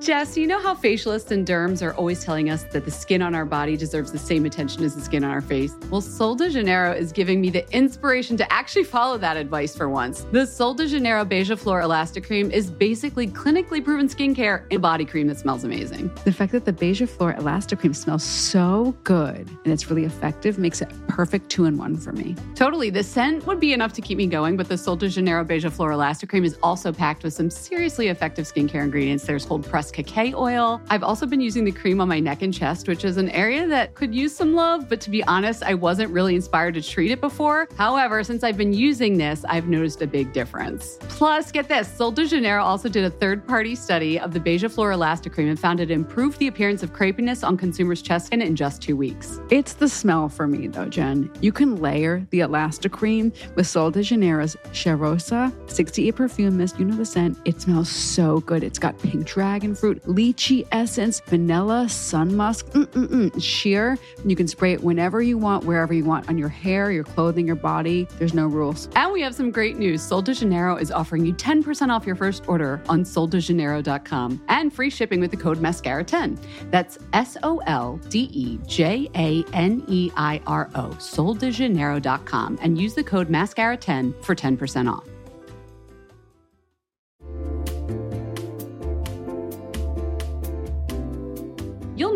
Jess, 0.00 0.36
you 0.36 0.46
know 0.46 0.60
how 0.60 0.76
facialists 0.76 1.32
and 1.32 1.44
derms 1.44 1.82
are 1.82 1.92
always 1.94 2.22
telling 2.22 2.50
us 2.50 2.62
that 2.62 2.84
the 2.84 2.90
skin 2.90 3.20
on 3.20 3.34
our 3.34 3.44
body 3.44 3.76
deserves 3.76 4.12
the 4.12 4.18
same 4.18 4.44
attention 4.44 4.84
as 4.84 4.94
the 4.94 5.00
skin 5.00 5.24
on 5.24 5.30
our 5.32 5.40
face? 5.40 5.74
Well, 5.90 6.00
Sol 6.00 6.36
de 6.36 6.50
Janeiro 6.50 6.92
is 6.92 7.10
giving 7.10 7.40
me 7.40 7.50
the 7.50 7.68
inspiration 7.76 8.36
to 8.36 8.52
actually 8.52 8.84
follow 8.84 9.18
that 9.18 9.36
advice 9.36 9.76
for 9.76 9.88
once. 9.88 10.24
The 10.30 10.46
Sol 10.46 10.74
de 10.74 10.86
Janeiro 10.86 11.24
Beija 11.24 11.58
Flor 11.58 11.80
Elastic 11.80 12.24
Cream 12.24 12.52
is 12.52 12.70
basically 12.70 13.26
clinically 13.26 13.84
proven 13.84 14.06
skincare 14.06 14.66
and 14.70 14.80
body 14.80 15.04
cream 15.04 15.26
that 15.26 15.38
smells 15.40 15.64
amazing. 15.64 16.12
The 16.24 16.32
fact 16.32 16.52
that 16.52 16.64
the 16.64 16.72
Beija 16.72 17.08
Flor 17.08 17.32
Elastic 17.32 17.80
Cream 17.80 17.92
smells 17.92 18.22
so 18.22 18.94
good 19.02 19.48
and 19.64 19.72
it's 19.72 19.90
really 19.90 20.04
effective 20.04 20.60
makes 20.60 20.80
it 20.80 20.92
perfect 21.08 21.48
two 21.48 21.64
in 21.64 21.76
one 21.76 21.96
for 21.96 22.12
me. 22.12 22.36
Totally, 22.54 22.90
the 22.90 23.02
scent 23.02 23.44
would 23.48 23.58
be 23.58 23.72
enough 23.72 23.94
to 23.94 24.00
keep 24.00 24.16
me 24.16 24.28
going, 24.28 24.56
but 24.56 24.68
the 24.68 24.78
Sol 24.78 24.94
de 24.94 25.08
Janeiro 25.08 25.44
Beija 25.44 25.72
Flor 25.72 25.90
Elastic 25.90 26.28
Cream 26.28 26.44
is 26.44 26.56
also 26.62 26.92
packed 26.92 27.24
with 27.24 27.34
some 27.34 27.50
seriously 27.50 28.06
effective 28.06 28.46
skincare 28.46 28.84
ingredients. 28.84 29.24
There's 29.24 29.44
whole 29.44 29.58
pressed 29.88 30.14
cacao 30.14 30.38
oil. 30.38 30.80
I've 30.90 31.02
also 31.02 31.26
been 31.26 31.40
using 31.40 31.64
the 31.64 31.72
cream 31.72 32.00
on 32.00 32.08
my 32.08 32.20
neck 32.20 32.42
and 32.42 32.52
chest, 32.52 32.88
which 32.88 33.04
is 33.04 33.16
an 33.16 33.28
area 33.30 33.66
that 33.66 33.94
could 33.94 34.14
use 34.14 34.34
some 34.34 34.54
love, 34.54 34.88
but 34.88 35.00
to 35.02 35.10
be 35.10 35.22
honest, 35.24 35.62
I 35.62 35.74
wasn't 35.74 36.10
really 36.10 36.34
inspired 36.34 36.74
to 36.74 36.82
treat 36.82 37.10
it 37.10 37.20
before. 37.20 37.68
However, 37.76 38.22
since 38.24 38.44
I've 38.44 38.56
been 38.56 38.72
using 38.72 39.16
this, 39.16 39.44
I've 39.48 39.68
noticed 39.68 40.02
a 40.02 40.06
big 40.06 40.32
difference. 40.32 40.98
Plus, 41.00 41.52
get 41.52 41.68
this 41.68 41.88
Sol 41.88 42.10
de 42.10 42.26
Janeiro 42.26 42.62
also 42.62 42.88
did 42.88 43.04
a 43.04 43.10
third 43.10 43.46
party 43.46 43.74
study 43.74 44.18
of 44.18 44.32
the 44.32 44.40
Beija 44.40 44.70
Flor 44.70 44.92
Elastic 44.92 45.32
Cream 45.32 45.48
and 45.48 45.58
found 45.58 45.80
it 45.80 45.90
improved 45.90 46.38
the 46.38 46.48
appearance 46.48 46.82
of 46.82 46.92
crepiness 46.92 47.46
on 47.46 47.56
consumers' 47.56 48.02
chest 48.02 48.26
skin 48.26 48.42
in 48.42 48.56
just 48.56 48.82
two 48.82 48.96
weeks. 48.96 49.40
It's 49.50 49.74
the 49.74 49.88
smell 49.88 50.28
for 50.28 50.46
me, 50.46 50.68
though, 50.68 50.88
Jen. 50.88 51.30
You 51.40 51.52
can 51.52 51.76
layer 51.76 52.26
the 52.30 52.40
Elastic 52.40 52.92
Cream 52.92 53.32
with 53.54 53.66
Sol 53.66 53.90
de 53.90 54.02
Janeiro's 54.02 54.56
Cheirosa 54.72 55.52
68 55.70 56.12
perfume 56.12 56.56
mist. 56.56 56.78
You 56.78 56.84
know 56.84 56.96
the 56.96 57.04
scent. 57.04 57.38
It 57.44 57.60
smells 57.60 57.88
so 57.88 58.40
good. 58.40 58.62
It's 58.62 58.78
got 58.78 58.98
pink 58.98 59.26
dragon 59.26 59.74
fruit, 59.78 60.02
lychee 60.04 60.66
essence, 60.72 61.20
vanilla, 61.20 61.88
sun 61.88 62.36
musk, 62.36 62.66
mm-mm-mm, 62.70 63.42
sheer. 63.42 63.98
You 64.24 64.36
can 64.36 64.48
spray 64.48 64.72
it 64.72 64.82
whenever 64.82 65.22
you 65.22 65.38
want, 65.38 65.64
wherever 65.64 65.94
you 65.94 66.04
want, 66.04 66.28
on 66.28 66.38
your 66.38 66.48
hair, 66.48 66.90
your 66.90 67.04
clothing, 67.04 67.46
your 67.46 67.56
body. 67.56 68.08
There's 68.18 68.34
no 68.34 68.46
rules. 68.46 68.88
And 68.96 69.12
we 69.12 69.20
have 69.22 69.34
some 69.34 69.50
great 69.50 69.78
news. 69.78 70.02
Sol 70.02 70.22
de 70.22 70.34
Janeiro 70.34 70.76
is 70.76 70.90
offering 70.90 71.24
you 71.24 71.32
10% 71.34 71.90
off 71.90 72.06
your 72.06 72.16
first 72.16 72.48
order 72.48 72.82
on 72.88 73.04
soldejaneiro.com 73.04 74.42
and 74.48 74.72
free 74.72 74.90
shipping 74.90 75.20
with 75.20 75.30
the 75.30 75.36
code 75.36 75.58
MASCARA10. 75.58 76.38
That's 76.70 76.98
S 77.12 77.36
O 77.42 77.58
L 77.66 78.00
D 78.08 78.30
E 78.32 78.58
J 78.66 79.08
A 79.14 79.44
N 79.52 79.84
E 79.88 80.10
I 80.16 80.40
R 80.46 80.70
O, 80.74 80.88
soldejaneiro.com, 80.98 82.58
and 82.60 82.78
use 82.78 82.94
the 82.94 83.04
code 83.04 83.28
MASCARA10 83.28 84.24
for 84.24 84.34
10% 84.34 84.92
off. 84.92 85.04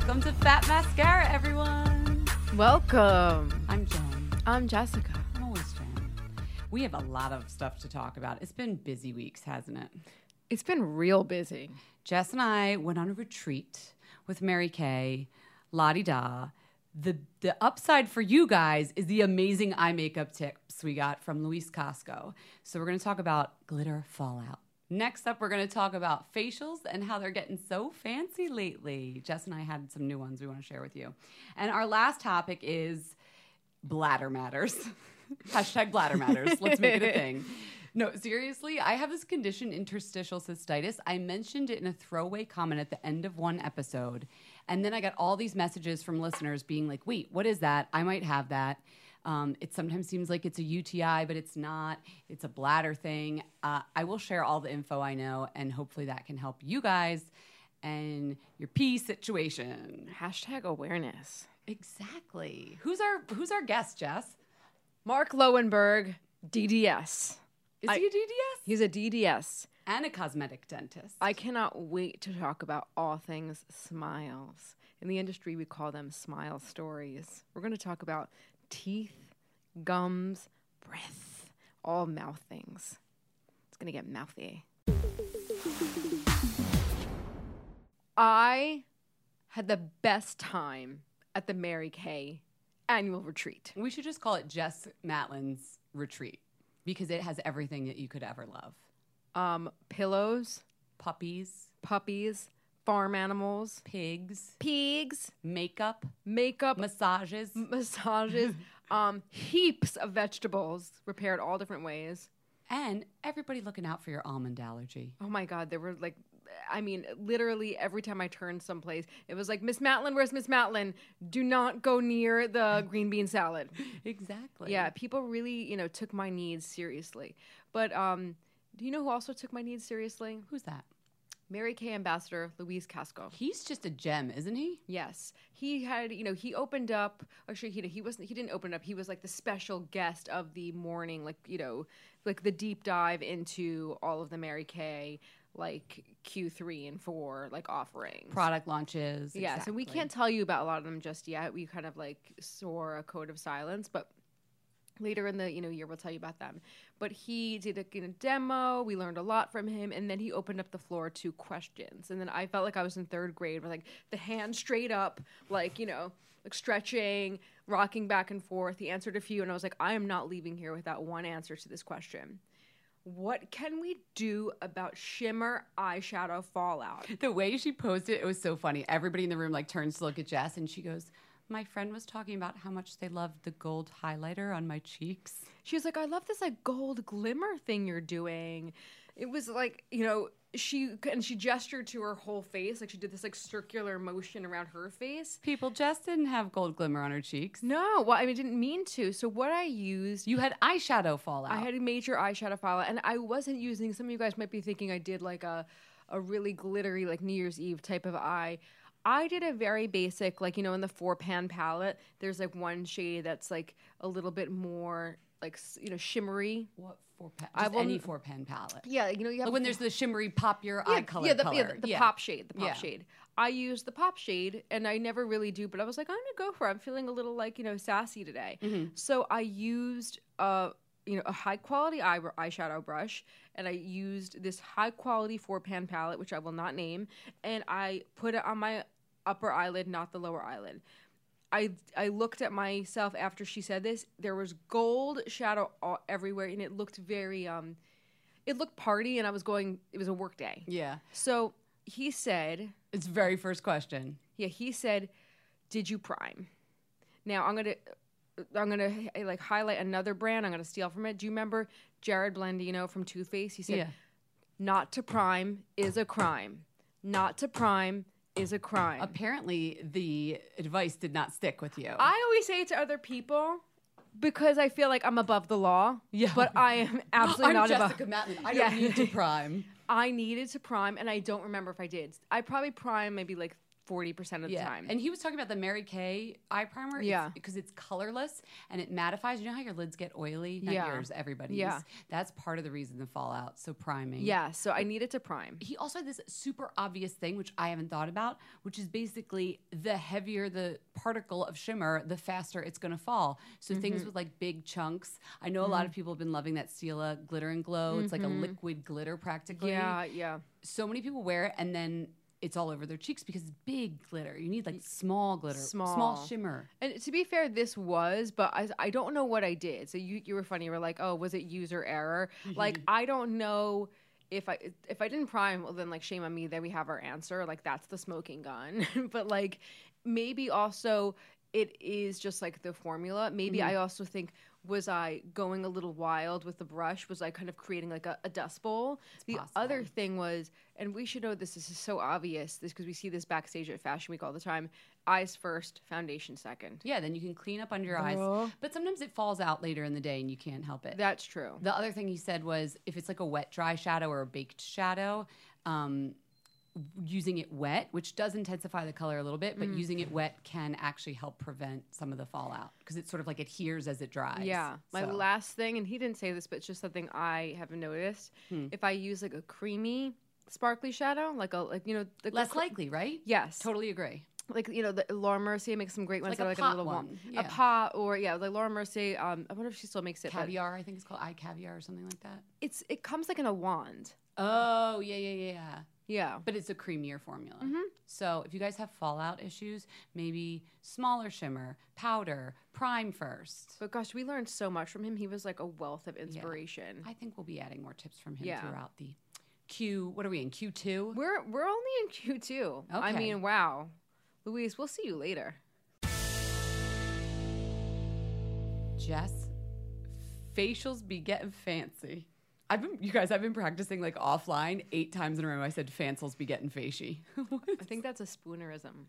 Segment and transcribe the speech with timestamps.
[0.00, 2.24] Welcome to Fat Mascara, everyone.
[2.56, 3.64] Welcome.
[3.68, 4.30] I'm Jen.
[4.46, 5.12] I'm Jessica.
[5.36, 6.10] I'm always Jen.
[6.70, 8.40] We have a lot of stuff to talk about.
[8.40, 9.88] It's been busy weeks, hasn't it?
[10.48, 11.70] It's been real busy.
[12.02, 13.92] Jess and I went on a retreat
[14.26, 15.28] with Mary Kay,
[15.70, 16.48] La Di Da.
[16.98, 21.44] The the upside for you guys is the amazing eye makeup tips we got from
[21.44, 22.34] Luis Casco.
[22.64, 24.60] So we're going to talk about glitter fallout.
[24.92, 29.22] Next up, we're going to talk about facials and how they're getting so fancy lately.
[29.24, 31.14] Jess and I had some new ones we want to share with you.
[31.56, 33.14] And our last topic is
[33.84, 34.74] bladder matters.
[35.50, 36.60] Hashtag bladder matters.
[36.60, 37.44] Let's make it a thing.
[37.94, 40.98] No, seriously, I have this condition, interstitial cystitis.
[41.06, 44.26] I mentioned it in a throwaway comment at the end of one episode.
[44.68, 47.88] And then I got all these messages from listeners being like, wait, what is that?
[47.92, 48.80] I might have that.
[49.24, 51.98] Um, it sometimes seems like it's a UTI, but it's not.
[52.28, 53.42] It's a bladder thing.
[53.62, 56.80] Uh, I will share all the info I know, and hopefully that can help you
[56.80, 57.22] guys
[57.82, 60.08] and your pee situation.
[60.20, 61.46] Hashtag awareness.
[61.66, 62.78] Exactly.
[62.82, 64.26] Who's our Who's our guest, Jess?
[65.04, 66.14] Mark Lowenberg,
[66.48, 67.36] DDS.
[67.82, 69.66] Is I- he a DDS He's a DDS.
[69.86, 71.16] and a cosmetic dentist?
[71.20, 74.76] I cannot wait to talk about all things smiles.
[75.00, 77.44] In the industry, we call them smile stories.
[77.54, 78.28] We're going to talk about
[78.70, 79.34] teeth,
[79.84, 80.48] gums,
[80.86, 81.50] breath,
[81.84, 82.98] all mouth things.
[83.68, 84.64] It's going to get mouthy.
[88.16, 88.84] I
[89.48, 91.02] had the best time
[91.34, 92.40] at the Mary Kay
[92.88, 93.72] annual retreat.
[93.76, 96.40] we should just call it Jess Matlin's retreat
[96.84, 98.74] because it has everything that you could ever love:
[99.34, 100.62] Um, pillows,
[100.98, 102.50] puppies, puppies,
[102.84, 107.50] farm animals, pigs, pigs, makeup, makeup, massages.
[107.54, 108.54] massages,
[108.90, 112.28] um, heaps of vegetables prepared all different ways.
[112.68, 115.12] And everybody looking out for your almond allergy.
[115.20, 116.14] Oh my God, there were like,
[116.70, 120.46] I mean, literally every time I turned someplace, it was like, Miss Matlin, where's Miss
[120.46, 120.94] Matlin?
[121.30, 123.68] Do not go near the green bean salad.
[124.04, 124.72] Exactly.
[124.72, 127.34] Yeah, people really, you know, took my needs seriously.
[127.72, 128.36] But um,
[128.76, 130.40] do you know who also took my needs seriously?
[130.48, 130.84] Who's that?
[131.50, 133.28] Mary Kay ambassador Luis Casco.
[133.32, 134.80] He's just a gem, isn't he?
[134.86, 136.12] Yes, he had.
[136.12, 137.24] You know, he opened up.
[137.48, 138.28] Actually, he he wasn't.
[138.28, 138.82] He didn't open up.
[138.82, 141.24] He was like the special guest of the morning.
[141.24, 141.86] Like you know,
[142.24, 145.20] like the deep dive into all of the Mary Kay
[145.54, 148.32] like Q three and four like offerings.
[148.32, 149.34] Product launches.
[149.34, 151.52] Yeah, so we can't tell you about a lot of them just yet.
[151.52, 154.08] We kind of like swore a code of silence, but
[155.00, 156.60] later in the you know year we'll tell you about them.
[156.98, 158.82] But he did a demo.
[158.82, 162.10] We learned a lot from him, and then he opened up the floor to questions.
[162.10, 164.90] And then I felt like I was in third grade, with like the hand straight
[164.90, 166.12] up, like you know,
[166.44, 168.78] like stretching, rocking back and forth.
[168.78, 171.24] He answered a few, and I was like, I am not leaving here without one
[171.24, 172.38] answer to this question.
[173.04, 177.06] What can we do about shimmer eyeshadow fallout?
[177.20, 178.84] The way she posed it, it was so funny.
[178.88, 181.10] Everybody in the room like turns to look at Jess, and she goes,
[181.50, 185.44] "My friend was talking about how much they loved the gold highlighter on my cheeks."
[185.64, 188.72] She was like, I love this like gold glimmer thing you're doing.
[189.16, 192.96] It was like, you know, she and she gestured to her whole face, like she
[192.96, 195.38] did this like circular motion around her face.
[195.42, 197.62] People, just didn't have gold glimmer on her cheeks.
[197.62, 199.12] No, well, I mean, didn't mean to.
[199.12, 201.52] So what I used, You had eyeshadow fallout.
[201.52, 203.92] I had a major eyeshadow fallout, and I wasn't using.
[203.92, 205.66] Some of you guys might be thinking I did like a
[206.10, 208.58] a really glittery like New Year's Eve type of eye.
[209.04, 211.98] I did a very basic, like you know, in the four pan palette.
[212.18, 216.68] There's like one shade that's like a little bit more like you know shimmery.
[216.76, 217.48] what four pan?
[217.54, 218.84] I will- any four pan palette.
[218.84, 221.26] Yeah, you know, you have Like when there's the shimmery pop your eye color.
[221.26, 221.54] Yeah, the, color.
[221.56, 222.74] yeah, the, the pop shade, the pop Yeah.
[222.74, 223.04] shade.
[223.38, 226.16] I use the pop shade, and I never really do, but I was like, I'm
[226.16, 226.70] gonna go for it.
[226.72, 228.86] I'm feeling a little like you know sassy today, Mm-hmm.
[228.94, 230.72] so I used a
[231.06, 233.24] you know a high quality eye eyeshadow brush,
[233.60, 237.06] and I used this high quality four pan palette, which I will not name,
[237.44, 238.84] and I put it on my
[239.26, 240.80] upper eyelid, not the lower eyelid.
[241.52, 244.06] I I looked at myself after she said this.
[244.18, 247.76] There was gold shadow all, everywhere, and it looked very um,
[248.46, 249.78] it looked party, and I was going.
[249.92, 250.62] It was a work day.
[250.66, 250.96] Yeah.
[251.12, 251.52] So
[251.84, 254.16] he said, It's very first question.
[254.36, 255.08] yeah, he said,
[255.70, 256.46] did you prime?
[257.24, 257.74] Now I'm gonna,
[258.54, 258.92] I'm gonna
[259.24, 260.46] like highlight another brand.
[260.46, 261.18] I'm gonna steal from it.
[261.18, 261.68] Do you remember
[262.02, 263.56] Jerrod Blandino from Too Faced?
[263.56, 263.86] He said, Yeah.
[264.58, 266.64] not to prime is a crime.
[267.02, 268.04] Not to prime
[268.36, 269.00] is a crime.
[269.02, 271.92] Apparently, the advice did not stick with you.
[271.98, 273.58] I always say it to other people
[274.18, 275.96] because I feel like I'm above the law.
[276.10, 276.32] Yeah.
[276.34, 278.08] But I am absolutely I'm not Jessica above.
[278.28, 278.44] Matlin.
[278.44, 278.70] I Yeah.
[278.70, 279.64] don't need to prime.
[279.88, 282.16] I needed to prime, and I don't remember if I did.
[282.30, 283.56] I probably prime maybe like
[283.90, 284.68] forty percent of the Yeah.
[284.68, 284.86] time.
[284.88, 287.02] And he was talking about the Mary Kay eye primer.
[287.02, 287.30] Yeah.
[287.34, 288.40] Because it's colorless
[288.70, 289.40] and it mattifies.
[289.40, 290.60] You know how your lids get oily?
[290.62, 290.86] Not Yeah.
[290.94, 291.56] yours, everybody's.
[291.58, 291.80] Yeah.
[292.08, 293.58] That's part of the reason the fallout.
[293.58, 294.20] So priming.
[294.22, 295.56] yeah, so I needed to prime.
[295.60, 299.60] He also had this super obvious thing, which I haven't thought about, which is basically
[299.72, 303.38] the heavier the particle of shimmer, the faster it's going to fall.
[303.58, 303.80] So Mm-hmm.
[303.82, 305.18] things with like big chunks.
[305.42, 307.98] I know a lot of people have been loving that Stila glitter and glow.
[307.98, 309.70] It's like a liquid glitter practically.
[309.72, 310.14] Mm-hmm.
[310.16, 310.38] Yeah, yeah.
[310.62, 312.08] So many people wear it and then
[312.42, 314.36] it's all over their cheeks because it's big glitter.
[314.38, 316.26] You need like small glitter, small, Small.
[316.26, 316.68] shimmer.
[316.80, 319.90] And to be fair, this was, but I, I don't know what I did.
[319.90, 320.64] So you, you were funny.
[320.64, 322.28] You were like, oh, was it user error?
[322.56, 323.88] Like, I don't know
[324.30, 324.58] if I
[324.88, 326.46] if I didn't prime, well, then like shame on me.
[326.46, 327.44] Then we have our answer.
[327.46, 328.86] Like that's the smoking gun.
[329.12, 329.58] but like
[330.04, 331.14] maybe also
[331.52, 333.30] it is just like the formula.
[333.30, 333.68] Maybe mm-hmm.
[333.68, 334.32] I also think
[334.66, 337.08] was I going a little wild with the brush?
[337.08, 339.00] Was I kind of creating like a, a dust bowl?
[339.26, 341.54] the other thing was, and we should know this.
[341.54, 342.56] This is so obvious.
[342.56, 344.68] This because we see this backstage at Fashion Week all the time.
[345.06, 346.80] Eyes first, foundation second.
[346.84, 348.50] Yeah, then you can clean up under your eyes.
[348.60, 350.96] But sometimes it falls out later in the day and you can't help it.
[350.98, 351.52] That's true.
[351.62, 354.26] The other thing he said was if it's like a wet dry shadow or a
[354.26, 355.26] baked shadow,
[355.64, 356.14] um,
[357.04, 359.76] using it wet, which does intensify the color a little bit, but Mm.
[359.78, 363.26] using it wet can actually help prevent some of the fallout because it sort of
[363.26, 364.44] like adheres as it dries.
[364.44, 364.76] Yeah.
[364.92, 367.70] My So- last thing, and he didn't say this, but it's just something I have
[367.70, 368.32] noticed.
[368.48, 368.68] Hmm.
[368.70, 370.14] If I use like a creamy,
[370.48, 373.20] sparkly shadow, like a like you know like less a, likely, right?
[373.24, 373.58] Yes.
[373.58, 374.24] Totally agree.
[374.52, 376.58] like you know the Laura Mercier makes some great ones Like that a are like
[376.58, 377.40] a little one, one, yeah.
[377.42, 379.16] a pot or yeah like Laura Mercier.
[379.20, 380.32] Um, I wonder if she still makes it.
[380.32, 382.42] Caviar, I think it's called eye caviar or something like that.
[382.60, 384.14] It's it comes like in a wand.
[384.38, 385.78] Oh, yeah, yeah, yeah, yeah,
[386.10, 386.20] yeah.
[386.20, 386.38] Yeah.
[386.44, 387.58] But it's a creamier formula.
[387.62, 387.88] Mm-hmm.
[388.06, 393.76] So if you guys have fallout issues, maybe smaller shimmer, powder, prime first.
[393.78, 395.16] But gosh, we learned so much from him.
[395.16, 397.04] He was like a wealth of inspiration.
[397.06, 398.60] I think we'll be adding more tips from him Yeah.
[398.60, 399.14] throughout the
[399.68, 400.10] Q.
[400.16, 401.12] What are we in Q two?
[401.16, 402.84] We're we're only in Q two.
[402.92, 402.98] Okay.
[403.08, 403.88] I mean, wow,
[404.44, 405.54] Luis, we'll see you later.
[408.98, 409.32] Jess,
[410.56, 412.26] facials be getting fancy.
[412.70, 415.60] I've been, you guys, I've been practicing like offline eight times in a row.
[415.60, 417.18] I said Fancels be getting fashy.
[417.80, 419.06] I think that's a spoonerism.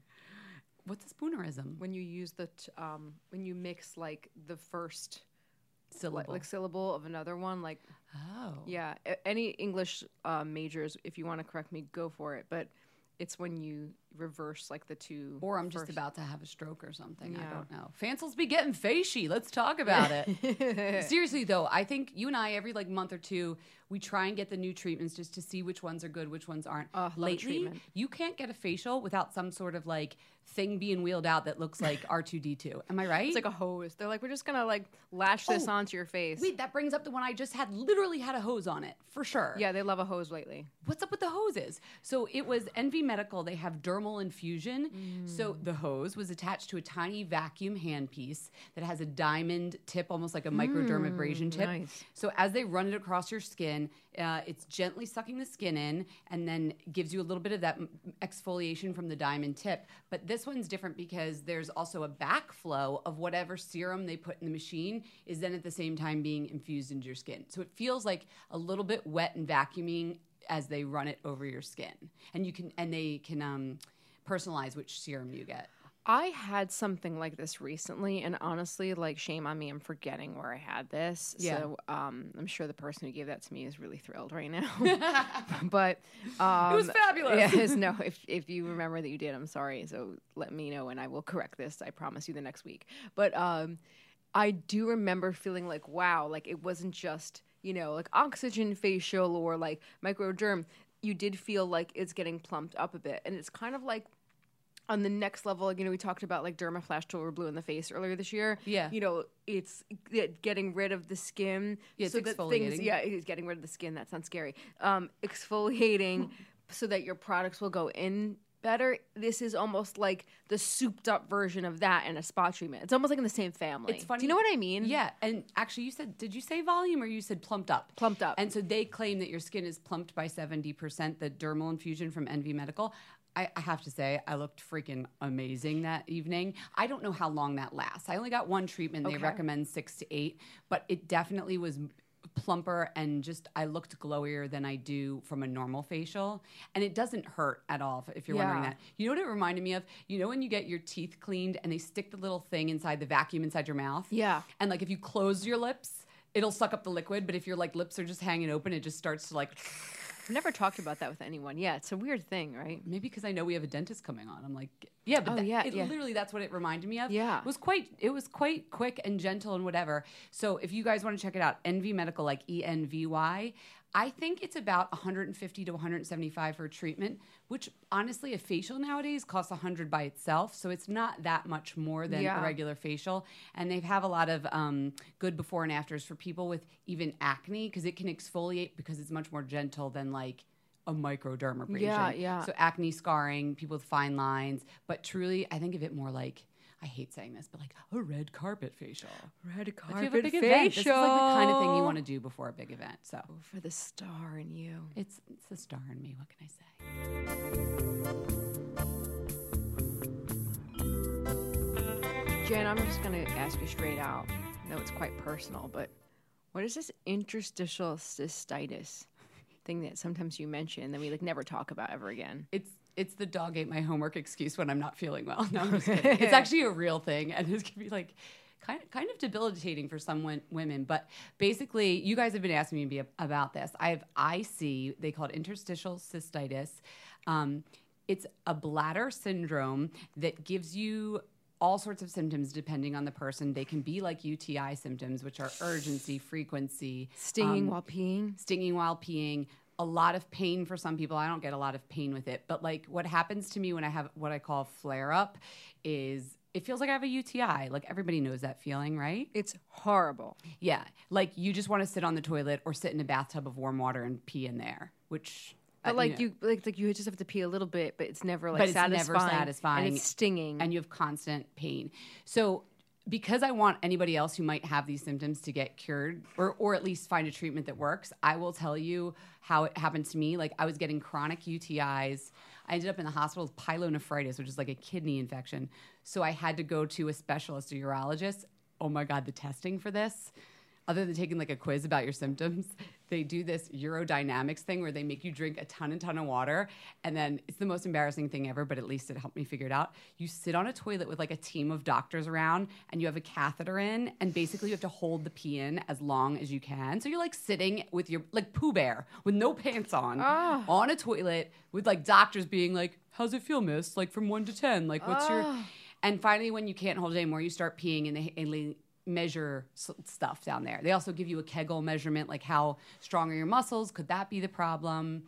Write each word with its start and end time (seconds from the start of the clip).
What's 0.88 1.06
a 1.12 1.14
spoonerism? 1.14 1.78
When 1.78 1.94
you 1.94 2.02
use 2.02 2.32
the, 2.32 2.48
t- 2.48 2.72
um, 2.78 3.14
when 3.30 3.46
you 3.46 3.54
mix 3.54 3.98
like 3.98 4.30
the 4.48 4.58
first 4.58 5.22
Syllable. 5.92 6.34
like 6.34 6.44
syllable 6.44 6.96
of 6.96 7.06
another 7.06 7.38
one, 7.38 7.62
like 7.62 7.80
oh. 8.16 8.56
yeah. 8.66 8.96
a- 9.06 9.28
Any 9.28 9.50
English 9.52 10.04
uh, 10.26 10.44
majors, 10.44 10.98
if 11.04 11.20
you 11.20 11.28
want 11.28 11.40
to 11.40 11.44
correct 11.44 11.72
me, 11.72 11.86
go 11.92 12.10
for 12.10 12.36
it. 12.36 12.48
But 12.50 12.68
it's 13.20 13.38
when 13.38 13.58
you 13.58 13.92
reverse 14.18 14.70
like 14.70 14.88
the 14.88 14.96
two. 14.96 15.38
Or 15.42 15.58
I'm 15.58 15.70
just 15.70 15.86
first- 15.86 15.92
about 15.98 16.16
to 16.16 16.22
have 16.22 16.42
a 16.42 16.46
stroke 16.46 16.84
or 16.84 16.94
something. 16.94 17.38
I 17.38 17.54
don't 17.54 17.70
know. 17.72 17.92
Fancels 18.02 18.36
be 18.36 18.46
getting 18.46 18.74
fashy. 18.74 19.30
Let's 19.30 19.50
talk 19.52 19.80
about 19.80 20.12
it. 20.12 21.04
Seriously 21.10 21.44
though, 21.44 21.68
I 21.72 21.84
think 21.84 22.12
you 22.16 22.28
and 22.28 22.36
I 22.36 22.54
every 22.54 22.74
like 22.74 22.90
month 22.90 23.14
or 23.14 23.18
two 23.18 23.58
we 23.90 24.00
try 24.00 24.28
and 24.28 24.38
get 24.38 24.50
the 24.50 24.56
new 24.56 24.74
treatments 24.74 25.16
just 25.18 25.34
to 25.34 25.42
see 25.42 25.64
which 25.64 25.84
ones 25.84 26.06
are 26.06 26.08
good, 26.10 26.30
which 26.32 26.48
ones 26.48 26.66
aren't. 26.66 26.88
A 26.94 27.12
Lately, 27.18 27.38
treatment. 27.38 27.82
you 27.94 28.08
can't 28.08 28.38
get 28.38 28.50
a 28.50 28.54
facial 28.54 29.02
without 29.02 29.34
some 29.34 29.52
sort 29.52 29.76
of 29.76 29.86
like 29.86 30.16
thing 30.48 30.78
being 30.78 31.04
wheeled 31.04 31.26
out 31.26 31.44
that 31.44 31.60
looks 31.60 31.82
like 31.82 32.02
R2D2. 32.08 32.82
Am 32.90 33.00
I 33.02 33.06
right? 33.06 33.26
It's 33.28 33.36
like 33.36 33.44
a 33.44 33.52
hose. 33.52 33.96
They're 33.96 34.08
like, 34.08 34.22
we're 34.22 34.30
just 34.30 34.46
gonna 34.46 34.64
like 34.64 34.86
lash 35.12 35.46
this 35.46 35.68
Oh, 35.68 35.72
onto 35.74 35.98
your 35.98 36.06
face. 36.06 36.40
Wait, 36.40 36.58
that 36.58 36.72
brings 36.72 36.94
up 36.94 37.04
the 37.04 37.12
one 37.12 37.22
I 37.24 37.34
just 37.34 37.52
had. 37.54 37.70
Literally 37.74 38.20
had 38.20 38.34
a 38.34 38.40
hose 38.40 38.66
on 38.66 38.86
it 38.86 38.96
for 39.10 39.26
sure. 39.26 39.56
yeah, 39.60 39.74
they 39.74 39.82
love 39.84 40.00
a 40.00 40.06
hose 40.06 40.32
lately. 40.32 40.66
What's 40.86 41.04
up 41.04 41.12
with 41.12 41.20
the 41.20 41.30
hoses? 41.30 41.82
So 42.02 42.30
it 42.32 42.46
was 42.48 42.70
Envy 42.78 43.02
Medical. 43.02 43.44
They 43.44 43.56
have 43.56 43.82
dermal 43.82 44.01
infusion. 44.20 44.92
So 45.26 45.58
the 45.64 45.74
hose 45.74 46.16
was 46.16 46.30
attached 46.30 46.70
to 46.72 46.78
a 46.78 46.82
tiny 46.82 47.24
vacuum 47.24 47.78
handpiece 47.78 48.50
that 48.76 48.84
has 48.84 49.02
a 49.02 49.06
diamond 49.06 49.78
tip, 49.86 50.08
almost 50.10 50.34
like 50.34 50.46
a 50.46 50.52
microdermabrasion 50.52 51.52
tip. 51.52 51.68
nice. 51.68 52.04
So 52.14 52.32
as 52.38 52.52
they 52.52 52.64
run 52.64 52.88
it 52.88 52.94
across 52.94 53.32
your 53.32 53.42
skin, 53.42 53.90
uh, 54.18 54.42
it's 54.46 54.66
gently 54.66 55.06
sucking 55.06 55.38
the 55.38 55.46
skin 55.46 55.78
in 55.78 56.06
and 56.32 56.48
then 56.48 56.74
gives 56.92 57.14
you 57.14 57.22
a 57.22 57.24
little 57.24 57.42
bit 57.42 57.54
of 57.54 57.62
that 57.62 57.80
exfoliation 58.22 58.94
from 58.94 59.08
the 59.08 59.16
diamond 59.16 59.56
tip. 59.56 59.86
But 60.10 60.28
this 60.28 60.46
one's 60.46 60.68
different 60.68 60.98
because 60.98 61.44
there's 61.44 61.70
also 61.70 62.04
a 62.04 62.10
backflow 62.10 63.02
of 63.06 63.20
whatever 63.20 63.56
serum 63.56 64.06
they 64.06 64.18
put 64.18 64.38
in 64.42 64.48
the 64.48 64.52
machine 64.52 65.04
is 65.26 65.40
then 65.40 65.54
at 65.54 65.64
the 65.64 65.72
same 65.72 65.96
time 65.96 66.22
being 66.22 66.50
infused 66.50 66.92
into 66.92 67.06
your 67.06 67.16
skin. 67.16 67.46
So 67.48 67.62
it 67.62 67.70
feels 67.76 68.06
like 68.06 68.28
a 68.52 68.58
little 68.58 68.84
bit 68.84 69.06
wet 69.08 69.36
and 69.36 69.48
vacuuming 69.48 70.18
as 70.50 70.68
they 70.68 70.84
run 70.84 71.08
it 71.08 71.20
over 71.26 71.46
your 71.46 71.62
skin. 71.62 71.94
And 72.34 72.46
you 72.46 72.54
can 72.54 72.72
and 72.78 72.94
they 72.94 73.20
can 73.24 73.42
um, 73.42 73.80
personalize 74.28 74.76
which 74.76 75.00
serum 75.00 75.34
you 75.34 75.46
get. 75.46 75.70
I 76.04 76.28
had 76.28 76.72
something 76.72 77.20
like 77.20 77.38
this 77.38 77.62
recently, 77.62 78.24
and 78.24 78.36
honestly, 78.42 78.96
like 78.96 79.20
shame 79.20 79.46
on 79.46 79.60
me, 79.60 79.70
I'm 79.70 79.80
forgetting 79.80 80.36
where 80.36 80.52
I 80.52 80.58
had 80.58 80.90
this. 80.90 81.36
Yeah. 81.38 81.60
So 81.60 81.78
um, 81.88 82.32
I'm 82.40 82.48
sure 82.48 82.66
the 82.66 82.74
person 82.74 83.06
who 83.06 83.14
gave 83.14 83.28
that 83.28 83.44
to 83.44 83.54
me 83.54 83.66
is 83.66 83.80
really 83.80 83.98
thrilled 83.98 84.32
right 84.32 84.50
now. 84.50 84.68
but 85.64 86.00
um, 86.40 86.74
It 86.74 86.76
was 86.76 86.90
fabulous. 86.90 87.54
Yes, 87.54 87.72
no, 87.72 87.96
if 88.04 88.18
if 88.28 88.50
you 88.50 88.66
remember 88.66 89.00
that 89.00 89.10
you 89.10 89.20
did, 89.20 89.36
I'm 89.36 89.46
sorry. 89.46 89.86
So 89.86 90.16
let 90.36 90.52
me 90.52 90.72
know, 90.72 90.90
and 90.90 91.00
I 91.00 91.06
will 91.06 91.22
correct 91.22 91.58
this. 91.60 91.84
I 91.86 91.92
promise 91.92 92.28
you 92.28 92.34
the 92.34 92.42
next 92.42 92.66
week. 92.66 92.88
But 93.14 93.38
um, 93.38 93.78
I 94.34 94.52
do 94.52 94.88
remember 94.88 95.34
feeling 95.34 95.68
like, 95.68 95.88
wow, 95.88 96.28
like 96.28 96.48
it 96.48 96.64
wasn't 96.64 96.96
just 96.96 97.44
you 97.62 97.74
know 97.74 97.94
like 97.94 98.10
oxygen 98.14 98.76
facial 98.76 99.36
or 99.36 99.58
like 99.58 99.82
microderm. 100.04 100.66
You 101.02 101.14
did 101.16 101.40
feel 101.40 101.66
like 101.66 101.92
it's 101.96 102.14
getting 102.14 102.40
plumped 102.40 102.76
up 102.76 102.94
a 102.94 103.00
bit, 103.00 103.22
and 103.26 103.36
it's 103.36 103.50
kind 103.50 103.76
of 103.76 103.84
like 103.84 104.06
on 104.92 105.04
the 105.04 105.10
next 105.10 105.46
level, 105.46 105.68
like, 105.68 105.80
you 105.80 105.86
know, 105.86 105.92
we 105.92 105.98
talked 105.98 106.22
about 106.22 106.44
like 106.44 106.58
Dermaflash 106.58 107.08
Total 107.08 107.32
Blue 107.32 107.48
in 107.48 107.56
the 107.56 107.62
face 107.62 107.92
earlier 107.94 108.16
this 108.16 108.34
year. 108.34 108.60
Yeah. 108.66 108.90
You 108.92 109.00
know, 109.00 109.24
it's 109.48 109.86
it 110.12 110.42
getting 110.42 110.74
rid 110.74 110.92
of 110.92 111.08
the 111.08 111.16
skin. 111.16 111.78
Yeah, 111.98 112.06
it's 112.06 112.14
so 112.14 112.20
that 112.20 112.36
things, 112.36 112.74
exfoliating. 112.74 112.84
yeah, 112.84 112.98
it's 112.98 113.26
getting 113.26 113.46
rid 113.46 113.58
of 113.58 113.62
the 113.62 113.70
skin. 113.70 113.94
That 113.96 114.10
sounds 114.10 114.26
scary. 114.26 114.54
Um, 114.82 115.10
exfoliating 115.24 116.30
so 116.70 116.88
that 116.88 117.04
your 117.04 117.16
products 117.16 117.62
will 117.62 117.70
go 117.70 117.90
in 117.92 118.36
better. 118.62 118.98
This 119.16 119.42
is 119.42 119.56
almost 119.56 119.98
like 119.98 120.26
the 120.48 120.58
souped 120.58 121.08
up 121.08 121.30
version 121.30 121.66
of 121.66 121.80
that 121.82 122.04
and 122.08 122.18
a 122.18 122.24
spa 122.24 122.52
treatment. 122.52 122.84
It's 122.84 122.94
almost 122.94 123.10
like 123.10 123.18
in 123.18 123.24
the 123.24 123.30
same 123.30 123.52
family. 123.52 123.94
It's 123.94 124.04
funny. 124.04 124.20
Do 124.20 124.26
you 124.26 124.30
know 124.30 124.36
what 124.36 124.52
I 124.52 124.56
mean? 124.58 124.86
Yeah, 124.86 125.12
and 125.22 125.44
actually, 125.56 125.84
you 125.84 125.92
said, 125.92 126.18
did 126.18 126.34
you 126.34 126.42
say 126.42 126.62
volume 126.62 127.02
or 127.02 127.06
you 127.06 127.22
said 127.22 127.42
plumped 127.42 127.72
up? 127.72 127.92
Plumped 127.96 128.22
up. 128.22 128.36
And 128.38 128.52
so 128.52 128.62
they 128.62 128.86
claim 128.86 129.20
that 129.20 129.30
your 129.30 129.40
skin 129.40 129.66
is 129.66 129.80
plumped 129.80 130.16
by 130.16 130.28
seventy 130.28 130.74
percent. 130.74 131.20
The 131.20 131.30
dermal 131.30 131.70
infusion 131.70 132.12
from 132.12 132.28
Envy 132.28 132.54
Medical. 132.54 132.94
I, 133.34 133.50
I 133.56 133.62
have 133.62 133.82
to 133.84 133.92
say, 133.92 134.20
I 134.28 134.36
looked 134.36 134.62
freaking 134.70 135.06
amazing 135.22 135.84
that 135.84 136.04
evening. 136.08 136.56
I 136.76 136.86
don't 136.86 137.02
know 137.02 137.14
how 137.14 137.30
long 137.30 137.56
that 137.56 137.74
lasts. 137.74 138.10
I 138.10 138.18
only 138.18 138.30
got 138.30 138.50
one 138.50 138.68
treatment. 138.68 139.06
They 139.06 139.16
Okay. 139.16 139.24
recommend 139.24 139.70
six 139.70 139.96
to 140.00 140.14
eight, 140.14 140.42
but 140.68 140.84
it 140.90 141.08
definitely 141.08 141.58
was 141.58 141.80
plumper 142.36 142.90
and 142.96 143.24
just 143.24 143.48
I 143.56 143.66
looked 143.66 144.00
glowier 144.00 144.50
than 144.50 144.66
I 144.66 144.76
do 144.76 145.22
from 145.26 145.44
a 145.44 145.48
normal 145.48 145.84
facial 145.84 146.44
and 146.76 146.84
it 146.84 146.96
doesn't 146.96 147.26
hurt 147.26 147.64
at 147.70 147.82
all 147.82 148.06
if- 148.16 148.28
you're 148.28 148.38
wondering 148.38 148.64
that. 148.64 148.78
You 148.98 149.08
know 149.08 149.14
what 149.16 149.22
it 149.22 149.28
reminded 149.30 149.64
me 149.64 149.74
of? 149.74 149.84
You 150.08 150.20
know 150.20 150.28
when 150.28 150.42
you 150.42 150.50
get 150.50 150.68
your 150.68 150.80
teeth 150.80 151.18
cleaned 151.20 151.58
and 151.64 151.72
they 151.72 151.78
stick 151.78 152.12
the 152.12 152.18
little 152.18 152.40
thing 152.50 152.70
inside 152.70 153.00
the 153.00 153.06
vacuum 153.06 153.44
inside 153.44 153.68
your 153.68 153.76
mouth? 153.76 154.08
Yeah. 154.10 154.42
And 154.60 154.70
like 154.70 154.82
if 154.82 154.90
you 154.90 154.98
close 154.98 155.46
your 155.46 155.58
lips, 155.58 156.06
it'll 156.34 156.52
suck 156.52 156.74
up 156.74 156.84
the 156.84 156.90
liquid, 156.90 157.26
but 157.26 157.36
if 157.36 157.46
your 157.46 157.58
like 157.58 157.76
lips 157.76 158.00
are 158.00 158.06
just 158.06 158.22
hanging 158.22 158.50
open, 158.50 158.72
it 158.74 158.82
just 158.82 158.98
starts 158.98 159.30
to 159.30 159.36
like 159.36 159.50
I've 160.24 160.30
never 160.30 160.52
talked 160.52 160.80
about 160.80 161.00
that 161.00 161.10
with 161.10 161.22
anyone. 161.22 161.58
Yeah, 161.58 161.76
it's 161.76 161.92
a 161.92 161.98
weird 161.98 162.24
thing, 162.28 162.54
right? 162.56 162.82
maybe 162.86 163.10
because 163.10 163.26
I 163.26 163.32
know 163.32 163.44
we 163.44 163.54
have 163.56 163.64
a 163.64 163.68
dentist 163.68 164.04
coming 164.04 164.28
on. 164.28 164.44
I'm 164.46 164.54
like, 164.54 164.70
yeah, 165.06 165.20
but 165.20 165.34
Oh, 165.34 165.36
that- 165.38 165.46
yeah, 165.46 165.64
it, 165.64 165.74
yeah. 165.74 165.86
literally 165.86 166.14
that's 166.14 166.32
what 166.34 166.42
it 166.42 166.52
reminded 166.54 166.90
me 166.90 167.00
of. 167.00 167.12
Yeah. 167.12 167.40
it 167.40 167.46
was 167.46 167.58
quite, 167.58 167.90
it 168.00 168.12
was 168.12 168.28
quite 168.28 168.70
quick 168.72 169.02
and 169.04 169.20
gentle 169.20 169.56
and 169.56 169.66
whatever. 169.66 170.06
So 170.30 170.58
if 170.58 170.72
you 170.72 170.84
guys 170.84 171.04
want 171.04 171.18
to 171.18 171.22
check 171.22 171.36
it 171.36 171.42
out, 171.42 171.58
Envy 171.66 171.92
Medical, 171.94 172.24
like 172.24 172.42
E 172.48 172.64
N 172.64 172.86
V 172.86 173.06
Y. 173.08 173.54
I 173.94 174.10
think 174.10 174.42
it's 174.42 174.56
about 174.56 174.92
150 174.92 175.66
to 175.66 175.72
175 175.74 176.56
for 176.56 176.66
a 176.66 176.70
treatment, 176.70 177.20
which 177.50 177.70
honestly, 177.92 178.34
a 178.34 178.38
facial 178.38 178.80
nowadays 178.80 179.26
costs 179.26 179.52
100 179.52 179.92
by 179.92 180.04
itself, 180.04 180.56
so 180.56 180.70
it's 180.70 180.88
not 180.88 181.24
that 181.24 181.46
much 181.46 181.76
more 181.76 182.08
than 182.08 182.24
Yeah. 182.24 182.40
a 182.40 182.42
regular 182.42 182.76
facial. 182.76 183.26
And 183.56 183.70
they 183.70 183.82
have 183.82 184.04
a 184.04 184.08
lot 184.08 184.30
of 184.30 184.48
um, 184.52 184.94
good 185.20 185.36
before 185.36 185.64
and 185.64 185.72
afters 185.72 186.06
for 186.06 186.16
people 186.16 186.48
with 186.48 186.66
even 186.86 187.14
acne 187.20 187.68
because 187.68 187.86
it 187.86 187.96
can 187.98 188.08
exfoliate 188.08 188.78
because 188.78 189.00
it's 189.00 189.12
much 189.12 189.32
more 189.32 189.44
gentle 189.44 189.90
than 189.90 190.12
like 190.12 190.46
a 190.88 190.94
microdermabrasion. 190.94 191.82
Yeah, 191.82 192.12
yeah. 192.12 192.46
So 192.46 192.54
acne 192.58 192.92
scarring, 192.92 193.56
people 193.56 193.76
with 193.76 193.84
fine 193.84 194.16
lines, 194.16 194.64
but 194.88 195.04
truly, 195.04 195.48
I 195.52 195.60
think 195.60 195.76
of 195.76 195.84
it 195.84 195.94
more 195.94 196.12
like 196.12 196.46
I 196.84 196.88
hate 196.88 197.14
saying 197.14 197.36
this, 197.36 197.48
but 197.52 197.62
like 197.62 197.76
a 197.92 198.02
red 198.02 198.32
carpet 198.32 198.74
facial. 198.76 199.10
Red 199.56 199.68
If 199.68 199.68
you 199.68 199.74
carpet 199.74 200.04
have 200.04 200.16
a 200.16 200.22
big 200.22 200.34
event, 200.34 200.74
this 200.74 200.80
is 200.80 200.86
like 200.88 200.96
the 200.96 201.36
kind 201.36 201.52
of 201.52 201.62
thing 201.62 201.76
you 201.76 201.84
want 201.84 201.98
to 201.98 202.04
do 202.04 202.20
before 202.20 202.50
a 202.50 202.54
big 202.54 202.72
event. 202.72 202.98
So 203.04 203.22
for 203.42 203.60
the 203.60 203.70
star 203.70 204.40
in 204.40 204.56
you. 204.56 204.78
it's 204.96 205.22
it's 205.30 205.46
the 205.46 205.58
star 205.58 205.82
in 205.92 206.02
me. 206.02 206.16
What 206.18 206.28
can 206.30 206.38
I 206.44 206.48
say? 206.48 206.62
Jen, 212.48 212.66
I'm 212.68 212.78
just 212.78 213.02
going 213.04 213.26
to 213.26 213.32
ask 213.34 213.62
you 213.62 213.68
straight 213.68 214.00
out. 214.00 214.26
I 214.30 214.70
know 214.70 214.78
it's 214.78 214.92
quite 214.92 215.18
personal, 215.20 215.70
but 215.72 215.90
what 216.52 216.64
is 216.64 216.74
this 216.74 216.92
interstitial 217.06 217.96
cystitis 217.96 219.06
thing 219.64 219.82
that 219.84 219.98
sometimes 219.98 220.40
you 220.40 220.48
mention 220.48 220.84
and 220.84 220.94
then 220.94 221.00
we 221.00 221.10
like 221.10 221.22
never 221.22 221.44
talk 221.44 221.72
about 221.72 221.92
ever 221.92 222.10
again? 222.10 222.48
It's 222.52 222.72
it's 222.96 223.14
the 223.14 223.26
dog 223.26 223.58
ate 223.58 223.70
my 223.70 223.82
homework 223.82 224.16
excuse 224.16 224.58
when 224.58 224.70
I'm 224.70 224.80
not 224.80 224.98
feeling 224.98 225.26
well. 225.26 225.48
No, 225.52 225.62
I'm 225.62 225.72
just 225.72 225.86
kidding. 225.88 226.18
It's 226.20 226.34
actually 226.34 226.62
a 226.64 226.70
real 226.70 227.00
thing, 227.00 227.32
and 227.34 227.52
it 227.52 227.64
can 227.64 227.82
be 227.82 227.90
like 227.90 228.14
kind 228.62 228.82
of, 228.82 228.92
kind 228.92 229.10
of 229.10 229.18
debilitating 229.18 229.90
for 229.90 229.98
some 230.00 230.42
women. 230.52 230.84
But 230.84 231.08
basically, 231.38 232.00
you 232.02 232.16
guys 232.16 232.34
have 232.34 232.42
been 232.42 232.52
asking 232.52 232.78
me 232.80 232.86
be 232.86 233.02
about 233.20 233.54
this. 233.54 233.72
I 233.80 233.90
have 233.90 234.04
IC. 234.34 235.00
They 235.00 235.12
call 235.12 235.26
it 235.26 235.32
interstitial 235.32 235.96
cystitis. 235.98 236.70
Um, 237.28 237.64
it's 238.08 238.26
a 238.46 238.54
bladder 238.54 239.10
syndrome 239.10 239.92
that 240.18 240.44
gives 240.44 240.76
you 240.76 241.22
all 241.62 241.78
sorts 241.78 242.02
of 242.02 242.10
symptoms 242.10 242.52
depending 242.52 242.96
on 242.96 243.06
the 243.06 243.12
person. 243.12 243.54
They 243.54 243.64
can 243.66 243.82
be 243.82 244.02
like 244.02 244.26
UTI 244.26 244.76
symptoms, 244.76 245.24
which 245.24 245.40
are 245.40 245.52
urgency, 245.62 246.18
frequency, 246.18 247.10
Stinging 247.16 247.64
um, 247.66 247.70
while 247.70 247.84
peeing? 247.84 248.40
stinging 248.40 248.76
while 248.76 248.96
peeing 248.98 249.46
a 249.82 249.86
lot 250.00 250.14
of 250.16 250.30
pain 250.32 250.66
for 250.66 250.78
some 250.78 250.96
people 250.98 251.18
i 251.18 251.28
don't 251.28 251.42
get 251.42 251.54
a 251.54 251.58
lot 251.58 251.74
of 251.76 251.82
pain 251.90 252.14
with 252.14 252.28
it 252.28 252.44
but 252.48 252.62
like 252.64 252.86
what 252.88 253.06
happens 253.06 253.50
to 253.50 253.60
me 253.60 253.74
when 253.74 253.84
i 253.84 253.90
have 253.90 254.10
what 254.14 254.32
i 254.32 254.40
call 254.40 254.64
flare 254.82 255.12
up 255.12 255.38
is 255.84 256.38
it 256.54 256.66
feels 256.66 256.80
like 256.80 256.90
i 256.90 256.94
have 256.94 257.04
a 257.04 257.08
uti 257.08 257.40
like 257.70 257.86
everybody 257.90 258.20
knows 258.22 258.42
that 258.42 258.62
feeling 258.62 258.98
right 258.98 259.28
It's 259.34 259.56
horrible. 259.70 260.38
yeah 260.60 260.84
like 261.10 261.32
you 261.36 261.54
just 261.54 261.70
want 261.70 261.82
to 261.82 261.88
sit 261.88 262.04
on 262.04 262.16
the 262.16 262.22
toilet 262.22 262.62
or 262.66 262.74
sit 262.74 262.92
in 262.94 263.00
a 263.00 263.04
bathtub 263.06 263.48
of 263.48 263.58
warm 263.58 263.78
water 263.78 264.04
and 264.04 264.24
pee 264.26 264.46
in 264.46 264.58
there 264.58 264.92
which 265.10 265.56
But 265.84 265.92
uh, 265.92 265.96
like 265.96 266.12
know, 266.14 266.18
you 266.26 266.34
like 266.42 266.66
like 266.66 266.78
you 266.78 266.94
just 266.94 267.06
have 267.06 267.18
to 267.18 267.26
pee 267.26 267.42
a 267.42 267.50
little 267.50 267.68
bit, 267.68 267.96
but 267.98 268.08
it's 268.08 268.24
never 268.24 268.52
like 268.52 268.60
but 268.60 268.68
it's 268.70 268.74
satisfying. 268.74 269.08
never 269.26 269.30
satisfying 269.30 269.88
And 269.88 269.96
it's 269.96 270.06
stinging. 270.06 270.62
and 270.62 270.72
you 270.74 270.80
have 270.80 270.90
constant 270.90 271.48
pain 271.56 271.90
so 272.26 272.64
because 273.12 273.44
i 273.44 273.52
want 273.52 273.78
anybody 273.84 274.18
else 274.18 274.36
who 274.36 274.42
might 274.42 274.66
have 274.66 274.88
these 274.88 275.04
symptoms 275.04 275.42
to 275.42 275.52
get 275.52 275.78
cured 275.78 276.24
or, 276.38 276.56
or 276.58 276.74
at 276.74 276.84
least 276.84 277.08
find 277.08 277.28
a 277.28 277.32
treatment 277.32 277.68
that 277.68 277.78
works 277.78 278.12
i 278.24 278.36
will 278.36 278.54
tell 278.54 278.76
you 278.76 279.14
how 279.42 279.64
it 279.66 279.76
happened 279.78 280.06
to 280.06 280.18
me. 280.18 280.38
Like 280.38 280.54
i 280.58 280.66
was 280.66 280.78
getting 280.78 281.00
chronic 281.00 281.42
utis 281.42 282.32
i 282.68 282.74
ended 282.74 282.90
up 282.90 282.98
in 282.98 283.06
the 283.06 283.12
hospital 283.12 283.44
with 283.44 283.56
pyelonephritis 283.58 284.40
which 284.40 284.48
is 284.48 284.58
like 284.58 284.70
a 284.70 284.76
kidney 284.76 285.20
infection. 285.20 285.70
So 286.04 286.24
i 286.24 286.32
had 286.32 286.58
to 286.58 286.64
go 286.64 286.86
to 286.86 287.10
a 287.10 287.14
specialist 287.14 287.72
a 287.72 287.76
urologist. 287.76 288.46
Oh 288.80 288.90
my 288.90 289.04
god 289.04 289.26
the 289.26 289.32
testing 289.32 289.78
for 289.78 289.92
this 289.92 290.32
other 290.88 291.06
than 291.06 291.14
taking 291.14 291.38
like 291.38 291.52
a 291.52 291.56
quiz 291.56 291.86
about 291.86 292.04
your 292.06 292.14
symptoms 292.14 292.66
they 293.12 293.22
do 293.22 293.44
this 293.44 293.70
urodynamics 293.70 294.62
thing 294.62 294.82
where 294.82 294.92
they 294.92 295.04
make 295.04 295.24
you 295.24 295.32
drink 295.32 295.62
a 295.62 295.66
ton 295.66 295.92
and 295.92 296.02
ton 296.02 296.18
of 296.18 296.26
water. 296.26 296.68
And 297.04 297.16
then 297.16 297.40
it's 297.48 297.60
the 297.60 297.66
most 297.68 297.86
embarrassing 297.86 298.30
thing 298.30 298.50
ever, 298.50 298.66
but 298.66 298.80
at 298.80 298.88
least 298.88 299.12
it 299.12 299.18
helped 299.18 299.36
me 299.36 299.44
figure 299.44 299.68
it 299.68 299.72
out. 299.72 299.94
You 300.18 300.28
sit 300.28 300.56
on 300.56 300.66
a 300.66 300.74
toilet 300.74 301.08
with 301.08 301.20
like 301.20 301.30
a 301.30 301.36
team 301.36 301.70
of 301.70 301.84
doctors 301.84 302.26
around 302.26 302.70
and 302.92 303.00
you 303.00 303.08
have 303.08 303.18
a 303.18 303.22
catheter 303.22 303.78
in, 303.78 304.14
and 304.20 304.34
basically 304.34 304.70
you 304.70 304.74
have 304.74 304.82
to 304.82 304.88
hold 304.88 305.24
the 305.24 305.30
pee 305.30 305.60
in 305.60 305.84
as 305.88 306.02
long 306.02 306.40
as 306.40 306.52
you 306.52 306.60
can. 306.60 307.00
So 307.02 307.10
you're 307.10 307.20
like 307.20 307.36
sitting 307.36 307.84
with 307.92 308.10
your, 308.10 308.24
like 308.32 308.54
Pooh 308.54 308.74
Bear 308.74 309.06
with 309.26 309.36
no 309.36 309.54
pants 309.54 309.94
on, 309.94 310.20
ah. 310.22 310.64
on 310.68 310.90
a 310.90 310.96
toilet 310.96 311.52
with 311.72 311.86
like 311.86 312.04
doctors 312.04 312.48
being 312.48 312.74
like, 312.74 312.98
How's 313.12 313.34
it 313.34 313.42
feel, 313.42 313.60
miss? 313.60 313.98
Like 313.98 314.10
from 314.10 314.30
one 314.30 314.46
to 314.46 314.56
10. 314.56 314.88
Like, 314.88 315.06
what's 315.06 315.28
your. 315.30 315.44
Ah. 315.44 315.68
And 316.02 316.20
finally, 316.20 316.50
when 316.50 316.68
you 316.68 316.74
can't 316.74 316.98
hold 316.98 317.14
it 317.14 317.18
anymore, 317.18 317.42
you 317.42 317.50
start 317.50 317.78
peeing 317.78 318.08
and 318.08 318.18
they, 318.18 318.34
and 318.38 318.54
they 318.54 318.78
measure 319.06 319.66
stuff 319.74 320.44
down 320.44 320.64
there. 320.64 320.80
They 320.84 320.92
also 320.92 321.12
give 321.12 321.28
you 321.28 321.40
a 321.40 321.44
Kegel 321.44 321.82
measurement, 321.82 322.30
like 322.30 322.44
how 322.44 322.78
strong 323.00 323.32
are 323.32 323.36
your 323.36 323.46
muscles? 323.46 323.92
Could 323.92 324.08
that 324.10 324.30
be 324.30 324.40
the 324.40 324.50
problem? 324.50 325.24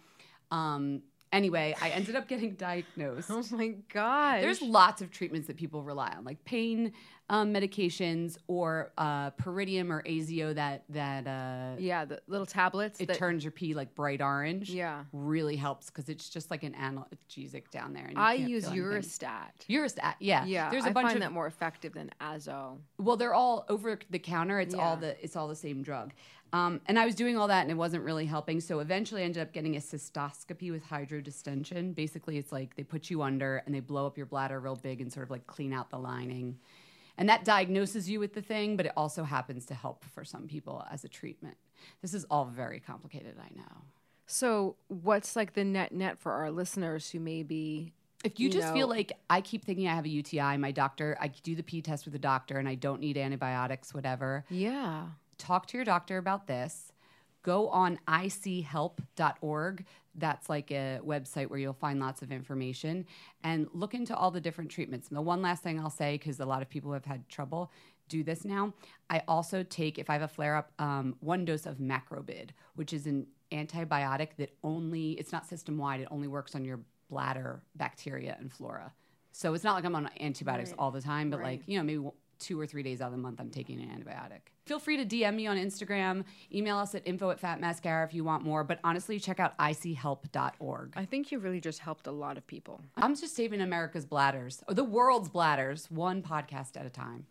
Um, 0.51 1.01
anyway, 1.33 1.75
I 1.81 1.89
ended 1.89 2.15
up 2.15 2.27
getting 2.27 2.53
diagnosed. 2.53 3.29
Oh 3.29 3.43
my 3.51 3.75
god. 3.91 4.41
There's 4.41 4.61
lots 4.61 5.01
of 5.01 5.11
treatments 5.11 5.47
that 5.47 5.57
people 5.57 5.83
rely 5.83 6.13
on, 6.15 6.23
like 6.23 6.43
pain 6.45 6.93
um, 7.29 7.53
medications 7.53 8.37
or 8.47 8.91
uh, 8.97 9.31
Pyridium 9.31 9.89
or 9.89 10.03
Azo 10.07 10.53
that 10.53 10.83
that 10.89 11.25
uh, 11.27 11.75
yeah, 11.79 12.05
the 12.05 12.21
little 12.27 12.45
tablets. 12.45 12.99
it 12.99 13.07
that, 13.07 13.17
turns 13.17 13.43
your 13.43 13.51
pee 13.51 13.73
like 13.73 13.95
bright 13.95 14.21
orange. 14.21 14.69
Yeah. 14.69 15.03
really 15.11 15.55
helps 15.55 15.87
because 15.87 16.09
it's 16.09 16.29
just 16.29 16.51
like 16.51 16.63
an 16.63 16.73
analgesic 16.73 17.69
down 17.71 17.93
there. 17.93 18.11
I 18.15 18.33
use 18.35 18.65
feel 18.65 18.73
anything. 18.73 19.01
Uristat. 19.01 19.67
Uristat, 19.69 20.15
yeah, 20.19 20.45
Yeah, 20.45 20.69
There's 20.69 20.85
a 20.85 20.89
I 20.89 20.91
bunch 20.91 21.07
find 21.07 21.17
of 21.17 21.21
that 21.23 21.31
more 21.31 21.47
effective 21.47 21.93
than 21.93 22.11
Azo. 22.21 22.79
well, 22.97 23.17
they're 23.17 23.33
all 23.33 23.65
over 23.69 23.99
the 24.09 24.19
counter. 24.19 24.59
It's 24.59 24.75
all 24.75 24.97
the 24.97 25.21
it's 25.23 25.35
all 25.35 25.47
the 25.47 25.55
same 25.55 25.81
drug. 25.81 26.13
Um, 26.53 26.81
and 26.85 26.99
I 26.99 27.05
was 27.05 27.15
doing 27.15 27.35
all 27.35 27.47
that 27.47 27.63
and 27.63 27.71
it 27.71 27.77
wasn't 27.77 28.03
really 28.03 28.27
helping. 28.27 28.61
So 28.61 28.79
eventually 28.79 29.23
I 29.23 29.25
ended 29.25 29.41
up 29.41 29.53
getting 29.53 29.75
a 29.75 29.79
cystoscopy 29.79 30.71
with 30.71 30.85
hydrodistension. 30.87 31.95
Basically, 31.95 32.37
it's 32.37 32.51
like 32.51 32.75
they 32.75 32.83
put 32.83 33.09
you 33.09 33.23
under 33.23 33.63
and 33.65 33.73
they 33.73 33.79
blow 33.79 34.05
up 34.05 34.17
your 34.17 34.27
bladder 34.27 34.59
real 34.59 34.75
big 34.75 35.01
and 35.01 35.11
sort 35.11 35.25
of 35.25 35.31
like 35.31 35.47
clean 35.47 35.73
out 35.73 35.89
the 35.89 35.97
lining. 35.97 36.59
And 37.17 37.27
that 37.27 37.43
diagnoses 37.43 38.07
you 38.07 38.19
with 38.19 38.33
the 38.33 38.41
thing, 38.41 38.77
but 38.77 38.85
it 38.85 38.91
also 38.95 39.23
happens 39.23 39.65
to 39.67 39.73
help 39.73 40.05
for 40.13 40.23
some 40.23 40.47
people 40.47 40.85
as 40.91 41.03
a 41.03 41.07
treatment. 41.07 41.57
This 42.01 42.13
is 42.13 42.23
all 42.29 42.45
very 42.45 42.79
complicated, 42.79 43.35
I 43.39 43.55
know. 43.55 43.81
So, 44.25 44.77
what's 44.87 45.35
like 45.35 45.53
the 45.53 45.63
net 45.63 45.91
net 45.91 46.19
for 46.19 46.31
our 46.31 46.49
listeners 46.49 47.09
who 47.11 47.19
may 47.19 47.43
be 47.43 47.93
If 48.23 48.39
you, 48.39 48.47
you 48.47 48.53
just 48.53 48.73
feel 48.73 48.87
like 48.87 49.11
I 49.29 49.41
keep 49.41 49.65
thinking 49.65 49.87
I 49.87 49.93
have 49.95 50.05
a 50.05 50.09
UTI, 50.09 50.57
my 50.57 50.71
doctor, 50.71 51.17
I 51.19 51.27
do 51.27 51.55
the 51.55 51.63
P 51.63 51.81
test 51.81 52.05
with 52.05 52.13
the 52.13 52.19
doctor 52.19 52.57
and 52.57 52.67
I 52.67 52.75
don't 52.75 53.01
need 53.01 53.17
antibiotics, 53.17 53.93
whatever. 53.93 54.45
Yeah. 54.49 55.07
Talk 55.37 55.67
to 55.67 55.77
your 55.77 55.85
doctor 55.85 56.17
about 56.17 56.47
this. 56.47 56.91
Go 57.43 57.67
on 57.69 57.99
ichelp.org. 58.07 59.85
That's 60.15 60.49
like 60.49 60.71
a 60.71 60.99
website 61.05 61.49
where 61.49 61.59
you'll 61.59 61.73
find 61.73 61.99
lots 61.99 62.21
of 62.21 62.31
information 62.31 63.05
and 63.43 63.67
look 63.73 63.93
into 63.93 64.15
all 64.15 64.31
the 64.31 64.39
different 64.39 64.71
treatments. 64.71 65.09
And 65.09 65.17
the 65.17 65.21
one 65.21 65.41
last 65.41 65.63
thing 65.63 65.79
I'll 65.79 65.89
say, 65.89 66.17
because 66.17 66.39
a 66.39 66.45
lot 66.45 66.61
of 66.61 66.69
people 66.69 66.93
have 66.93 67.05
had 67.05 67.27
trouble, 67.27 67.71
do 68.07 68.23
this 68.23 68.45
now. 68.45 68.73
I 69.09 69.23
also 69.27 69.63
take, 69.63 69.97
if 69.97 70.09
I 70.09 70.13
have 70.13 70.21
a 70.21 70.27
flare 70.27 70.55
up, 70.55 70.71
um, 70.79 71.15
one 71.19 71.45
dose 71.45 71.65
of 71.65 71.77
Macrobid, 71.77 72.51
which 72.75 72.93
is 72.93 73.07
an 73.07 73.27
antibiotic 73.51 74.29
that 74.37 74.55
only, 74.63 75.11
it's 75.13 75.31
not 75.31 75.45
system 75.47 75.77
wide, 75.77 76.01
it 76.01 76.07
only 76.11 76.27
works 76.27 76.55
on 76.55 76.63
your 76.63 76.79
bladder 77.09 77.61
bacteria 77.75 78.37
and 78.39 78.51
flora. 78.51 78.93
So 79.31 79.53
it's 79.53 79.63
not 79.63 79.73
like 79.75 79.83
I'm 79.83 79.95
on 79.95 80.09
antibiotics 80.19 80.71
all 80.77 80.91
the 80.91 81.01
time, 81.01 81.29
but 81.31 81.39
like, 81.41 81.61
you 81.65 81.77
know, 81.77 81.83
maybe 81.83 82.07
two 82.39 82.59
or 82.59 82.65
three 82.65 82.83
days 82.83 83.01
out 83.01 83.07
of 83.07 83.11
the 83.13 83.17
month, 83.17 83.39
I'm 83.39 83.49
taking 83.49 83.81
an 83.81 83.89
antibiotic. 83.89 84.51
Feel 84.65 84.79
free 84.79 84.97
to 84.97 85.05
DM 85.05 85.35
me 85.35 85.47
on 85.47 85.57
Instagram, 85.57 86.23
email 86.53 86.77
us 86.77 86.95
at 86.95 87.05
info 87.05 87.29
at 87.31 87.39
Fat 87.39 87.59
Mascara 87.59 88.05
if 88.05 88.13
you 88.13 88.23
want 88.23 88.43
more, 88.43 88.63
but 88.63 88.79
honestly, 88.83 89.19
check 89.19 89.39
out 89.39 89.57
ichelp.org. 89.57 90.93
I 90.95 91.05
think 91.05 91.31
you 91.31 91.39
really 91.39 91.59
just 91.59 91.79
helped 91.79 92.07
a 92.07 92.11
lot 92.11 92.37
of 92.37 92.47
people. 92.47 92.81
I'm 92.95 93.15
just 93.15 93.35
saving 93.35 93.59
America's 93.61 94.05
bladders, 94.05 94.63
or 94.67 94.73
the 94.73 94.83
world's 94.85 95.29
bladders, 95.29 95.91
one 95.91 96.21
podcast 96.21 96.77
at 96.77 96.85
a 96.85 96.89
time. 96.89 97.25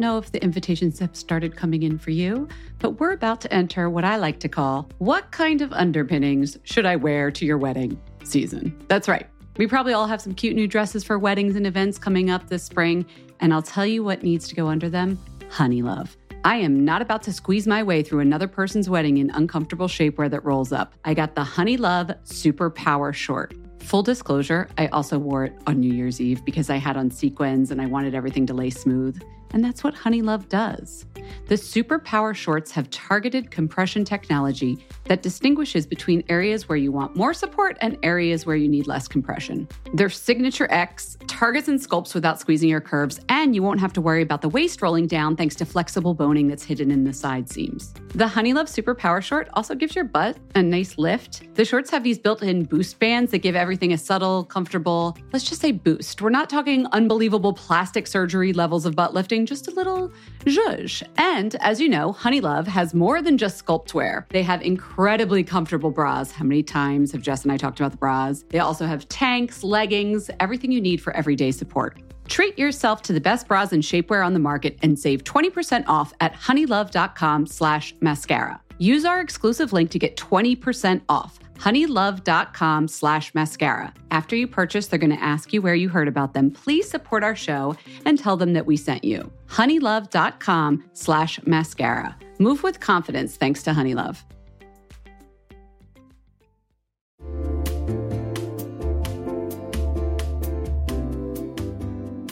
Know 0.00 0.18
if 0.18 0.32
the 0.32 0.42
invitations 0.42 0.98
have 0.98 1.14
started 1.14 1.56
coming 1.56 1.82
in 1.82 1.98
for 1.98 2.10
you, 2.10 2.48
but 2.78 2.98
we're 2.98 3.12
about 3.12 3.40
to 3.42 3.52
enter 3.52 3.88
what 3.88 4.04
I 4.04 4.16
like 4.16 4.40
to 4.40 4.48
call 4.48 4.88
what 4.98 5.30
kind 5.30 5.60
of 5.60 5.72
underpinnings 5.72 6.58
should 6.64 6.86
I 6.86 6.96
wear 6.96 7.30
to 7.30 7.46
your 7.46 7.58
wedding 7.58 8.00
season? 8.24 8.76
That's 8.88 9.08
right. 9.08 9.26
We 9.56 9.66
probably 9.66 9.92
all 9.92 10.06
have 10.06 10.20
some 10.20 10.34
cute 10.34 10.56
new 10.56 10.66
dresses 10.66 11.04
for 11.04 11.18
weddings 11.18 11.54
and 11.54 11.66
events 11.66 11.98
coming 11.98 12.30
up 12.30 12.48
this 12.48 12.64
spring, 12.64 13.06
and 13.40 13.52
I'll 13.52 13.62
tell 13.62 13.86
you 13.86 14.02
what 14.02 14.22
needs 14.22 14.48
to 14.48 14.54
go 14.54 14.68
under 14.68 14.88
them 14.88 15.18
honey 15.50 15.82
love. 15.82 16.16
I 16.44 16.56
am 16.56 16.84
not 16.84 17.02
about 17.02 17.22
to 17.24 17.32
squeeze 17.32 17.66
my 17.66 17.82
way 17.82 18.02
through 18.02 18.20
another 18.20 18.48
person's 18.48 18.88
wedding 18.88 19.18
in 19.18 19.30
uncomfortable 19.30 19.88
shapewear 19.88 20.30
that 20.30 20.44
rolls 20.44 20.72
up. 20.72 20.94
I 21.04 21.12
got 21.12 21.34
the 21.34 21.44
Honey 21.44 21.76
Love 21.76 22.12
Super 22.24 22.70
Power 22.70 23.12
Short. 23.12 23.52
Full 23.80 24.02
disclosure, 24.02 24.68
I 24.78 24.86
also 24.88 25.18
wore 25.18 25.44
it 25.44 25.52
on 25.66 25.80
New 25.80 25.92
Year's 25.92 26.20
Eve 26.20 26.42
because 26.44 26.70
I 26.70 26.76
had 26.76 26.96
on 26.96 27.10
sequins 27.10 27.70
and 27.70 27.82
I 27.82 27.86
wanted 27.86 28.14
everything 28.14 28.46
to 28.46 28.54
lay 28.54 28.70
smooth. 28.70 29.20
And 29.52 29.64
that's 29.64 29.82
what 29.82 29.94
Honey 29.94 30.22
Love 30.22 30.48
does. 30.48 31.06
The 31.46 31.56
Super 31.56 31.98
Power 31.98 32.34
Shorts 32.34 32.70
have 32.72 32.88
targeted 32.90 33.50
compression 33.50 34.04
technology 34.04 34.78
that 35.04 35.22
distinguishes 35.22 35.86
between 35.86 36.22
areas 36.28 36.68
where 36.68 36.78
you 36.78 36.92
want 36.92 37.16
more 37.16 37.34
support 37.34 37.76
and 37.80 37.98
areas 38.02 38.46
where 38.46 38.56
you 38.56 38.68
need 38.68 38.86
less 38.86 39.08
compression. 39.08 39.68
Their 39.94 40.10
Signature 40.10 40.68
X 40.70 41.16
targets 41.26 41.68
and 41.68 41.80
sculpts 41.80 42.14
without 42.14 42.38
squeezing 42.40 42.68
your 42.68 42.80
curves, 42.80 43.20
and 43.28 43.54
you 43.54 43.62
won't 43.62 43.80
have 43.80 43.92
to 43.94 44.00
worry 44.00 44.22
about 44.22 44.42
the 44.42 44.48
waist 44.48 44.82
rolling 44.82 45.06
down 45.06 45.36
thanks 45.36 45.54
to 45.56 45.64
flexible 45.64 46.14
boning 46.14 46.46
that's 46.46 46.64
hidden 46.64 46.90
in 46.90 47.04
the 47.04 47.12
side 47.12 47.48
seams. 47.48 47.94
The 48.14 48.28
Honey 48.28 48.52
Love 48.52 48.68
Super 48.68 48.94
Power 48.94 49.20
Short 49.20 49.48
also 49.54 49.74
gives 49.74 49.96
your 49.96 50.04
butt 50.04 50.36
a 50.54 50.62
nice 50.62 50.98
lift. 50.98 51.54
The 51.54 51.64
shorts 51.64 51.90
have 51.90 52.04
these 52.04 52.18
built 52.18 52.42
in 52.42 52.64
boost 52.64 52.98
bands 52.98 53.30
that 53.32 53.38
give 53.38 53.56
everything 53.56 53.92
a 53.92 53.98
subtle, 53.98 54.44
comfortable, 54.44 55.16
let's 55.32 55.44
just 55.44 55.60
say 55.60 55.72
boost. 55.72 56.22
We're 56.22 56.30
not 56.30 56.50
talking 56.50 56.86
unbelievable 56.92 57.52
plastic 57.52 58.06
surgery 58.06 58.52
levels 58.52 58.86
of 58.86 58.94
butt 58.94 59.14
lifting, 59.14 59.39
just 59.46 59.68
a 59.68 59.70
little 59.70 60.12
zhuzh. 60.44 61.02
And 61.16 61.54
as 61.56 61.80
you 61.80 61.88
know, 61.88 62.12
Honey 62.12 62.40
Love 62.40 62.66
has 62.66 62.94
more 62.94 63.22
than 63.22 63.38
just 63.38 63.64
sculpt 63.64 63.94
wear. 63.94 64.26
They 64.30 64.42
have 64.42 64.62
incredibly 64.62 65.44
comfortable 65.44 65.90
bras. 65.90 66.32
How 66.32 66.44
many 66.44 66.62
times 66.62 67.12
have 67.12 67.22
Jess 67.22 67.42
and 67.42 67.52
I 67.52 67.56
talked 67.56 67.80
about 67.80 67.92
the 67.92 67.98
bras? 67.98 68.44
They 68.48 68.58
also 68.58 68.86
have 68.86 69.08
tanks, 69.08 69.62
leggings, 69.62 70.30
everything 70.40 70.72
you 70.72 70.80
need 70.80 71.00
for 71.00 71.14
everyday 71.14 71.50
support. 71.50 71.98
Treat 72.28 72.58
yourself 72.58 73.02
to 73.02 73.12
the 73.12 73.20
best 73.20 73.48
bras 73.48 73.72
and 73.72 73.82
shapewear 73.82 74.24
on 74.24 74.34
the 74.34 74.38
market 74.38 74.78
and 74.82 74.98
save 74.98 75.24
20% 75.24 75.84
off 75.88 76.12
at 76.20 76.32
honeylove.com 76.34 77.46
slash 77.46 77.94
mascara. 78.00 78.60
Use 78.80 79.04
our 79.04 79.20
exclusive 79.20 79.72
link 79.72 79.90
to 79.90 79.98
get 79.98 80.16
20% 80.16 81.02
off 81.08 81.38
honeylove.com 81.60 82.88
slash 82.88 83.34
mascara. 83.34 83.92
After 84.10 84.34
you 84.34 84.46
purchase, 84.48 84.86
they're 84.86 84.98
going 84.98 85.14
to 85.14 85.22
ask 85.22 85.52
you 85.52 85.60
where 85.60 85.74
you 85.74 85.90
heard 85.90 86.08
about 86.08 86.32
them. 86.32 86.50
Please 86.50 86.88
support 86.88 87.22
our 87.22 87.36
show 87.36 87.76
and 88.06 88.18
tell 88.18 88.38
them 88.38 88.54
that 88.54 88.64
we 88.64 88.78
sent 88.78 89.04
you. 89.04 89.30
honeylove.com 89.48 90.84
slash 90.94 91.38
mascara. 91.44 92.16
Move 92.38 92.62
with 92.62 92.80
confidence 92.80 93.36
thanks 93.36 93.62
to 93.64 93.72
Honeylove. 93.72 94.24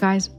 Guys, 0.01 0.31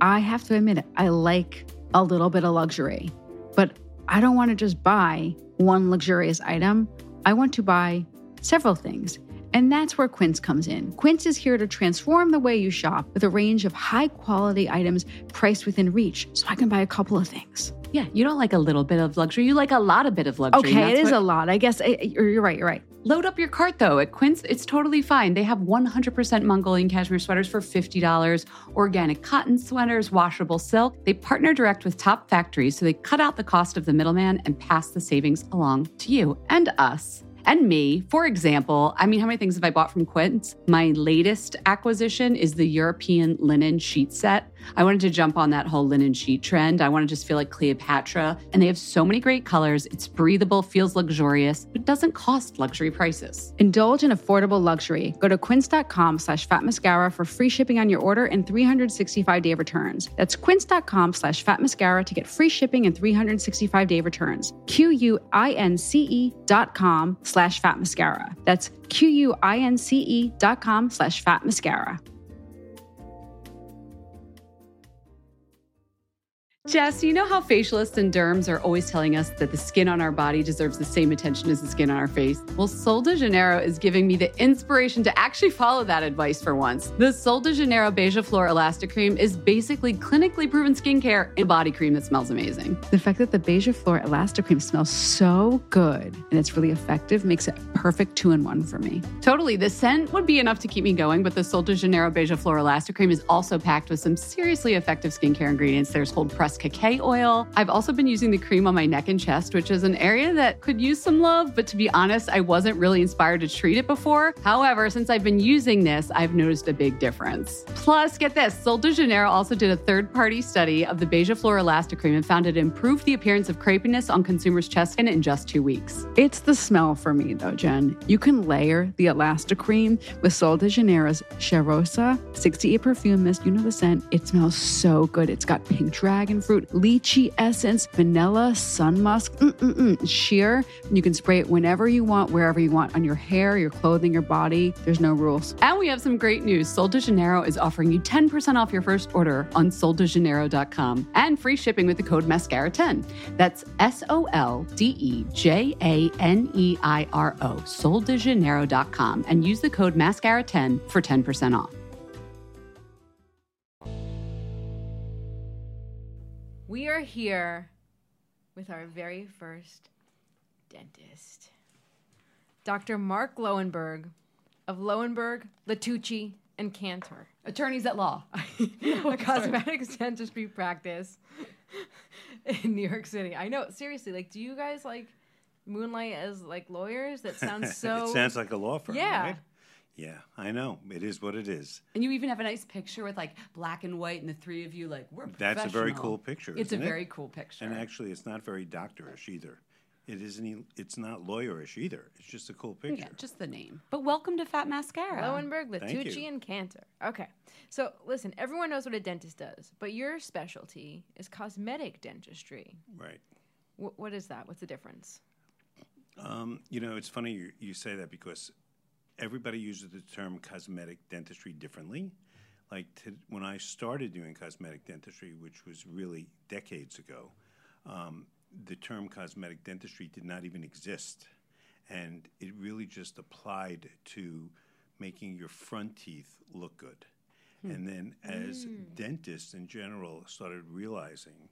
I 0.00 0.20
have 0.20 0.44
to 0.44 0.54
admit 0.54 0.78
it, 0.78 0.86
I 0.96 1.08
like 1.08 1.66
a 1.92 2.02
little 2.02 2.30
bit 2.30 2.44
of 2.44 2.54
luxury, 2.54 3.10
but 3.54 3.76
I 4.08 4.20
don't 4.20 4.36
want 4.36 4.50
to 4.50 4.54
just 4.54 4.82
buy 4.82 5.34
one 5.56 5.90
luxurious 5.90 6.40
item. 6.40 6.88
I 7.24 7.32
want 7.32 7.54
to 7.54 7.62
buy 7.62 8.04
several 8.40 8.74
things. 8.74 9.18
And 9.52 9.70
that's 9.70 9.96
where 9.96 10.08
Quince 10.08 10.40
comes 10.40 10.66
in. 10.66 10.90
Quince 10.94 11.26
is 11.26 11.36
here 11.36 11.56
to 11.56 11.66
transform 11.66 12.30
the 12.30 12.40
way 12.40 12.56
you 12.56 12.70
shop 12.70 13.06
with 13.14 13.22
a 13.22 13.28
range 13.28 13.64
of 13.64 13.72
high 13.72 14.08
quality 14.08 14.68
items 14.68 15.06
priced 15.32 15.64
within 15.64 15.92
reach 15.92 16.28
so 16.32 16.46
I 16.48 16.56
can 16.56 16.68
buy 16.68 16.80
a 16.80 16.86
couple 16.86 17.16
of 17.16 17.28
things. 17.28 17.72
Yeah, 17.92 18.06
you 18.12 18.24
don't 18.24 18.36
like 18.38 18.52
a 18.52 18.58
little 18.58 18.82
bit 18.82 18.98
of 18.98 19.16
luxury. 19.16 19.44
You 19.46 19.54
like 19.54 19.70
a 19.70 19.78
lot 19.78 20.06
of 20.06 20.16
bit 20.16 20.26
of 20.26 20.40
luxury. 20.40 20.72
Okay, 20.72 20.92
it 20.92 20.98
is 20.98 21.04
what- 21.12 21.14
a 21.14 21.20
lot. 21.20 21.48
I 21.48 21.58
guess 21.58 21.80
I, 21.80 21.96
you're 22.02 22.28
you're 22.28 22.42
right. 22.42 22.58
You're 22.58 22.66
right. 22.66 22.82
Load 23.06 23.26
up 23.26 23.38
your 23.38 23.48
cart 23.48 23.78
though. 23.78 23.98
At 23.98 24.12
Quince, 24.12 24.42
it's 24.48 24.64
totally 24.64 25.02
fine. 25.02 25.34
They 25.34 25.42
have 25.42 25.58
100% 25.58 26.42
Mongolian 26.42 26.88
cashmere 26.88 27.18
sweaters 27.18 27.46
for 27.46 27.60
$50, 27.60 28.46
organic 28.74 29.20
cotton 29.20 29.58
sweaters, 29.58 30.10
washable 30.10 30.58
silk. 30.58 31.04
They 31.04 31.12
partner 31.12 31.52
direct 31.52 31.84
with 31.84 31.98
top 31.98 32.30
factories 32.30 32.78
so 32.78 32.86
they 32.86 32.94
cut 32.94 33.20
out 33.20 33.36
the 33.36 33.44
cost 33.44 33.76
of 33.76 33.84
the 33.84 33.92
middleman 33.92 34.40
and 34.46 34.58
pass 34.58 34.88
the 34.88 35.02
savings 35.02 35.44
along 35.52 35.90
to 35.98 36.12
you 36.12 36.38
and 36.48 36.72
us. 36.78 37.24
And 37.46 37.68
me. 37.68 38.04
For 38.08 38.26
example, 38.26 38.94
I 38.98 39.06
mean, 39.06 39.20
how 39.20 39.26
many 39.26 39.36
things 39.36 39.54
have 39.54 39.64
I 39.64 39.70
bought 39.70 39.90
from 39.90 40.06
Quince? 40.06 40.56
My 40.66 40.86
latest 40.92 41.56
acquisition 41.66 42.36
is 42.36 42.54
the 42.54 42.66
European 42.66 43.36
linen 43.40 43.78
sheet 43.78 44.12
set. 44.12 44.50
I 44.76 44.84
wanted 44.84 45.00
to 45.02 45.10
jump 45.10 45.36
on 45.36 45.50
that 45.50 45.66
whole 45.66 45.86
linen 45.86 46.14
sheet 46.14 46.42
trend. 46.42 46.80
I 46.80 46.88
want 46.88 47.02
to 47.02 47.06
just 47.06 47.26
feel 47.26 47.36
like 47.36 47.50
Cleopatra. 47.50 48.38
And 48.52 48.62
they 48.62 48.66
have 48.66 48.78
so 48.78 49.04
many 49.04 49.20
great 49.20 49.44
colors. 49.44 49.86
It's 49.86 50.08
breathable, 50.08 50.62
feels 50.62 50.96
luxurious, 50.96 51.66
but 51.66 51.84
doesn't 51.84 52.12
cost 52.12 52.58
luxury 52.58 52.90
prices. 52.90 53.52
Indulge 53.58 54.04
in 54.04 54.10
affordable 54.10 54.62
luxury. 54.62 55.14
Go 55.18 55.28
to 55.28 55.38
quince.com 55.38 56.18
slash 56.18 56.48
fatmascara 56.48 57.12
for 57.12 57.24
free 57.24 57.48
shipping 57.48 57.78
on 57.78 57.88
your 57.88 58.00
order 58.00 58.26
and 58.26 58.46
365-day 58.46 59.54
returns. 59.54 60.10
That's 60.16 60.36
quince.com 60.36 61.12
slash 61.12 61.44
fatmascara 61.44 62.04
to 62.06 62.14
get 62.14 62.26
free 62.26 62.48
shipping 62.48 62.86
and 62.86 62.94
365-day 62.94 64.00
returns. 64.00 64.52
Q-U-I-N-C-E 64.66 66.32
dot 66.46 66.74
com 66.74 67.16
fatmascara. 67.60 68.34
That's 68.44 68.70
Q-U-I-N-C-E 68.88 70.32
dot 70.38 70.60
com 70.60 70.90
slash 70.90 71.22
fatmascara. 71.22 71.98
Jess, 76.66 77.04
you 77.04 77.12
know 77.12 77.28
how 77.28 77.42
facialists 77.42 77.98
and 77.98 78.10
derms 78.10 78.48
are 78.48 78.58
always 78.60 78.90
telling 78.90 79.16
us 79.16 79.28
that 79.38 79.50
the 79.50 79.56
skin 79.56 79.86
on 79.86 80.00
our 80.00 80.10
body 80.10 80.42
deserves 80.42 80.78
the 80.78 80.84
same 80.84 81.12
attention 81.12 81.50
as 81.50 81.60
the 81.60 81.68
skin 81.68 81.90
on 81.90 81.98
our 81.98 82.08
face? 82.08 82.40
Well, 82.56 82.68
Sol 82.68 83.02
de 83.02 83.16
Janeiro 83.16 83.58
is 83.58 83.78
giving 83.78 84.06
me 84.06 84.16
the 84.16 84.34
inspiration 84.42 85.02
to 85.02 85.18
actually 85.18 85.50
follow 85.50 85.84
that 85.84 86.02
advice 86.02 86.42
for 86.42 86.56
once. 86.56 86.86
The 86.96 87.12
Sol 87.12 87.42
de 87.42 87.52
Janeiro 87.52 87.90
Beija 87.90 88.24
Flor 88.24 88.46
Elastic 88.46 88.90
Cream 88.90 89.18
is 89.18 89.36
basically 89.36 89.92
clinically 89.92 90.50
proven 90.50 90.74
skincare 90.74 91.32
and 91.36 91.46
body 91.46 91.70
cream 91.70 91.92
that 91.92 92.06
smells 92.06 92.30
amazing. 92.30 92.78
The 92.90 92.98
fact 92.98 93.18
that 93.18 93.30
the 93.30 93.38
Beija 93.38 93.74
Flor 93.74 94.00
Elastic 94.00 94.46
Cream 94.46 94.58
smells 94.58 94.88
so 94.88 95.62
good 95.68 96.16
and 96.30 96.40
it's 96.40 96.56
really 96.56 96.70
effective 96.70 97.26
makes 97.26 97.46
it 97.46 97.58
perfect 97.74 98.16
two-in-one 98.16 98.62
for 98.62 98.78
me. 98.78 99.02
Totally. 99.20 99.56
The 99.56 99.68
scent 99.68 100.14
would 100.14 100.24
be 100.24 100.38
enough 100.38 100.60
to 100.60 100.68
keep 100.68 100.84
me 100.84 100.94
going, 100.94 101.22
but 101.22 101.34
the 101.34 101.44
Sol 101.44 101.60
de 101.60 101.74
Janeiro 101.74 102.10
Beija 102.10 102.38
Flor 102.38 102.56
Elastic 102.56 102.96
Cream 102.96 103.10
is 103.10 103.22
also 103.28 103.58
packed 103.58 103.90
with 103.90 104.00
some 104.00 104.16
seriously 104.16 104.72
effective 104.76 105.12
skincare 105.12 105.50
ingredients. 105.50 105.90
There's 105.90 106.10
whole 106.10 106.24
pressed 106.54 106.80
cacao 106.80 107.04
oil. 107.04 107.46
I've 107.56 107.70
also 107.70 107.92
been 107.92 108.06
using 108.06 108.30
the 108.30 108.38
cream 108.38 108.66
on 108.66 108.74
my 108.74 108.86
neck 108.86 109.08
and 109.08 109.18
chest, 109.18 109.54
which 109.54 109.70
is 109.70 109.84
an 109.84 109.96
area 109.96 110.32
that 110.34 110.60
could 110.60 110.80
use 110.80 111.00
some 111.00 111.20
love, 111.20 111.54
but 111.54 111.66
to 111.68 111.76
be 111.76 111.90
honest, 111.90 112.28
I 112.28 112.40
wasn't 112.40 112.76
really 112.78 113.00
inspired 113.00 113.40
to 113.40 113.48
treat 113.48 113.76
it 113.76 113.86
before. 113.86 114.34
However, 114.42 114.90
since 114.90 115.10
I've 115.10 115.24
been 115.24 115.40
using 115.40 115.84
this, 115.84 116.10
I've 116.14 116.34
noticed 116.34 116.68
a 116.68 116.72
big 116.72 116.98
difference. 116.98 117.64
Plus, 117.68 118.18
get 118.18 118.34
this 118.34 118.54
Sol 118.54 118.78
de 118.78 118.92
Janeiro 118.92 119.28
also 119.28 119.54
did 119.54 119.70
a 119.70 119.76
third 119.76 120.12
party 120.12 120.42
study 120.42 120.86
of 120.86 120.98
the 120.98 121.06
Beija 121.06 121.36
Flor 121.36 121.54
Cream 121.96 122.14
and 122.14 122.26
found 122.26 122.46
it 122.46 122.56
improved 122.56 123.04
the 123.04 123.14
appearance 123.14 123.48
of 123.48 123.58
crepiness 123.58 124.12
on 124.12 124.22
consumers' 124.22 124.68
chest 124.68 124.92
skin 124.92 125.08
in 125.08 125.22
just 125.22 125.48
two 125.48 125.62
weeks. 125.62 126.06
It's 126.16 126.40
the 126.40 126.54
smell 126.54 126.94
for 126.94 127.14
me, 127.14 127.34
though, 127.34 127.52
Jen. 127.52 127.96
You 128.06 128.18
can 128.18 128.46
layer 128.46 128.92
the 128.96 129.06
Elastic 129.06 129.58
Cream 129.58 129.98
with 130.22 130.32
Sol 130.32 130.56
de 130.56 130.68
Janeiro's 130.68 131.22
Cheirosa 131.38 132.18
68 132.36 132.82
perfume 132.82 133.24
mist. 133.24 133.44
You 133.44 133.52
know 133.52 133.62
the 133.62 133.72
scent. 133.72 134.04
It 134.10 134.26
smells 134.28 134.56
so 134.56 135.06
good. 135.06 135.30
It's 135.30 135.44
got 135.44 135.64
pink 135.64 135.92
dragon 135.92 136.40
fruit, 136.44 136.68
lychee 136.70 137.32
essence, 137.38 137.86
vanilla, 137.86 138.54
sun 138.54 139.02
musk, 139.02 139.32
mm-mm-mm, 139.36 140.08
sheer. 140.08 140.64
You 140.92 141.02
can 141.02 141.14
spray 141.14 141.38
it 141.38 141.48
whenever 141.48 141.88
you 141.88 142.04
want, 142.04 142.30
wherever 142.30 142.60
you 142.60 142.70
want, 142.70 142.94
on 142.94 143.04
your 143.04 143.14
hair, 143.14 143.56
your 143.58 143.70
clothing, 143.70 144.12
your 144.12 144.22
body. 144.22 144.74
There's 144.84 145.00
no 145.00 145.12
rules. 145.12 145.54
And 145.62 145.78
we 145.78 145.88
have 145.88 146.00
some 146.00 146.16
great 146.16 146.44
news. 146.44 146.68
Sol 146.68 146.88
de 146.88 147.00
Janeiro 147.00 147.42
is 147.42 147.56
offering 147.56 147.92
you 147.92 148.00
10% 148.00 148.56
off 148.56 148.72
your 148.72 148.82
first 148.82 149.14
order 149.14 149.48
on 149.54 149.70
soldejaneiro.com 149.70 151.08
and 151.14 151.38
free 151.38 151.56
shipping 151.56 151.86
with 151.86 151.96
the 151.96 152.02
code 152.02 152.24
MASCARA10. 152.24 153.04
That's 153.36 153.64
S 153.78 154.02
O 154.08 154.24
L 154.32 154.66
D 154.74 154.96
E 154.98 155.24
J 155.32 155.74
A 155.82 156.10
N 156.20 156.50
E 156.54 156.76
I 156.82 157.06
R 157.12 157.36
O, 157.40 157.54
soldejaneiro.com, 157.64 159.24
and 159.28 159.44
use 159.44 159.60
the 159.60 159.70
code 159.70 159.94
MASCARA10 159.94 160.90
for 160.90 161.00
10% 161.00 161.58
off. 161.58 161.70
We 166.74 166.88
are 166.88 166.98
here 166.98 167.70
with 168.56 168.68
our 168.68 168.86
very 168.86 169.28
first 169.38 169.90
dentist, 170.70 171.50
Dr. 172.64 172.98
Mark 172.98 173.36
Lowenberg 173.36 174.06
of 174.66 174.78
Lowenberg, 174.78 175.46
Lituchy, 175.68 176.32
and 176.58 176.74
Kantor, 176.74 177.28
Attorneys 177.44 177.86
at 177.86 177.96
law. 177.96 178.24
a 179.04 179.16
cosmetics 179.16 179.96
dentistry 179.96 180.48
practice 180.48 181.18
in 182.44 182.74
New 182.74 182.88
York 182.88 183.06
City. 183.06 183.36
I 183.36 183.46
know, 183.46 183.66
seriously, 183.70 184.10
like, 184.10 184.32
do 184.32 184.40
you 184.40 184.56
guys 184.56 184.84
like 184.84 185.06
moonlight 185.66 186.14
as 186.14 186.42
like 186.42 186.68
lawyers? 186.68 187.20
That 187.20 187.36
sounds 187.36 187.76
so. 187.76 188.06
it 188.06 188.08
sounds 188.08 188.34
like 188.34 188.50
a 188.50 188.56
law 188.56 188.80
firm, 188.80 188.96
Yeah. 188.96 189.22
right? 189.22 189.36
Yeah, 189.96 190.18
I 190.36 190.50
know. 190.50 190.78
It 190.90 191.02
is 191.04 191.22
what 191.22 191.34
it 191.36 191.46
is. 191.46 191.80
And 191.94 192.02
you 192.02 192.10
even 192.10 192.28
have 192.28 192.40
a 192.40 192.42
nice 192.42 192.64
picture 192.64 193.04
with 193.04 193.16
like 193.16 193.36
black 193.54 193.84
and 193.84 193.98
white, 194.00 194.20
and 194.20 194.28
the 194.28 194.34
three 194.34 194.64
of 194.64 194.74
you 194.74 194.88
like 194.88 195.06
we're 195.12 195.26
That's 195.38 195.64
a 195.64 195.68
very 195.68 195.92
cool 195.94 196.18
picture. 196.18 196.50
It's 196.52 196.72
a 196.72 196.74
isn't 196.76 196.82
it? 196.82 196.84
very 196.84 197.06
cool 197.06 197.28
picture. 197.28 197.64
And 197.64 197.74
actually, 197.74 198.10
it's 198.10 198.26
not 198.26 198.42
very 198.44 198.66
doctorish 198.66 199.28
either. 199.28 199.60
It 200.08 200.20
isn't. 200.20 200.44
e- 200.44 200.64
It's 200.76 200.98
not 200.98 201.20
lawyerish 201.26 201.78
either. 201.78 202.10
It's 202.18 202.26
just 202.28 202.50
a 202.50 202.54
cool 202.54 202.74
picture. 202.74 203.04
yeah, 203.04 203.08
just 203.16 203.38
the 203.38 203.46
name. 203.46 203.80
But 203.90 204.02
welcome 204.04 204.36
to 204.38 204.44
Fat 204.44 204.68
Mascara. 204.68 205.22
Lowenberg, 205.22 205.70
Thank 205.80 205.96
Lituchy, 205.98 206.22
you. 206.22 206.28
and 206.28 206.42
Kantor. 206.42 206.82
Okay. 207.06 207.28
So, 207.70 207.92
listen, 208.04 208.34
everyone 208.36 208.70
knows 208.70 208.84
what 208.84 208.94
a 208.94 209.00
dentist 209.00 209.38
does, 209.38 209.72
but 209.78 209.92
your 209.92 210.18
specialty 210.18 211.04
is 211.16 211.28
cosmetic 211.28 212.00
dentistry. 212.00 212.76
right. 212.98 213.20
Wh- 213.76 213.98
what 213.98 214.12
is 214.12 214.26
that? 214.26 214.46
What's 214.48 214.60
the 214.60 214.66
difference? 214.66 215.20
Um, 216.18 216.60
you 216.68 216.80
know, 216.80 216.96
it's 216.96 217.08
funny 217.08 217.32
you, 217.32 217.52
you 217.58 217.74
say 217.74 217.94
that 217.96 218.10
because 218.10 218.52
everybody 219.18 219.58
uses 219.58 219.90
the 219.90 220.00
term 220.00 220.38
cosmetic 220.38 220.98
dentistry 221.08 221.52
differently. 221.52 222.10
Like 222.70 222.86
to, 223.04 223.14
when 223.28 223.44
I 223.44 223.58
started 223.58 224.12
doing 224.12 224.34
cosmetic 224.34 224.84
dentistry, 224.86 225.34
which 225.38 225.64
was 225.66 225.86
really 225.86 226.26
decades 226.48 226.98
ago, 226.98 227.30
um, 227.86 228.26
the 228.66 228.76
term 228.76 229.08
cosmetic 229.08 229.62
dentistry 229.64 230.08
did 230.12 230.24
not 230.24 230.44
even 230.44 230.64
exist. 230.64 231.26
And 231.90 232.28
it 232.40 232.52
really 232.58 232.86
just 232.86 233.18
applied 233.18 233.88
to 234.06 234.48
making 234.98 235.36
your 235.36 235.48
front 235.48 235.96
teeth 235.96 236.36
look 236.52 236.76
good. 236.76 237.04
And 237.62 237.88
then 237.88 238.14
as 238.22 238.66
dentists 238.94 239.54
in 239.54 239.66
general 239.66 240.22
started 240.26 240.64
realizing 240.68 241.48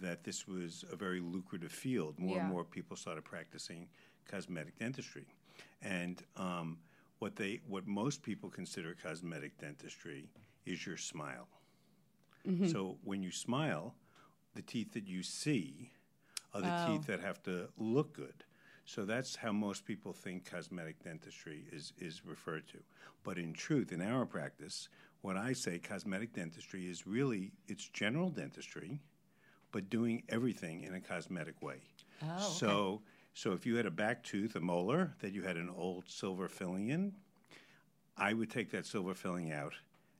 that 0.00 0.24
this 0.24 0.48
was 0.48 0.82
a 0.90 0.96
very 0.96 1.20
lucrative 1.20 1.72
field, 1.72 2.18
more 2.18 2.36
Yeah. 2.36 2.44
and 2.44 2.50
more 2.50 2.64
people 2.64 2.96
started 2.96 3.22
practicing 3.24 3.86
cosmetic 4.26 4.78
dentistry. 4.78 5.26
And 5.82 6.22
um, 6.36 6.78
what 7.22 7.36
they, 7.36 7.60
what 7.68 7.86
most 7.86 8.20
people 8.20 8.50
consider 8.50 8.96
cosmetic 9.00 9.56
dentistry 9.56 10.28
is 10.66 10.84
your 10.84 10.96
smile. 10.96 11.46
Mm-hmm. 12.44 12.66
So 12.66 12.98
when 13.04 13.22
you 13.22 13.30
smile, 13.30 13.94
the 14.56 14.62
teeth 14.62 14.92
that 14.94 15.06
you 15.06 15.22
see 15.22 15.92
are 16.52 16.60
the 16.60 16.84
teeth 16.88 17.04
oh. 17.08 17.12
that 17.12 17.20
have 17.20 17.40
to 17.44 17.68
look 17.78 18.12
good. 18.12 18.42
So 18.86 19.04
that's 19.04 19.36
how 19.36 19.52
most 19.52 19.84
people 19.84 20.12
think 20.12 20.50
cosmetic 20.50 21.00
dentistry 21.04 21.62
is, 21.70 21.92
is 21.96 22.26
referred 22.26 22.66
to. 22.70 22.78
But 23.22 23.38
in 23.38 23.52
truth, 23.52 23.92
in 23.92 24.02
our 24.02 24.26
practice, 24.26 24.88
what 25.20 25.36
I 25.36 25.52
say 25.52 25.78
cosmetic 25.78 26.32
dentistry 26.32 26.90
is 26.90 27.06
really 27.06 27.52
it's 27.68 27.88
general 27.88 28.30
dentistry, 28.30 28.98
but 29.70 29.88
doing 29.88 30.24
everything 30.28 30.82
in 30.82 30.94
a 30.94 31.00
cosmetic 31.00 31.62
way. 31.62 31.82
Oh, 32.20 32.40
So 32.40 33.02
so 33.34 33.52
if 33.52 33.64
you 33.64 33.76
had 33.76 33.86
a 33.86 33.90
back 33.90 34.22
tooth, 34.22 34.56
a 34.56 34.60
molar 34.60 35.14
that 35.20 35.32
you 35.32 35.42
had 35.42 35.56
an 35.56 35.70
old 35.74 36.04
silver 36.08 36.48
filling 36.48 36.88
in, 36.88 37.12
I 38.16 38.34
would 38.34 38.50
take 38.50 38.70
that 38.72 38.86
silver 38.86 39.14
filling 39.14 39.52
out 39.52 39.74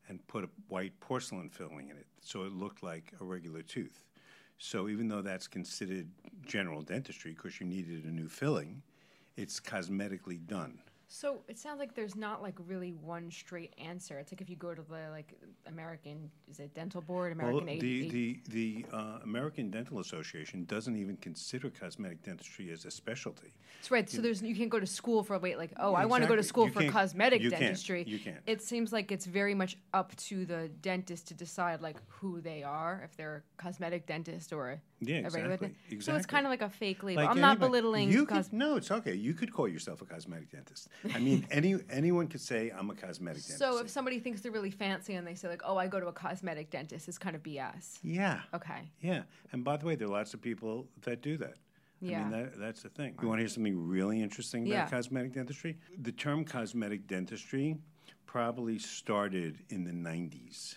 and 0.09 0.27
put 0.27 0.44
a 0.44 0.48
white 0.68 0.98
porcelain 1.01 1.51
filling 1.51 1.90
in 1.90 1.96
it 1.96 2.07
so 2.20 2.42
it 2.44 2.53
looked 2.53 2.83
like 2.83 3.12
a 3.20 3.25
regular 3.25 3.62
tooth. 3.62 4.05
So 4.59 4.88
even 4.88 5.09
though 5.09 5.22
that's 5.22 5.46
considered 5.46 6.09
general 6.46 6.83
dentistry 6.83 7.33
because 7.33 7.61
you 7.61 7.66
needed 7.66 8.05
a 8.05 8.11
new 8.11 8.29
filling, 8.29 8.83
it's 9.37 9.61
cosmetically 9.61 10.46
done. 10.46 10.79
So 11.14 11.42
it 11.46 11.59
sounds 11.59 11.79
like 11.79 11.94
there's 11.94 12.16
not 12.16 12.40
like 12.42 12.55
really 12.66 12.92
one 12.92 13.31
straight 13.31 13.75
answer. 13.77 14.18
It's 14.18 14.33
like 14.33 14.40
if 14.40 14.48
you 14.48 14.57
go 14.57 14.75
to 14.75 14.81
the 14.81 15.11
like 15.11 15.35
American, 15.66 16.31
is 16.51 16.59
it 16.59 16.75
dental 16.75 17.03
board, 17.03 17.33
American 17.33 17.66
well, 17.66 17.77
the, 17.79 18.09
the, 18.09 18.40
the 18.48 18.87
uh, 18.90 19.18
American 19.22 19.70
Dental 19.70 19.98
Association 20.01 20.64
doesn't 20.64 20.96
even 20.96 21.18
consider 21.18 21.68
cosmetic 21.68 22.22
dentistry 22.22 22.70
as 22.70 22.87
a 22.87 22.90
specialty. 22.90 23.53
That's 23.79 23.90
right. 23.90 24.09
So 24.09 24.22
there's 24.22 24.40
you 24.42 24.57
can't 24.57 24.70
go 24.70 24.81
to 24.81 24.87
school 24.87 25.22
for 25.22 25.35
a 25.35 25.38
wait 25.38 25.59
like 25.59 25.72
oh 25.79 25.92
I 25.92 26.07
want 26.07 26.22
to 26.22 26.29
go 26.31 26.35
to 26.37 26.42
school 26.42 26.64
You 26.64 26.72
for 26.72 26.81
can't- 26.81 26.92
cosmetic 26.94 27.42
you 27.42 27.51
can't. 27.51 27.61
dentistry. 27.61 28.05
You 28.07 28.18
can't. 28.18 28.38
It 28.46 28.62
seems 28.62 28.90
like 28.90 29.12
it's 29.12 29.27
very 29.27 29.55
much 29.55 29.77
up 29.92 30.16
to 30.16 30.46
the 30.46 30.70
dentist 30.81 31.29
to 31.29 31.35
decide 31.35 31.83
like 31.83 31.98
who 32.09 32.40
they 32.40 32.62
are, 32.62 33.03
if 33.05 33.14
they're 33.18 33.44
a 33.59 33.62
cosmetic 33.62 34.07
dentist 34.07 34.51
or 34.55 34.70
a, 34.70 34.81
Yeah, 35.01 35.25
regular 35.25 35.53
exactly. 35.55 36.01
So 36.01 36.16
it's 36.16 36.27
kind 36.27 36.46
of 36.46 36.51
like 36.51 36.62
a 36.62 36.70
fake 36.70 37.03
label. 37.03 37.20
Like 37.22 37.31
I'm 37.31 37.40
not 37.40 37.59
belittling. 37.59 38.11
You 38.11 38.25
cos- 38.25 38.48
could, 38.48 38.55
no, 38.55 38.77
it's 38.77 38.90
okay. 38.90 39.14
You 39.14 39.35
could 39.35 39.53
call 39.53 39.68
yourself 39.68 40.01
a 40.01 40.07
cosmetic 40.07 40.51
dentist. 40.51 40.88
I 41.15 41.19
mean, 41.19 41.47
any 41.51 41.77
anyone 41.91 42.29
could 42.29 42.41
say 42.41 42.71
I'm 42.77 42.91
a 42.91 42.95
cosmetic 42.95 43.43
dentist. 43.43 43.59
so 43.59 43.79
if 43.79 43.88
somebody 43.91 44.19
thinks 44.21 44.41
they're 44.41 44.53
really 44.53 44.71
fancy 44.71 45.15
and 45.15 45.27
they 45.27 45.35
say 45.35 45.49
like 45.49 45.62
oh 45.65 45.77
I 45.77 45.87
go 45.87 45.99
to 46.01 46.07
a 46.07 46.12
cosmetic 46.12 46.71
dentist, 46.71 47.09
it's 47.09 47.19
kind 47.19 47.35
of 47.37 47.43
BS. 47.43 47.99
yeah, 48.03 48.41
Okay. 48.55 48.88
yeah. 49.01 49.23
And 49.53 49.65
by 49.65 49.77
the 49.77 49.87
way, 49.87 49.95
there 49.97 50.09
are 50.09 50.11
lots 50.12 50.35
of 50.35 50.41
people 50.41 50.87
that 51.03 51.23
do 51.23 51.37
that. 51.38 51.55
Yeah. 52.01 52.21
I 52.21 52.23
mean, 52.23 52.31
that, 52.33 52.59
that's 52.59 52.83
the 52.83 52.88
thing. 52.88 53.15
You 53.23 53.29
want 53.29 53.38
to 53.38 53.43
hear 53.43 53.49
something 53.49 53.87
really 53.88 54.21
interesting 54.23 54.62
about 54.67 54.73
Yeah. 54.75 54.88
cosmetic 54.88 55.33
dentistry? 55.35 55.79
The 56.01 56.11
term 56.12 56.45
cosmetic 56.45 57.07
dentistry 57.07 57.77
probably 58.27 58.79
started 58.79 59.59
in 59.69 59.85
the 59.85 59.93
90s, 59.93 60.77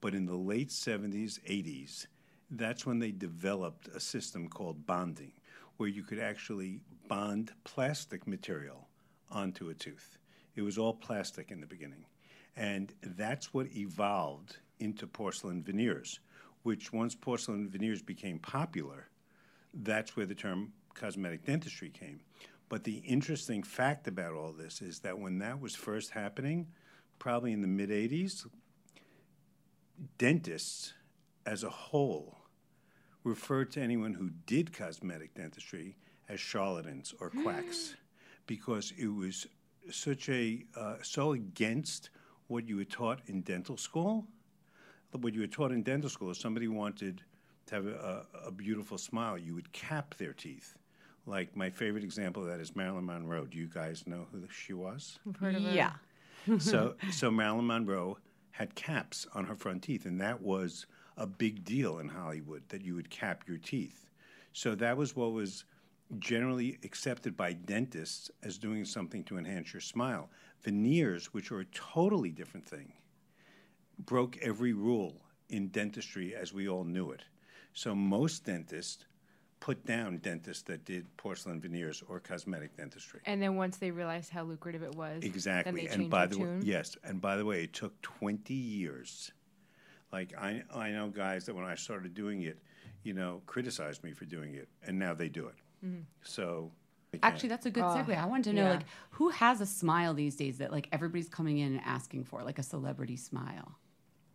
but 0.00 0.14
in 0.14 0.26
the 0.26 0.36
late 0.36 0.68
70s, 0.68 1.40
80s, 1.48 2.06
that's 2.50 2.86
when 2.86 2.98
they 3.00 3.10
developed 3.10 3.88
a 3.88 3.98
system 4.00 4.48
called 4.48 4.86
bonding, 4.86 5.32
where 5.78 5.88
you 5.88 6.02
could 6.04 6.18
actually 6.20 6.80
bond 7.08 7.52
plastic 7.64 8.26
material 8.28 8.86
onto 9.30 9.68
a 9.68 9.74
tooth. 9.74 10.18
It 10.54 10.62
was 10.62 10.78
all 10.78 10.94
plastic 10.94 11.50
in 11.50 11.60
the 11.60 11.66
beginning. 11.66 12.04
And 12.56 12.92
that's 13.02 13.54
what 13.54 13.74
evolved 13.74 14.58
into 14.78 15.06
porcelain 15.06 15.62
veneers, 15.62 16.20
which 16.62 16.92
once 16.92 17.14
porcelain 17.14 17.68
veneers 17.68 18.02
became 18.02 18.38
popular, 18.38 19.08
that's 19.72 20.16
where 20.16 20.26
the 20.26 20.34
term 20.34 20.72
cosmetic 20.94 21.44
dentistry 21.44 21.90
came. 21.90 22.20
But 22.68 22.84
the 22.84 22.98
interesting 22.98 23.62
fact 23.62 24.06
about 24.08 24.34
all 24.34 24.52
this 24.52 24.80
is 24.80 25.00
that 25.00 25.18
when 25.18 25.38
that 25.38 25.60
was 25.60 25.74
first 25.74 26.10
happening, 26.10 26.68
probably 27.18 27.52
in 27.52 27.62
the 27.62 27.68
mid 27.68 27.90
80s, 27.90 28.46
dentists 30.18 30.94
as 31.46 31.64
a 31.64 31.70
whole 31.70 32.38
referred 33.24 33.70
to 33.72 33.80
anyone 33.80 34.14
who 34.14 34.30
did 34.46 34.72
cosmetic 34.72 35.34
dentistry 35.34 35.96
as 36.28 36.40
charlatans 36.40 37.14
or 37.20 37.30
quacks 37.30 37.90
mm. 37.90 37.94
Because 38.50 38.92
it 38.98 39.06
was 39.06 39.46
such 39.92 40.28
a 40.28 40.64
uh, 40.76 40.96
so 41.02 41.34
against 41.34 42.10
what 42.48 42.66
you 42.66 42.76
were 42.78 42.84
taught 42.84 43.20
in 43.28 43.42
dental 43.42 43.76
school. 43.76 44.26
What 45.12 45.34
you 45.34 45.42
were 45.42 45.46
taught 45.46 45.70
in 45.70 45.84
dental 45.84 46.10
school, 46.10 46.32
if 46.32 46.36
somebody 46.36 46.66
wanted 46.66 47.22
to 47.66 47.74
have 47.76 47.86
a, 47.86 48.26
a, 48.44 48.48
a 48.48 48.50
beautiful 48.50 48.98
smile, 48.98 49.38
you 49.38 49.54
would 49.54 49.72
cap 49.72 50.16
their 50.16 50.32
teeth. 50.32 50.74
Like 51.26 51.54
my 51.54 51.70
favorite 51.70 52.02
example 52.02 52.42
of 52.42 52.48
that 52.48 52.58
is 52.58 52.74
Marilyn 52.74 53.06
Monroe. 53.06 53.46
Do 53.46 53.56
you 53.56 53.68
guys 53.68 54.04
know 54.08 54.26
who 54.32 54.42
she 54.50 54.72
was? 54.72 55.20
Yeah. 55.72 55.92
so 56.58 56.96
so 57.12 57.30
Marilyn 57.30 57.68
Monroe 57.68 58.18
had 58.50 58.74
caps 58.74 59.28
on 59.32 59.44
her 59.44 59.54
front 59.54 59.84
teeth, 59.84 60.06
and 60.06 60.20
that 60.20 60.42
was 60.42 60.86
a 61.16 61.26
big 61.26 61.64
deal 61.64 62.00
in 62.00 62.08
Hollywood 62.08 62.64
that 62.70 62.82
you 62.82 62.96
would 62.96 63.10
cap 63.10 63.44
your 63.46 63.58
teeth. 63.58 64.08
So 64.52 64.74
that 64.74 64.96
was 64.96 65.14
what 65.14 65.30
was 65.30 65.64
generally 66.18 66.78
accepted 66.84 67.36
by 67.36 67.52
dentists 67.52 68.30
as 68.42 68.58
doing 68.58 68.84
something 68.84 69.24
to 69.24 69.38
enhance 69.38 69.72
your 69.72 69.80
smile. 69.80 70.28
Veneers, 70.62 71.32
which 71.32 71.50
are 71.52 71.60
a 71.60 71.64
totally 71.66 72.30
different 72.30 72.66
thing, 72.66 72.92
broke 73.98 74.36
every 74.38 74.72
rule 74.72 75.22
in 75.48 75.68
dentistry 75.68 76.34
as 76.34 76.52
we 76.52 76.68
all 76.68 76.84
knew 76.84 77.10
it. 77.10 77.22
So 77.72 77.94
most 77.94 78.44
dentists 78.44 79.06
put 79.60 79.84
down 79.84 80.16
dentists 80.18 80.62
that 80.64 80.84
did 80.84 81.14
porcelain 81.16 81.60
veneers 81.60 82.02
or 82.08 82.18
cosmetic 82.18 82.76
dentistry. 82.76 83.20
And 83.26 83.40
then 83.40 83.56
once 83.56 83.76
they 83.76 83.90
realized 83.90 84.30
how 84.30 84.42
lucrative 84.42 84.82
it 84.82 84.94
was, 84.94 85.22
Exactly. 85.22 85.86
And 85.88 86.10
by 86.10 86.26
the 86.26 86.36
the 86.36 86.42
way, 86.42 86.58
yes, 86.62 86.96
and 87.04 87.20
by 87.20 87.36
the 87.36 87.44
way, 87.44 87.64
it 87.64 87.72
took 87.72 88.00
20 88.02 88.54
years. 88.54 89.32
Like 90.12 90.34
I 90.36 90.64
I 90.74 90.90
know 90.90 91.08
guys 91.08 91.44
that 91.46 91.54
when 91.54 91.64
I 91.64 91.74
started 91.74 92.14
doing 92.14 92.42
it, 92.42 92.58
you 93.04 93.14
know, 93.14 93.42
criticized 93.46 94.02
me 94.02 94.12
for 94.12 94.24
doing 94.24 94.54
it, 94.54 94.68
and 94.86 94.98
now 94.98 95.14
they 95.14 95.28
do 95.28 95.46
it. 95.46 95.54
Mm-hmm. 95.84 96.00
So. 96.22 96.72
Actually, 97.24 97.48
that's 97.48 97.66
a 97.66 97.70
good 97.70 97.82
segue. 97.82 98.16
I 98.16 98.24
wanted 98.26 98.50
to 98.50 98.52
know, 98.52 98.62
yeah. 98.64 98.70
like, 98.70 98.84
who 99.10 99.30
has 99.30 99.60
a 99.60 99.66
smile 99.66 100.14
these 100.14 100.36
days 100.36 100.58
that 100.58 100.70
like 100.70 100.88
everybody's 100.92 101.28
coming 101.28 101.58
in 101.58 101.72
and 101.72 101.80
asking 101.84 102.22
for, 102.22 102.44
like 102.44 102.60
a 102.60 102.62
celebrity 102.62 103.16
smile, 103.16 103.76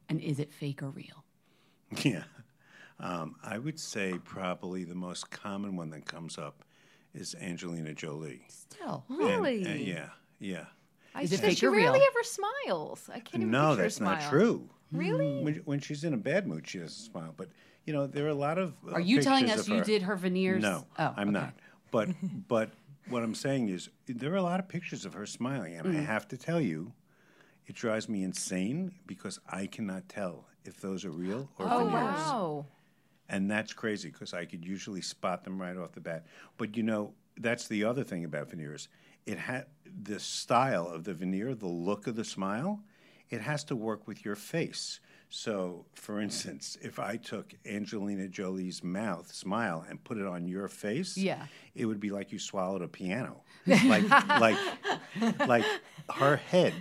and 0.09 0.19
is 0.19 0.39
it 0.39 0.51
fake 0.51 0.83
or 0.83 0.89
real? 0.89 1.23
yeah. 2.03 2.23
Um, 2.99 3.35
I 3.43 3.59
would 3.59 3.79
say 3.79 4.19
probably 4.25 4.83
the 4.83 4.95
most 4.95 5.31
common 5.31 5.77
one 5.77 5.89
that 5.91 6.05
comes 6.05 6.37
up 6.37 6.65
is 7.13 7.33
Angelina 7.41 7.93
Jolie. 7.93 8.41
Still, 8.49 9.05
Really? 9.07 9.63
and 9.63 9.79
yeah, 9.79 10.09
yeah. 10.39 10.65
I 11.13 11.21
Is 11.21 11.31
it 11.31 11.39
fake 11.39 11.57
she 11.57 11.65
or 11.67 11.71
real? 11.71 11.91
rarely 11.93 12.01
ever 12.05 12.23
smiles. 12.23 13.09
I 13.09 13.19
can't 13.19 13.35
even 13.35 13.51
No, 13.51 13.69
picture 13.69 13.81
that's 13.83 13.99
not 14.01 14.19
smile. 14.19 14.29
true. 14.29 14.69
Really? 14.91 15.43
When, 15.43 15.55
when 15.65 15.79
she's 15.79 16.03
in 16.03 16.13
a 16.13 16.17
bad 16.17 16.45
mood, 16.45 16.67
she 16.67 16.79
doesn't 16.79 16.91
smile. 16.91 17.33
But 17.35 17.49
you 17.85 17.93
know, 17.93 18.07
there 18.07 18.25
are 18.25 18.29
a 18.29 18.33
lot 18.35 18.57
of. 18.57 18.73
uh, 18.87 18.93
are 18.93 18.99
you 18.99 19.21
telling 19.21 19.49
us 19.49 19.67
you 19.67 19.77
her- 19.77 19.83
did 19.83 20.01
her 20.03 20.15
veneers? 20.15 20.61
No, 20.61 20.85
oh, 20.97 21.13
I'm 21.15 21.29
okay. 21.29 21.31
not. 21.31 21.53
But 21.91 22.09
but 22.47 22.71
what 23.07 23.23
I'm 23.23 23.35
saying 23.35 23.69
is 23.69 23.89
there 24.07 24.33
are 24.33 24.37
a 24.37 24.41
lot 24.43 24.59
of 24.59 24.67
pictures 24.67 25.05
of 25.05 25.13
her 25.13 25.25
smiling, 25.25 25.75
and 25.75 25.87
I 25.87 25.91
Mm. 26.01 26.05
have 26.05 26.27
to 26.29 26.37
tell 26.37 26.59
you, 26.59 26.93
it 27.67 27.75
drives 27.75 28.09
me 28.09 28.23
insane 28.23 28.93
because 29.05 29.39
I 29.47 29.67
cannot 29.67 30.09
tell 30.09 30.45
if 30.65 30.81
those 30.81 31.05
are 31.05 31.11
real 31.11 31.49
or 31.59 31.67
Oh 31.69 31.77
veneers. 31.77 31.93
wow! 31.93 32.65
And 33.29 33.49
that's 33.49 33.73
crazy 33.73 34.09
because 34.09 34.33
I 34.33 34.45
could 34.45 34.65
usually 34.65 35.01
spot 35.01 35.43
them 35.43 35.59
right 35.61 35.77
off 35.77 35.93
the 35.93 36.01
bat. 36.01 36.25
But 36.57 36.75
you 36.77 36.83
know, 36.83 37.13
that's 37.37 37.67
the 37.67 37.83
other 37.83 38.03
thing 38.03 38.23
about 38.25 38.49
veneers. 38.49 38.87
It 39.25 39.37
had 39.39 39.65
the 40.03 40.19
style 40.19 40.87
of 40.87 41.03
the 41.03 41.13
veneer, 41.13 41.55
the 41.55 41.67
look 41.67 42.05
of 42.07 42.15
the 42.15 42.23
smile, 42.23 42.83
it 43.29 43.41
has 43.41 43.63
to 43.65 43.75
work 43.75 44.07
with 44.07 44.23
your 44.25 44.35
face. 44.35 44.99
So, 45.29 45.85
for 45.95 46.21
instance, 46.21 46.77
if 46.81 46.99
I 46.99 47.17
took 47.17 47.53
Angelina 47.65 48.27
Jolie's 48.27 48.83
mouth 48.83 49.33
smile 49.33 49.83
and 49.89 50.01
put 50.03 50.17
it 50.17 50.25
on 50.27 50.47
your 50.47 50.67
face, 50.67 51.17
Yeah. 51.17 51.47
it 51.73 51.85
would 51.87 51.99
be 51.99 52.11
like 52.11 52.31
you 52.31 52.39
swallowed 52.39 52.81
a 52.81 52.87
piano. 52.87 53.41
like 53.67 54.07
like 54.09 54.57
like 55.47 55.65
her 56.15 56.35
head 56.37 56.73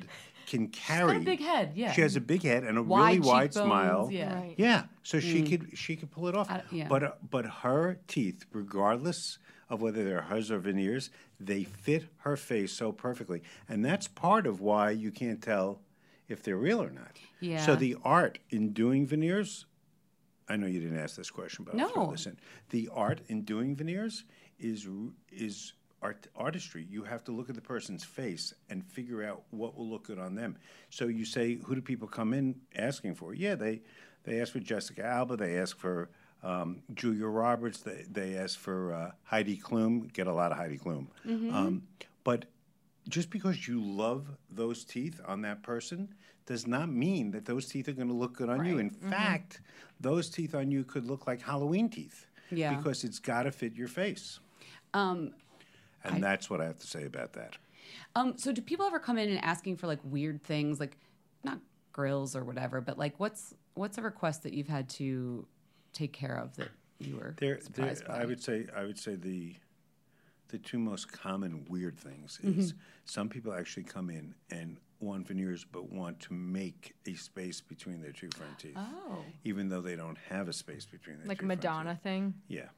can 0.46 0.68
carry 0.68 1.16
a 1.16 1.20
big 1.20 1.40
head, 1.40 1.72
yeah. 1.74 1.92
She 1.92 2.02
has 2.02 2.16
a 2.16 2.20
big 2.20 2.42
head 2.42 2.64
and 2.64 2.76
a 2.76 2.83
Wide 2.83 3.16
really 3.16 3.26
wide 3.26 3.54
smile. 3.54 4.09
yeah. 4.12 4.35
Right. 4.35 4.54
Yeah, 4.59 4.85
so 5.02 5.18
she 5.20 5.42
could 5.42 5.70
she 5.78 5.96
could 5.96 6.11
pull 6.11 6.28
it 6.28 6.37
off. 6.37 6.50
I- 6.50 6.62
yeah. 6.70 6.87
But 6.87 7.02
uh, 7.02 7.12
but 7.28 7.46
her 7.46 7.98
teeth, 8.07 8.44
regardless 8.52 9.38
of 9.70 9.80
whether 9.80 10.04
they're 10.04 10.20
hers 10.20 10.50
or 10.50 10.59
veneers, 10.59 11.09
they 11.40 11.64
fit 11.64 12.04
her 12.18 12.37
face 12.37 12.72
so 12.72 12.92
perfectly, 12.92 13.42
and 13.68 13.83
that's 13.83 14.07
part 14.07 14.46
of 14.46 14.61
why 14.61 14.90
you 14.90 15.11
can't 15.11 15.40
tell 15.42 15.80
if 16.29 16.43
they're 16.43 16.57
real 16.57 16.83
or 16.83 16.91
not. 16.91 17.19
Yeah. 17.41 17.65
So 17.65 17.77
the 17.77 17.97
art 18.05 18.39
in 18.51 18.73
doing 18.73 19.07
veneers, 19.07 19.67
I 20.49 20.57
know 20.57 20.67
you 20.67 20.81
didn't 20.81 20.99
ask 20.99 21.17
this 21.17 21.31
question, 21.31 21.65
but 21.65 21.79
I'll 21.79 21.89
throw 21.91 22.05
No. 22.07 22.11
this 22.13 22.27
in. 22.27 22.39
The 22.71 22.89
art 22.93 23.21
in 23.29 23.43
doing 23.43 23.75
veneers 23.77 24.25
is 24.59 24.87
is 25.31 25.73
art, 26.03 26.27
artistry. 26.37 26.87
You 26.89 27.05
have 27.05 27.25
to 27.25 27.33
look 27.33 27.49
at 27.49 27.55
the 27.55 27.61
person's 27.63 28.05
face 28.05 28.53
and 28.69 28.85
figure 28.85 29.23
out 29.23 29.43
what 29.51 29.77
will 29.77 29.89
look 29.89 30.05
good 30.05 30.19
on 30.19 30.35
them. 30.35 30.57
So 30.91 31.07
you 31.09 31.25
say, 31.25 31.57
who 31.65 31.75
do 31.75 31.81
people 31.81 32.07
come 32.09 32.35
in 32.35 32.57
asking 32.77 33.15
for? 33.15 33.35
Yeah, 33.35 33.55
they 33.55 33.83
they 34.25 34.41
ask 34.41 34.53
for 34.53 34.61
Jessica 34.61 35.05
Alba. 35.05 35.37
They 35.37 35.59
ask 35.59 35.77
for 35.79 36.11
um, 36.43 36.83
Julia 36.95 37.27
Roberts. 37.27 37.81
They 37.81 38.05
they 38.11 38.37
ask 38.37 38.59
for 38.59 38.93
uh, 38.93 39.11
Heidi 39.25 39.57
Klum. 39.57 40.13
Get 40.13 40.27
a 40.27 40.33
lot 40.33 40.53
of 40.53 40.59
Heidi 40.59 40.79
Klum. 40.79 41.07
Um, 41.27 41.83
but 42.23 42.45
just 43.09 43.31
because 43.31 43.67
you 43.69 43.81
love 43.83 44.27
those 44.51 44.85
teeth 44.85 45.21
on 45.27 45.43
that 45.43 45.62
person 45.62 46.09
does 46.47 46.67
not 46.67 46.88
mean 46.88 47.31
that 47.31 47.45
those 47.47 47.67
teeth 47.67 47.88
are 47.88 47.93
going 47.93 48.09
to 48.09 48.14
look 48.14 48.35
good 48.37 48.49
on 48.49 48.64
you. 48.64 48.79
In 48.79 48.90
fact, 48.90 49.61
those 50.01 50.29
teeth 50.29 50.55
on 50.55 50.71
you 50.71 50.85
could 50.85 51.07
look 51.07 51.27
like 51.27 51.40
Halloween 51.40 51.88
teeth. 51.88 52.27
Yeah. 52.51 52.75
Because 52.75 53.05
it's 53.05 53.19
got 53.19 53.45
to 53.45 53.51
fit 53.53 53.75
your 53.75 53.88
face. 53.88 54.40
Um, 54.93 55.33
And 56.05 56.23
that's 56.23 56.51
what 56.51 56.61
I 56.61 56.64
have 56.67 56.79
to 56.79 56.87
say 56.87 57.05
about 57.05 57.33
that. 57.33 57.57
um, 58.14 58.37
so 58.37 58.53
do 58.53 58.61
people 58.61 58.85
ever 58.87 58.99
come 58.99 59.17
in 59.19 59.31
and 59.31 59.43
asking 59.43 59.77
for 59.79 59.87
like 59.87 60.01
weird 60.05 60.43
things, 60.43 60.79
like 60.79 60.97
not 61.43 61.59
grills 61.93 62.37
or 62.37 62.45
whatever, 62.45 62.81
but 62.81 62.99
like 62.99 63.19
what's 63.19 63.55
what's 63.75 63.97
a 63.99 64.03
request 64.03 64.43
that 64.43 64.53
you've 64.53 64.69
had 64.69 64.88
to 64.88 65.47
take 65.93 66.12
care 66.12 66.37
of 66.37 66.55
that 66.57 66.69
you 67.01 67.17
were 67.17 67.35
There, 67.38 67.55
there, 67.55 67.61
surprised 67.61 68.07
by? 68.07 68.21
I 68.21 68.25
would 68.27 68.43
say, 68.43 68.67
I 68.77 68.85
would 68.85 68.99
say 68.99 69.14
the 69.17 69.55
the 70.48 70.59
two 70.59 70.78
most 70.78 71.11
common 71.11 71.64
weird 71.68 71.98
things 71.98 72.38
Mm-hmm. 72.44 72.61
is 72.61 72.74
some 73.04 73.28
people 73.28 73.52
actually 73.52 73.85
come 73.85 74.11
in 74.11 74.35
and 74.50 74.76
want 75.00 75.26
veneers, 75.28 75.64
but 75.70 75.90
want 75.90 76.18
to 76.20 76.33
make 76.33 76.94
a 77.07 77.14
space 77.14 77.61
between 77.61 78.00
their 78.00 78.12
two 78.12 78.28
front 78.37 78.59
teeth, 78.59 78.76
Oh, 78.76 79.18
even 79.44 79.68
though 79.68 79.80
they 79.83 79.96
don't 79.96 80.16
have 80.30 80.48
a 80.48 80.52
space 80.52 80.87
between 80.87 81.18
their 81.18 81.26
Like 81.26 81.38
a 81.38 81.40
two 81.42 81.46
Madonna 81.48 81.98
thing. 82.02 82.35
Yeah. 82.48 82.68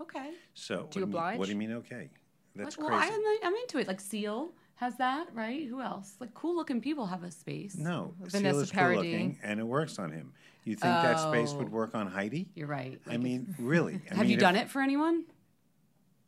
okay. 0.00 0.32
So 0.54 0.74
Do 0.74 0.80
you 0.80 0.84
what 0.84 0.94
mean- 0.94 1.02
oblige? 1.02 1.38
what 1.38 1.44
do 1.46 1.52
you 1.52 1.58
mean? 1.58 1.72
Okay, 1.72 2.10
that's 2.54 2.76
well, 2.78 2.88
crazy. 2.88 3.12
I'm, 3.12 3.20
I'm 3.48 3.54
into 3.54 3.78
it. 3.78 3.88
Like 3.88 4.00
Seal 4.00 4.50
has 4.76 4.96
that, 4.98 5.28
right? 5.34 5.66
Who 5.66 5.80
else? 5.80 6.14
Like 6.20 6.34
cool 6.34 6.54
looking 6.54 6.80
people 6.80 7.06
have 7.06 7.22
a 7.24 7.30
space. 7.30 7.76
no, 7.76 8.14
Vanessa 8.20 8.38
Seal 8.54 8.60
is 8.60 8.70
cool 8.70 8.94
looking, 8.96 9.38
and 9.42 9.58
it 9.58 9.66
works 9.66 9.98
on 9.98 10.10
him. 10.12 10.32
You 10.64 10.74
think 10.74 10.92
that 10.92 11.18
space 11.20 11.52
would 11.54 11.68
Oh. 11.68 11.70
work 11.70 11.94
on 11.94 12.08
Heidi? 12.08 12.48
You're 12.54 12.66
right. 12.66 13.00
I 13.08 13.16
mean, 13.18 13.54
really? 13.58 14.00
I 14.10 14.14
have 14.14 14.18
mean, 14.22 14.30
you 14.30 14.34
if- 14.36 14.40
done 14.40 14.56
it 14.56 14.68
for 14.68 14.82
anyone? 14.82 15.24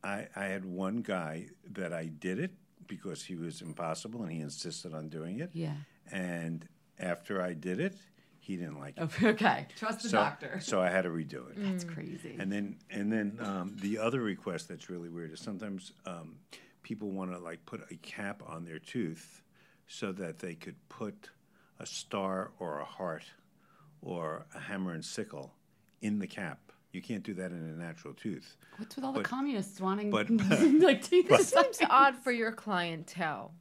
I, 0.02 0.28
I 0.36 0.44
had 0.44 0.64
one 0.64 0.98
guy 0.98 1.46
that 1.72 1.92
I 1.92 2.06
did 2.06 2.38
it 2.38 2.52
because 2.86 3.24
he 3.24 3.36
was 3.36 3.60
impossible 3.62 4.22
and 4.22 4.32
he 4.32 4.40
insisted 4.40 4.94
on 4.94 5.08
doing 5.08 5.40
it. 5.40 5.50
Yeah. 5.52 5.74
And 6.10 6.66
after 6.98 7.42
I 7.42 7.52
did 7.54 7.80
it, 7.80 7.96
he 8.40 8.56
didn't 8.56 8.78
like 8.78 8.96
it. 8.96 9.10
Okay. 9.22 9.66
Trust 9.76 10.02
the 10.02 10.08
so, 10.08 10.16
doctor. 10.16 10.58
So 10.62 10.80
I 10.80 10.88
had 10.88 11.02
to 11.02 11.10
redo 11.10 11.50
it. 11.50 11.56
That's 11.56 11.84
crazy. 11.84 12.36
And 12.38 12.50
then 12.50 12.76
and 12.90 13.12
then 13.12 13.38
um, 13.40 13.76
the 13.80 13.98
other 13.98 14.20
request 14.20 14.68
that's 14.68 14.88
really 14.88 15.10
weird 15.10 15.32
is 15.32 15.40
sometimes 15.40 15.92
um, 16.06 16.36
people 16.82 17.10
want 17.10 17.30
to 17.32 17.38
like 17.38 17.64
put 17.66 17.82
a 17.90 17.96
cap 17.96 18.42
on 18.46 18.64
their 18.64 18.78
tooth 18.78 19.42
so 19.86 20.12
that 20.12 20.38
they 20.38 20.54
could 20.54 20.76
put 20.88 21.30
a 21.78 21.86
star 21.86 22.50
or 22.58 22.80
a 22.80 22.84
heart 22.84 23.24
or 24.00 24.46
a 24.54 24.60
hammer 24.60 24.92
and 24.92 25.04
sickle 25.04 25.52
in 26.00 26.18
the 26.18 26.26
cap 26.26 26.72
You 26.92 27.02
can't 27.02 27.22
do 27.22 27.34
that 27.34 27.50
in 27.50 27.58
a 27.58 27.76
natural 27.82 28.14
tooth. 28.14 28.56
What's 28.78 28.96
with 28.96 29.04
all 29.04 29.12
the 29.12 29.22
communists 29.22 29.80
wanting 29.80 30.10
but- 30.10 30.30
like 30.30 31.02
teeth? 31.08 31.28
This 31.28 31.48
seems 31.48 31.78
odd 31.88 32.16
for 32.16 32.32
your 32.32 32.52
clientele. 32.52 33.52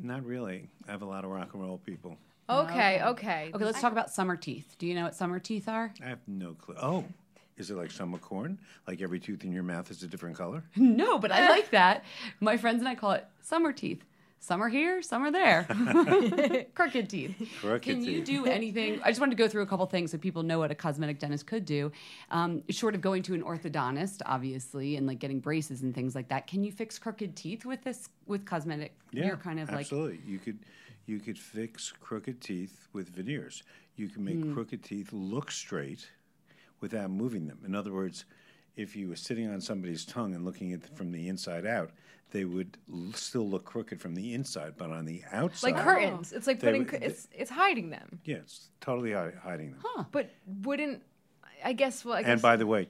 Not 0.00 0.24
really. 0.24 0.68
I 0.86 0.90
have 0.90 1.02
a 1.02 1.06
lot 1.06 1.24
of 1.24 1.30
rock 1.30 1.54
and 1.54 1.62
roll 1.62 1.78
people. 1.78 2.16
Okay, 2.50 3.02
okay. 3.02 3.50
Okay, 3.54 3.64
let's 3.64 3.80
talk 3.80 3.92
about 3.92 4.10
summer 4.10 4.36
teeth. 4.36 4.74
Do 4.78 4.86
you 4.86 4.94
know 4.94 5.04
what 5.04 5.14
summer 5.14 5.38
teeth 5.38 5.68
are? 5.68 5.92
I 6.02 6.08
have 6.08 6.20
no 6.26 6.54
clue. 6.54 6.76
Oh, 6.80 7.04
is 7.58 7.70
it 7.70 7.76
like 7.76 7.90
summer 7.90 8.18
corn? 8.18 8.58
Like 8.86 9.02
every 9.02 9.20
tooth 9.20 9.44
in 9.44 9.52
your 9.52 9.62
mouth 9.64 9.90
is 9.90 10.02
a 10.02 10.06
different 10.06 10.36
color? 10.36 10.62
No, 10.76 11.18
but 11.18 11.30
I 11.30 11.48
like 11.48 11.70
that. 11.70 12.04
My 12.40 12.56
friends 12.56 12.78
and 12.80 12.88
I 12.88 12.94
call 12.94 13.12
it 13.12 13.26
summer 13.40 13.72
teeth. 13.72 14.02
Some 14.40 14.62
are 14.62 14.68
here, 14.68 15.02
some 15.02 15.22
are 15.22 15.30
there. 15.32 15.64
Crooked 16.74 17.08
teeth. 17.10 17.36
Crooked 17.60 17.82
Can 17.82 18.04
you 18.04 18.18
teeth. 18.18 18.24
do 18.24 18.46
anything? 18.46 19.00
I 19.02 19.08
just 19.08 19.20
wanted 19.20 19.36
to 19.36 19.42
go 19.42 19.48
through 19.48 19.62
a 19.62 19.66
couple 19.66 19.84
things 19.86 20.12
so 20.12 20.18
people 20.18 20.42
know 20.42 20.60
what 20.60 20.70
a 20.70 20.74
cosmetic 20.74 21.18
dentist 21.18 21.46
could 21.46 21.64
do. 21.64 21.90
Um, 22.30 22.62
short 22.70 22.94
of 22.94 23.00
going 23.00 23.22
to 23.24 23.34
an 23.34 23.42
orthodontist, 23.42 24.22
obviously, 24.24 24.96
and 24.96 25.06
like 25.06 25.18
getting 25.18 25.40
braces 25.40 25.82
and 25.82 25.94
things 25.94 26.14
like 26.14 26.28
that. 26.28 26.46
Can 26.46 26.62
you 26.62 26.70
fix 26.72 26.98
crooked 26.98 27.36
teeth 27.36 27.64
with 27.64 27.82
this 27.82 28.08
with 28.26 28.44
cosmetic? 28.44 28.94
Yeah, 29.12 29.26
You're 29.26 29.36
kind 29.36 29.60
of 29.60 29.68
like 29.70 29.80
absolutely. 29.80 30.20
You 30.26 30.38
could 30.38 30.58
you 31.06 31.18
could 31.18 31.38
fix 31.38 31.92
crooked 32.00 32.40
teeth 32.40 32.86
with 32.92 33.08
veneers. 33.08 33.62
You 33.96 34.08
can 34.08 34.24
make 34.24 34.54
crooked 34.54 34.84
teeth 34.84 35.12
look 35.12 35.50
straight 35.50 36.08
without 36.80 37.10
moving 37.10 37.46
them. 37.48 37.58
In 37.66 37.74
other 37.74 37.92
words, 37.92 38.24
if 38.76 38.94
you 38.94 39.08
were 39.08 39.16
sitting 39.16 39.50
on 39.50 39.60
somebody's 39.60 40.04
tongue 40.04 40.34
and 40.34 40.44
looking 40.44 40.72
at 40.72 40.84
it 40.84 40.96
from 40.96 41.10
the 41.10 41.28
inside 41.28 41.66
out, 41.66 41.90
they 42.30 42.44
would 42.44 42.76
l- 42.92 43.12
still 43.14 43.48
look 43.48 43.64
crooked 43.64 44.00
from 44.00 44.14
the 44.14 44.34
inside, 44.34 44.74
but 44.76 44.90
on 44.90 45.04
the 45.06 45.22
outside, 45.32 45.72
like 45.74 45.82
curtains. 45.82 46.32
It's 46.32 46.46
like 46.46 46.60
putting. 46.60 46.84
would- 46.84 47.02
It's 47.02 47.28
it's 47.32 47.50
hiding 47.50 47.90
them. 47.90 48.20
Yeah, 48.24 48.36
it's 48.36 48.68
totally 48.80 49.12
hi- 49.12 49.32
hiding 49.42 49.72
them. 49.72 50.06
But 50.12 50.30
wouldn't 50.62 51.02
I 51.64 51.72
guess? 51.72 52.04
Well, 52.04 52.14
I 52.14 52.22
guess. 52.22 52.30
And 52.30 52.42
by 52.42 52.56
the 52.56 52.66
way, 52.66 52.88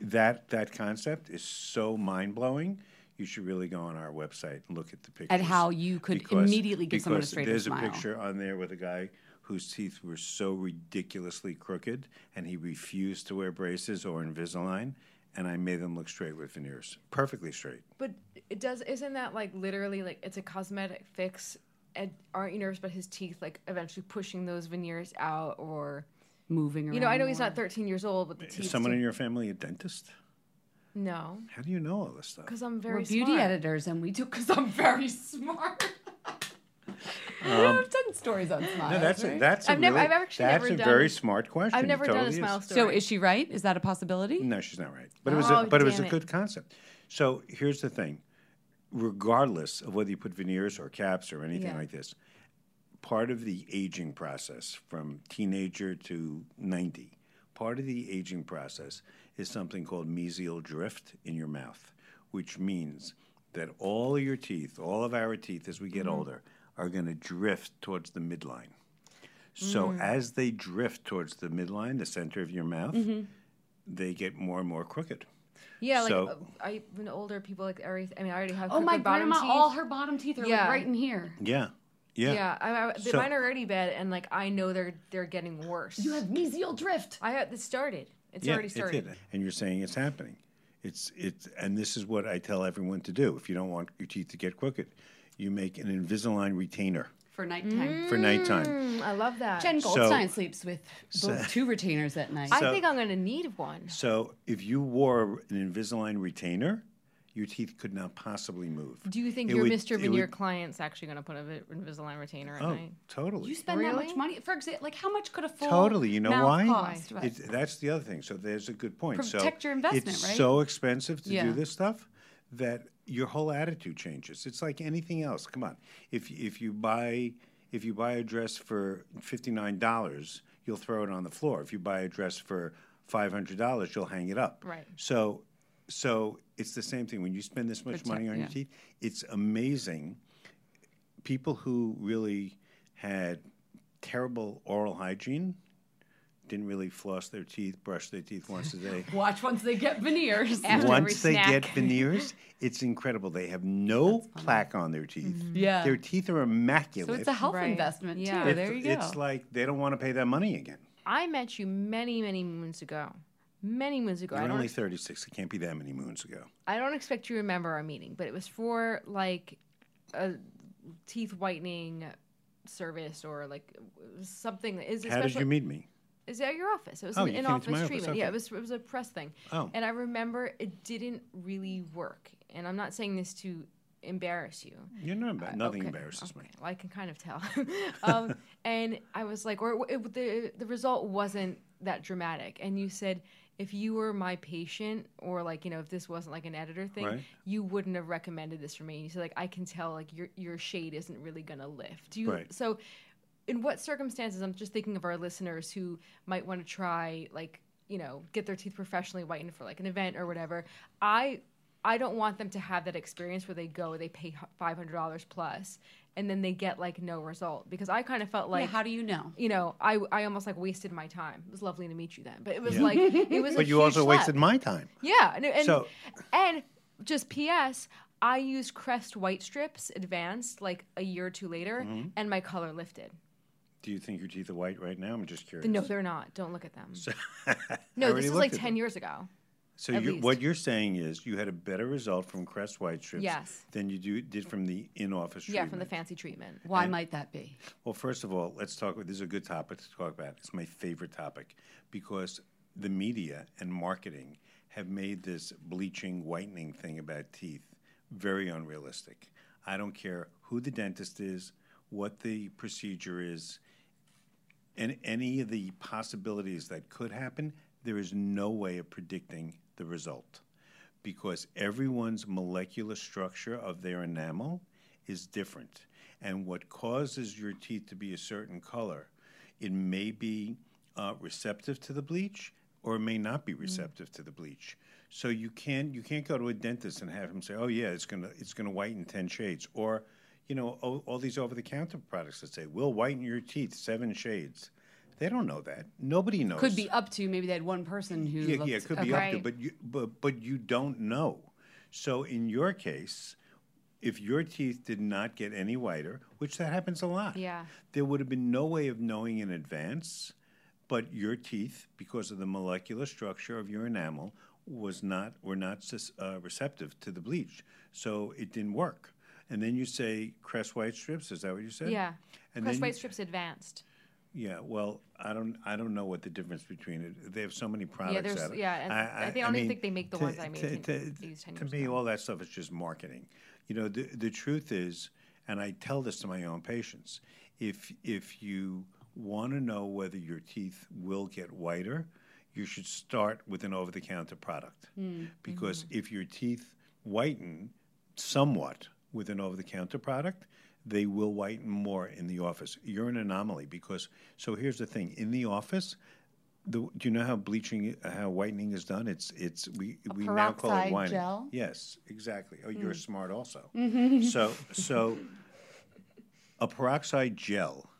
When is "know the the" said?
333.76-334.30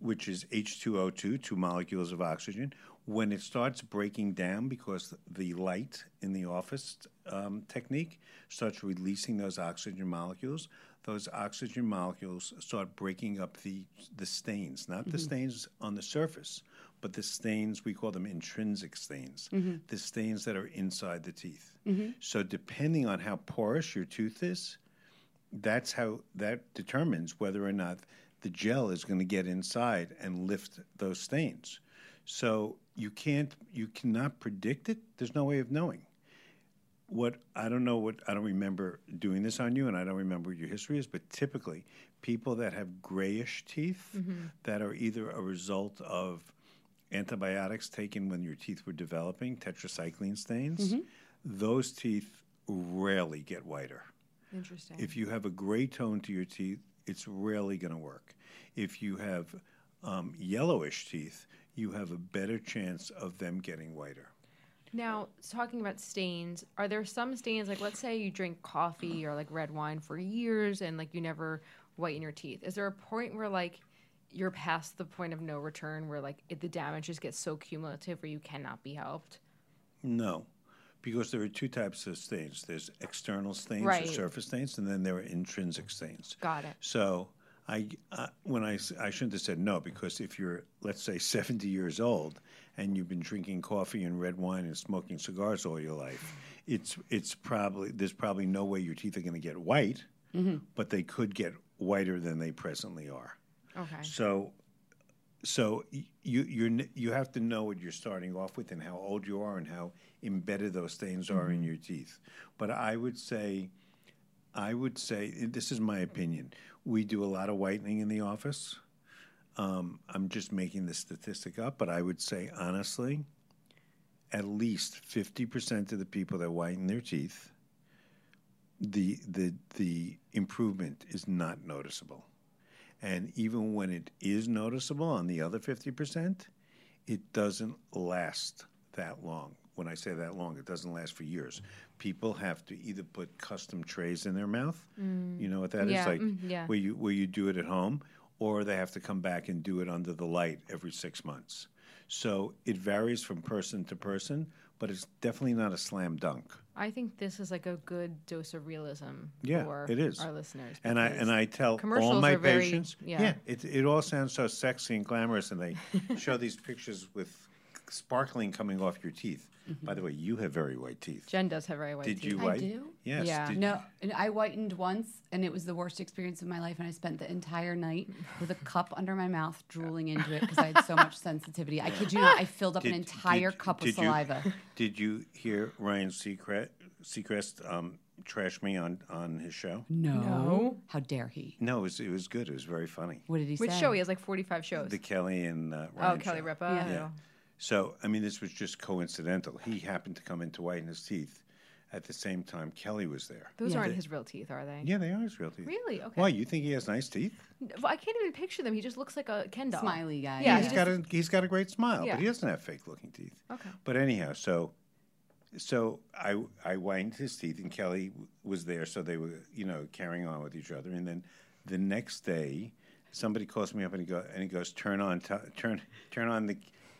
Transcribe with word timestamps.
which 0.00 0.28
is 0.28 0.44
H2O2, 0.52 1.42
two 1.42 1.56
molecules 1.56 2.12
of 2.12 2.20
oxygen, 2.20 2.72
when 3.08 3.32
it 3.32 3.40
starts 3.40 3.80
breaking 3.80 4.34
down 4.34 4.68
because 4.68 5.14
the 5.30 5.54
light 5.54 6.04
in 6.20 6.34
the 6.34 6.44
office 6.44 6.98
um, 7.30 7.62
technique 7.66 8.20
starts 8.50 8.84
releasing 8.84 9.38
those 9.38 9.58
oxygen 9.58 10.06
molecules, 10.06 10.68
those 11.04 11.26
oxygen 11.32 11.86
molecules 11.86 12.52
start 12.58 12.94
breaking 12.96 13.40
up 13.40 13.56
the, 13.62 13.82
the 14.18 14.26
stains, 14.26 14.90
not 14.90 15.06
the 15.06 15.12
mm-hmm. 15.12 15.20
stains 15.20 15.68
on 15.80 15.94
the 15.94 16.02
surface, 16.02 16.62
but 17.00 17.14
the 17.14 17.22
stains, 17.22 17.82
we 17.82 17.94
call 17.94 18.10
them 18.10 18.26
intrinsic 18.26 18.94
stains, 18.94 19.48
mm-hmm. 19.54 19.76
the 19.86 19.96
stains 19.96 20.44
that 20.44 20.54
are 20.54 20.66
inside 20.74 21.22
the 21.22 21.32
teeth. 21.32 21.78
Mm-hmm. 21.86 22.10
So, 22.20 22.42
depending 22.42 23.06
on 23.06 23.20
how 23.20 23.36
porous 23.46 23.96
your 23.96 24.04
tooth 24.04 24.42
is, 24.42 24.76
that's 25.50 25.92
how 25.92 26.20
that 26.34 26.60
determines 26.74 27.40
whether 27.40 27.66
or 27.66 27.72
not 27.72 28.00
the 28.42 28.50
gel 28.50 28.90
is 28.90 29.02
going 29.02 29.18
to 29.18 29.24
get 29.24 29.46
inside 29.46 30.14
and 30.20 30.46
lift 30.46 30.80
those 30.98 31.18
stains. 31.18 31.80
So 32.30 32.76
you 32.94 33.10
can't, 33.10 33.56
you 33.72 33.88
cannot 33.88 34.38
predict 34.38 34.90
it. 34.90 34.98
There's 35.16 35.34
no 35.34 35.44
way 35.44 35.60
of 35.60 35.70
knowing. 35.70 36.02
What 37.06 37.36
I 37.56 37.70
don't 37.70 37.84
know 37.84 37.96
what 37.96 38.16
I 38.28 38.34
don't 38.34 38.44
remember 38.44 39.00
doing 39.18 39.42
this 39.42 39.60
on 39.60 39.74
you, 39.74 39.88
and 39.88 39.96
I 39.96 40.04
don't 40.04 40.14
remember 40.14 40.50
what 40.50 40.58
your 40.58 40.68
history 40.68 40.98
is. 40.98 41.06
But 41.06 41.26
typically, 41.30 41.86
people 42.20 42.54
that 42.56 42.74
have 42.74 43.00
grayish 43.00 43.64
teeth 43.64 44.14
that 44.64 44.82
are 44.82 44.92
either 44.92 45.30
a 45.30 45.40
result 45.40 45.98
of 46.02 46.42
antibiotics 47.10 47.88
taken 47.88 48.28
when 48.28 48.42
your 48.42 48.56
teeth 48.56 48.82
were 48.84 48.92
developing, 48.92 49.56
tetracycline 49.56 50.36
stains, 50.36 50.94
those 51.46 51.92
teeth 51.92 52.42
rarely 52.68 53.40
get 53.40 53.64
whiter. 53.64 54.02
Interesting. 54.52 54.98
If 55.00 55.16
you 55.16 55.30
have 55.30 55.46
a 55.46 55.50
gray 55.50 55.86
tone 55.86 56.20
to 56.20 56.32
your 56.34 56.44
teeth, 56.44 56.80
it's 57.06 57.26
rarely 57.26 57.78
going 57.78 57.92
to 57.92 57.98
work. 57.98 58.34
If 58.76 59.00
you 59.00 59.16
have 59.16 59.46
um, 60.04 60.34
yellowish 60.38 61.08
teeth, 61.08 61.46
you 61.78 61.92
have 61.92 62.10
a 62.10 62.18
better 62.18 62.58
chance 62.58 63.10
of 63.10 63.38
them 63.38 63.60
getting 63.60 63.94
whiter. 63.94 64.26
Now, 64.92 65.28
talking 65.48 65.80
about 65.80 66.00
stains, 66.00 66.64
are 66.76 66.88
there 66.88 67.04
some 67.04 67.36
stains 67.36 67.68
like 67.68 67.80
let's 67.80 68.00
say 68.00 68.16
you 68.16 68.30
drink 68.30 68.60
coffee 68.62 69.24
or 69.24 69.34
like 69.34 69.46
red 69.50 69.70
wine 69.70 70.00
for 70.00 70.18
years 70.18 70.82
and 70.82 70.98
like 70.98 71.14
you 71.14 71.20
never 71.20 71.62
whiten 71.96 72.20
your 72.22 72.32
teeth? 72.32 72.64
Is 72.64 72.74
there 72.74 72.86
a 72.86 72.92
point 72.92 73.36
where 73.36 73.48
like 73.48 73.80
you're 74.32 74.50
past 74.50 74.98
the 74.98 75.04
point 75.04 75.32
of 75.32 75.40
no 75.40 75.58
return 75.58 76.08
where 76.08 76.20
like 76.20 76.38
it, 76.48 76.60
the 76.60 76.68
damage 76.68 77.06
just 77.06 77.20
gets 77.20 77.38
so 77.38 77.56
cumulative 77.56 78.20
where 78.22 78.30
you 78.30 78.40
cannot 78.40 78.82
be 78.82 78.94
helped? 78.94 79.38
No, 80.02 80.46
because 81.02 81.30
there 81.30 81.42
are 81.42 81.48
two 81.48 81.68
types 81.68 82.06
of 82.06 82.16
stains. 82.18 82.62
There's 82.66 82.90
external 83.00 83.54
stains 83.54 83.84
Right. 83.84 84.04
or 84.04 84.12
surface 84.12 84.46
stains, 84.46 84.78
and 84.78 84.86
then 84.88 85.02
there 85.02 85.16
are 85.16 85.20
intrinsic 85.20 85.90
stains. 85.90 86.36
Got 86.40 86.64
it. 86.64 86.74
So 86.80 87.28
I, 87.68 87.86
I 88.12 88.28
when 88.44 88.64
I, 88.64 88.78
I 88.98 89.10
shouldn't 89.10 89.32
have 89.32 89.42
said 89.42 89.58
no 89.58 89.78
because 89.80 90.20
if 90.20 90.38
you're 90.38 90.64
let's 90.82 91.02
say 91.02 91.18
70 91.18 91.68
years 91.68 92.00
old 92.00 92.40
and 92.76 92.96
you've 92.96 93.08
been 93.08 93.20
drinking 93.20 93.62
coffee 93.62 94.04
and 94.04 94.18
red 94.18 94.38
wine 94.38 94.64
and 94.64 94.76
smoking 94.76 95.18
cigars 95.18 95.66
all 95.66 95.78
your 95.78 95.94
life, 95.94 96.34
it's 96.66 96.96
it's 97.10 97.34
probably 97.34 97.90
there's 97.90 98.12
probably 98.12 98.46
no 98.46 98.64
way 98.64 98.80
your 98.80 98.94
teeth 98.94 99.16
are 99.16 99.20
going 99.20 99.34
to 99.34 99.38
get 99.38 99.58
white, 99.58 100.02
mm-hmm. 100.34 100.56
but 100.74 100.90
they 100.90 101.02
could 101.02 101.34
get 101.34 101.52
whiter 101.78 102.18
than 102.18 102.38
they 102.38 102.52
presently 102.52 103.08
are. 103.08 103.36
Okay. 103.76 104.02
So, 104.02 104.52
so 105.44 105.84
you 106.22 106.42
you 106.42 106.88
you 106.94 107.12
have 107.12 107.30
to 107.32 107.40
know 107.40 107.64
what 107.64 107.78
you're 107.80 107.92
starting 107.92 108.34
off 108.34 108.56
with 108.56 108.72
and 108.72 108.82
how 108.82 108.96
old 108.96 109.26
you 109.26 109.42
are 109.42 109.58
and 109.58 109.66
how 109.66 109.92
embedded 110.22 110.72
those 110.72 110.92
stains 110.92 111.30
are 111.30 111.50
in 111.50 111.58
mm-hmm. 111.58 111.64
your 111.64 111.76
teeth. 111.76 112.18
But 112.56 112.70
I 112.70 112.96
would 112.96 113.16
say, 113.16 113.70
I 114.54 114.74
would 114.74 114.98
say 114.98 115.32
this 115.46 115.70
is 115.70 115.80
my 115.80 116.00
opinion. 116.00 116.52
We 116.88 117.04
do 117.04 117.22
a 117.22 117.26
lot 117.26 117.50
of 117.50 117.56
whitening 117.56 117.98
in 117.98 118.08
the 118.08 118.22
office. 118.22 118.74
Um, 119.58 120.00
I'm 120.08 120.30
just 120.30 120.52
making 120.52 120.86
the 120.86 120.94
statistic 120.94 121.58
up, 121.58 121.76
but 121.76 121.90
I 121.90 122.00
would 122.00 122.18
say 122.18 122.50
honestly, 122.58 123.26
at 124.32 124.46
least 124.46 124.96
fifty 125.04 125.44
percent 125.44 125.92
of 125.92 125.98
the 125.98 126.06
people 126.06 126.38
that 126.38 126.50
whiten 126.50 126.86
their 126.86 127.02
teeth, 127.02 127.50
the 128.80 129.18
the 129.28 129.52
the 129.74 130.16
improvement 130.32 131.04
is 131.10 131.28
not 131.28 131.62
noticeable. 131.62 132.24
And 133.02 133.32
even 133.36 133.74
when 133.74 133.90
it 133.90 134.10
is 134.22 134.48
noticeable 134.48 135.08
on 135.08 135.26
the 135.26 135.42
other 135.42 135.58
50%, 135.58 136.40
it 137.06 137.32
doesn't 137.32 137.76
last 137.92 138.64
that 138.94 139.22
long. 139.22 139.54
When 139.74 139.86
I 139.86 139.94
say 139.94 140.14
that 140.14 140.36
long, 140.36 140.56
it 140.56 140.64
doesn't 140.64 140.92
last 140.92 141.12
for 141.12 141.22
years. 141.22 141.62
People 141.98 142.32
have 142.34 142.64
to 142.66 142.78
either 142.80 143.02
put 143.02 143.36
custom 143.38 143.82
trays 143.84 144.26
in 144.26 144.34
their 144.34 144.46
mouth. 144.46 144.82
You 144.96 145.48
know 145.48 145.60
what 145.60 145.72
that 145.72 145.86
is? 145.86 145.92
Yeah, 145.94 146.06
Like 146.06 146.20
mm, 146.20 146.36
yeah. 146.46 146.66
where 146.66 146.78
you 146.78 146.94
where 146.94 147.12
you 147.12 147.26
do 147.26 147.48
it 147.48 147.56
at 147.56 147.64
home, 147.64 148.02
or 148.38 148.64
they 148.64 148.76
have 148.76 148.92
to 148.92 149.00
come 149.00 149.20
back 149.20 149.48
and 149.48 149.62
do 149.62 149.80
it 149.80 149.88
under 149.88 150.12
the 150.12 150.24
light 150.26 150.60
every 150.70 150.92
six 150.92 151.24
months. 151.24 151.66
So 152.08 152.54
it 152.64 152.76
varies 152.76 153.22
from 153.22 153.42
person 153.42 153.84
to 153.86 153.96
person, 153.96 154.46
but 154.78 154.90
it's 154.90 155.06
definitely 155.20 155.54
not 155.54 155.72
a 155.72 155.76
slam 155.78 156.16
dunk. 156.16 156.52
I 156.76 156.90
think 156.92 157.18
this 157.18 157.40
is 157.40 157.50
like 157.50 157.66
a 157.66 157.74
good 157.84 158.24
dose 158.26 158.54
of 158.54 158.66
realism 158.68 159.26
Yeah, 159.42 159.64
for 159.64 159.86
it 159.88 159.98
is. 159.98 160.20
our 160.20 160.30
listeners. 160.32 160.76
And 160.84 160.98
I 161.00 161.08
and 161.08 161.30
I 161.32 161.44
tell 161.46 161.80
all 161.82 162.20
my 162.20 162.34
are 162.34 162.38
very- 162.38 162.62
patients, 162.62 162.96
yeah. 163.04 163.34
it 163.46 163.64
it 163.64 163.84
all 163.84 164.02
sounds 164.02 164.32
so 164.32 164.46
sexy 164.46 164.94
and 164.94 165.04
glamorous, 165.04 165.50
and 165.50 165.60
they 165.60 165.76
show 166.16 166.36
these 166.36 166.54
pictures 166.56 167.08
with 167.14 167.47
sparkling 167.92 168.52
coming 168.52 168.80
off 168.80 169.02
your 169.02 169.12
teeth. 169.12 169.46
By 169.82 169.92
the 169.92 170.00
way, 170.00 170.12
you 170.12 170.36
have 170.36 170.50
very 170.50 170.78
white 170.78 170.98
teeth. 171.02 171.26
Jen 171.26 171.46
does 171.46 171.66
have 171.66 171.76
very 171.76 171.94
white 171.94 172.06
Did 172.06 172.22
teeth. 172.22 172.32
you 172.32 172.48
I 172.48 172.56
do? 172.56 172.88
Yes. 173.04 173.26
Yeah. 173.26 173.48
did- 173.48 173.58
No, 173.58 173.82
and 174.00 174.14
I 174.14 174.28
whitened 174.28 174.72
once, 174.72 175.20
and 175.30 175.44
it 175.44 175.52
was 175.52 175.66
the 175.66 175.74
worst 175.74 176.00
experience 176.00 176.40
of 176.40 176.48
my 176.48 176.58
life. 176.58 176.78
And 176.78 176.88
I 176.88 176.90
spent 176.90 177.18
the 177.18 177.30
entire 177.30 177.76
night 177.76 178.08
with 178.40 178.50
a 178.50 178.54
cup 178.54 178.94
under 178.96 179.14
my 179.14 179.28
mouth, 179.28 179.62
drooling 179.68 180.08
into 180.08 180.32
it 180.32 180.40
because 180.40 180.56
I 180.56 180.68
had 180.72 180.86
so 180.86 180.96
much 180.96 181.18
sensitivity. 181.28 181.82
I 181.82 181.90
kid 181.90 182.14
you 182.14 182.18
not, 182.20 182.38
I 182.38 182.46
filled 182.46 182.78
up 182.78 182.84
an 182.86 182.94
entire 182.94 183.50
did- 183.50 183.58
cup 183.58 183.80
of 183.82 183.84
did 183.88 183.98
you- 183.98 184.04
saliva. 184.04 184.42
Did 184.74 184.98
you 184.98 185.26
hear 185.34 185.72
Ryan 185.78 186.08
Seacrest, 186.08 186.68
Seacrest 187.02 187.70
um, 187.70 187.98
trash 188.24 188.62
me 188.62 188.76
on, 188.78 189.02
on 189.10 189.38
his 189.38 189.52
show? 189.52 189.84
No. 189.90 190.14
no. 190.14 190.76
How 190.86 191.00
dare 191.00 191.28
he? 191.28 191.56
No, 191.60 191.80
it 191.80 191.82
was, 191.82 192.00
it 192.00 192.08
was 192.10 192.26
good. 192.28 192.48
It 192.48 192.54
was 192.54 192.64
very 192.64 192.86
funny. 192.86 193.20
What 193.26 193.36
did 193.38 193.48
he 193.48 193.56
Which 193.56 193.68
say? 193.70 193.74
Which 193.76 193.80
show? 193.80 193.92
He 193.92 193.98
has 193.98 194.08
like 194.08 194.20
45 194.20 194.64
shows. 194.64 194.88
The 194.88 194.98
Kelly 194.98 195.44
and 195.44 195.74
uh, 195.74 195.88
oh, 196.00 196.16
Kelly. 196.18 196.40
Ripa. 196.40 196.84
Yeah. 196.88 196.92
Yeah. 196.92 197.08
So, 197.58 197.96
I 198.02 198.08
mean, 198.08 198.22
this 198.22 198.40
was 198.40 198.52
just 198.52 198.78
coincidental. 198.80 199.58
He 199.64 199.78
happened 199.78 200.16
to 200.16 200.22
come 200.22 200.42
in 200.42 200.50
to 200.52 200.62
whiten 200.62 200.86
his 200.86 201.02
teeth 201.02 201.42
at 201.92 202.04
the 202.04 202.12
same 202.12 202.42
time 202.42 202.70
Kelly 202.76 203.06
was 203.06 203.26
there. 203.28 203.50
Those 203.56 203.72
Yeah. 203.72 203.80
aren't 203.80 203.94
his 203.94 204.10
real 204.10 204.22
teeth, 204.22 204.50
are 204.50 204.64
they? 204.66 204.82
Yeah, 204.84 204.98
they 204.98 205.10
are 205.10 205.20
his 205.20 205.40
real 205.40 205.50
teeth. 205.50 205.66
Really? 205.66 206.02
Okay. 206.02 206.20
Why? 206.20 206.28
You 206.28 206.44
think 206.44 206.64
he 206.64 206.72
has 206.72 206.86
nice 206.86 207.08
teeth? 207.08 207.32
Well, 207.60 207.86
I 207.86 207.96
can't 207.96 208.16
even 208.20 208.32
picture 208.32 208.62
them. 208.62 208.74
He 208.74 208.80
just 208.82 208.96
looks 208.98 209.16
like 209.16 209.28
a 209.28 209.46
Ken 209.50 209.70
doll. 209.70 209.80
Smiley 209.80 210.20
guy. 210.20 210.42
Yeah, 210.42 210.58
he's 210.60 210.70
he 210.70 210.76
got 210.76 210.86
a 210.86 211.02
he's 211.10 211.28
got 211.28 211.44
a 211.44 211.48
great 211.48 211.70
smile, 211.70 212.04
Yeah. 212.06 212.14
but 212.14 212.20
he 212.20 212.26
doesn't 212.26 212.48
have 212.48 212.62
fake 212.62 212.86
looking 212.86 213.10
teeth. 213.10 213.34
Okay. 213.50 213.70
But 213.84 213.96
anyhow, 213.96 214.34
so 214.34 214.72
so 215.56 215.98
I 216.14 216.44
I 216.64 216.74
whitened 216.74 217.14
his 217.14 217.36
teeth, 217.36 217.58
and 217.58 217.70
Kelly 217.72 218.08
w- 218.10 218.28
was 218.44 218.66
there, 218.66 218.84
so 218.84 219.00
they 219.02 219.16
were 219.16 219.40
you 219.54 219.64
know 219.64 219.88
carrying 219.92 220.26
on 220.26 220.42
with 220.42 220.54
each 220.54 220.70
other, 220.70 220.90
and 220.90 221.08
then 221.08 221.24
the 221.64 221.78
next 221.78 222.20
day, 222.20 222.70
somebody 223.12 223.46
calls 223.46 223.72
me 223.74 223.82
up 223.82 223.92
and 223.94 224.00
he 224.02 224.06
go 224.06 224.22
and 224.34 224.42
he 224.42 224.48
goes, 224.48 224.72
turn 224.74 225.00
on 225.00 225.20
t- 225.20 225.34
turn 225.56 225.80
turn 226.10 226.28
on 226.28 226.46
the 226.46 226.56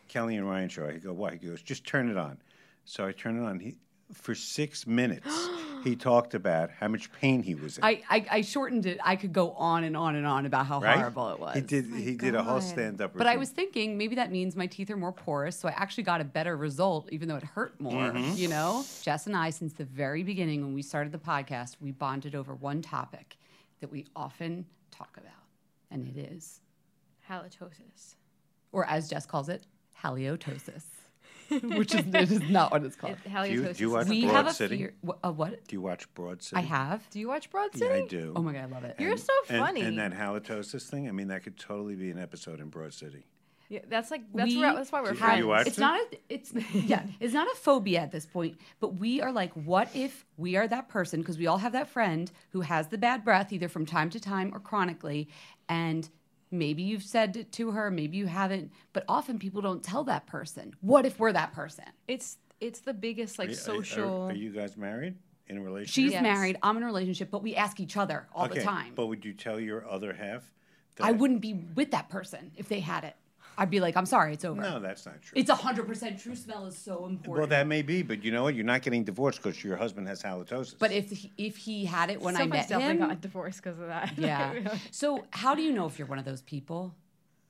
Kelly 0.09 0.35
and 0.35 0.49
Ryan 0.49 0.69
show. 0.69 0.85
I 0.85 0.97
go, 0.97 1.13
why? 1.13 1.31
He 1.31 1.47
goes, 1.47 1.61
just 1.61 1.85
turn 1.85 2.09
it 2.09 2.17
on. 2.17 2.37
So 2.85 3.05
I 3.05 3.11
turn 3.11 3.41
it 3.41 3.47
on. 3.47 3.59
He 3.59 3.77
for 4.13 4.33
six 4.33 4.87
minutes 4.87 5.49
he 5.83 5.95
talked 5.95 6.33
about 6.33 6.71
how 6.71 6.87
much 6.87 7.11
pain 7.13 7.43
he 7.43 7.55
was 7.55 7.77
in. 7.77 7.83
I, 7.83 8.01
I, 8.09 8.25
I 8.31 8.41
shortened 8.41 8.85
it. 8.85 8.99
I 9.03 9.15
could 9.15 9.33
go 9.33 9.51
on 9.51 9.83
and 9.83 9.95
on 9.95 10.15
and 10.15 10.25
on 10.25 10.45
about 10.45 10.65
how 10.65 10.81
right? 10.81 10.97
horrible 10.97 11.29
it 11.29 11.39
was. 11.39 11.55
He 11.55 11.61
did. 11.61 11.85
he 11.85 12.15
did 12.15 12.35
a 12.35 12.43
whole 12.43 12.61
stand 12.61 13.01
up. 13.01 13.15
But 13.15 13.27
I 13.27 13.37
was 13.37 13.49
thinking 13.49 13.97
maybe 13.97 14.15
that 14.15 14.31
means 14.31 14.55
my 14.55 14.67
teeth 14.67 14.89
are 14.89 14.97
more 14.97 15.11
porous, 15.11 15.57
so 15.57 15.69
I 15.69 15.71
actually 15.71 16.03
got 16.03 16.21
a 16.21 16.25
better 16.25 16.57
result, 16.57 17.09
even 17.11 17.27
though 17.27 17.37
it 17.37 17.43
hurt 17.43 17.79
more. 17.79 18.11
Mm-hmm. 18.11 18.33
You 18.35 18.49
know, 18.49 18.83
Jess 19.03 19.27
and 19.27 19.35
I, 19.35 19.51
since 19.51 19.73
the 19.73 19.85
very 19.85 20.23
beginning 20.23 20.61
when 20.61 20.73
we 20.73 20.81
started 20.81 21.11
the 21.11 21.19
podcast, 21.19 21.77
we 21.79 21.91
bonded 21.91 22.35
over 22.35 22.55
one 22.55 22.81
topic 22.81 23.37
that 23.79 23.91
we 23.91 24.05
often 24.15 24.65
talk 24.91 25.15
about, 25.17 25.31
and 25.91 26.07
it 26.07 26.19
is, 26.19 26.61
Halitosis. 27.29 28.15
or 28.71 28.85
as 28.85 29.09
Jess 29.09 29.25
calls 29.25 29.49
it, 29.49 29.65
halitosis, 30.03 30.83
which 31.49 31.93
is, 31.95 32.01
it 32.05 32.31
is 32.31 32.49
not 32.49 32.71
what 32.71 32.83
it's 32.83 32.95
called. 32.95 33.17
It, 33.25 33.29
halitosis. 33.29 33.77
do 33.77 33.83
you 33.83 33.89
is 33.89 33.93
watch 33.93 34.07
a- 34.07 34.09
we 34.09 34.21
Broad 34.25 34.35
have 34.35 34.47
a 34.47 34.53
City? 34.53 34.77
fear. 34.77 34.93
A 35.23 35.31
what? 35.31 35.67
Do 35.67 35.75
you 35.75 35.81
watch 35.81 36.13
Broad 36.13 36.41
City? 36.43 36.57
I 36.61 36.65
have. 36.65 37.09
Do 37.09 37.19
you 37.19 37.27
watch 37.27 37.49
Broad 37.49 37.69
Yeah, 37.73 37.87
City? 37.87 38.03
I 38.03 38.07
do. 38.07 38.33
Oh 38.35 38.41
my 38.41 38.53
god, 38.53 38.61
I 38.63 38.65
love 38.65 38.83
it. 38.83 38.95
You're 38.99 39.17
so 39.17 39.33
funny. 39.47 39.81
And, 39.81 39.97
that 39.99 40.13
halitosis 40.13 40.87
thing, 40.89 41.07
I 41.07 41.11
mean, 41.11 41.27
that 41.29 41.43
could 41.43 41.57
totally 41.57 41.95
be 41.95 42.11
an 42.11 42.19
episode 42.19 42.59
in 42.59 42.69
Broad 42.69 42.93
City. 42.93 43.25
yeah, 43.69 43.79
that's 43.89 44.09
like 44.11 44.21
that's, 44.33 44.47
We 44.49 44.57
where, 44.57 44.73
that's 44.75 44.91
why 44.91 45.01
we're 45.01 45.09
Have 45.15 45.37
you 45.37 45.45
friends. 45.45 45.45
watched 45.45 45.67
it's 45.67 45.77
it? 45.77 45.81
not 45.81 45.99
a 45.99 46.17
it's 46.29 46.53
yeah 46.73 47.03
it's 47.19 47.33
not 47.35 47.47
a 47.51 47.55
phobia 47.55 47.99
at 47.99 48.11
this 48.11 48.25
point 48.25 48.57
but 48.79 48.95
we 48.95 49.21
are 49.21 49.31
like 49.31 49.51
what 49.53 49.89
if 49.95 50.25
we 50.37 50.55
are 50.55 50.67
that 50.67 50.89
person 50.89 51.19
because 51.21 51.37
we 51.37 51.45
all 51.45 51.59
have 51.59 51.73
that 51.73 51.87
friend 51.87 52.31
who 52.51 52.61
has 52.61 52.87
the 52.87 52.97
bad 52.97 53.23
breath 53.23 53.53
either 53.53 53.69
from 53.69 53.85
time 53.85 54.09
to 54.09 54.19
time 54.19 54.51
or 54.55 54.59
chronically 54.59 55.29
and 55.67 56.09
maybe 56.51 56.81
you've 56.83 57.03
said 57.03 57.35
it 57.37 57.51
to 57.53 57.71
her 57.71 57.91
maybe 57.91 58.17
you 58.17 58.25
haven't 58.25 58.71
but 58.93 59.03
often 59.07 59.37
people 59.39 59.61
don't 59.61 59.83
tell 59.83 60.03
that 60.03 60.25
person 60.27 60.73
what 60.81 61.05
if 61.05 61.19
we're 61.19 61.31
that 61.31 61.53
person 61.53 61.85
It's 62.07 62.37
it's 62.59 62.79
the 62.81 62.93
biggest 62.93 63.39
like 63.39 63.49
Are- 63.49 63.51
are- 63.51 63.55
social. 63.55 64.23
Are, 64.23 64.33
you 64.33 64.51
guys 64.51 64.75
married 64.75 65.15
in 65.47 65.57
a 65.57 65.61
relationship? 65.61 65.93
she's 65.93 66.11
Yes. 66.13 66.23
married 66.23 66.57
i'm 66.63 66.77
in 66.77 66.83
a 66.83 66.87
relationship 66.87 67.29
but 67.31 67.43
we 67.43 67.55
ask 67.55 67.79
each 67.79 67.97
other 67.97 68.27
all 68.33 68.45
okay, 68.45 68.59
the 68.59 68.63
time 68.65 68.93
But 68.95 69.07
would 69.07 69.23
you 69.25 69.33
tell 69.33 69.59
your 69.59 69.87
other 69.89 70.13
half? 70.13 70.43
That, 70.95 71.05
i 71.05 71.11
wouldn't 71.11 71.41
be 71.41 71.53
with 71.75 71.91
that 71.91 72.09
person 72.09 72.51
if 72.57 72.67
they 72.67 72.79
had 72.79 73.03
it 73.03 73.15
i'd 73.59 73.69
be 73.69 73.79
like 73.79 73.95
i'm 73.95 74.05
sorry 74.05 74.33
it's 74.33 74.43
over 74.43 74.59
No, 74.59 74.79
that's 74.79 75.05
not 75.05 75.21
true. 75.21 75.33
it's 75.39 75.51
100% 75.51 76.21
true 76.23 76.35
smell 76.35 76.65
is 76.65 76.77
so 76.77 77.05
important 77.05 77.37
well, 77.37 77.47
that 77.47 77.67
may 77.67 77.81
be, 77.83 78.01
but 78.01 78.23
you 78.23 78.31
know 78.31 78.43
what? 78.43 78.55
You're 78.55 78.65
not 78.65 78.81
getting 78.81 79.03
divorced 79.03 79.41
because 79.43 79.63
your 79.63 79.77
husband 79.77 80.07
has 80.07 80.21
halitosis. 80.23 80.75
but 80.79 80.91
if 80.91 81.09
he, 81.11 81.31
if 81.37 81.55
he 81.57 81.85
had 81.85 82.09
it 82.09 82.19
when 82.19 82.35
i 82.35 82.39
Somebody's 82.39 82.63
met 82.63 82.69
definitely 82.69 83.03
him 83.03 83.09
got 83.09 83.21
divorced 83.21 83.61
because 83.63 83.79
of 83.79 83.87
that. 83.87 84.13
Yeah. 84.17 84.75
So, 84.91 85.25
how 85.31 85.53
do 85.55 85.61
you 85.61 85.71
know 85.73 85.85
if 85.85 85.99
you're 85.99 86.07
one 86.07 86.19
of 86.19 86.25
those 86.25 86.41
people? 86.41 86.95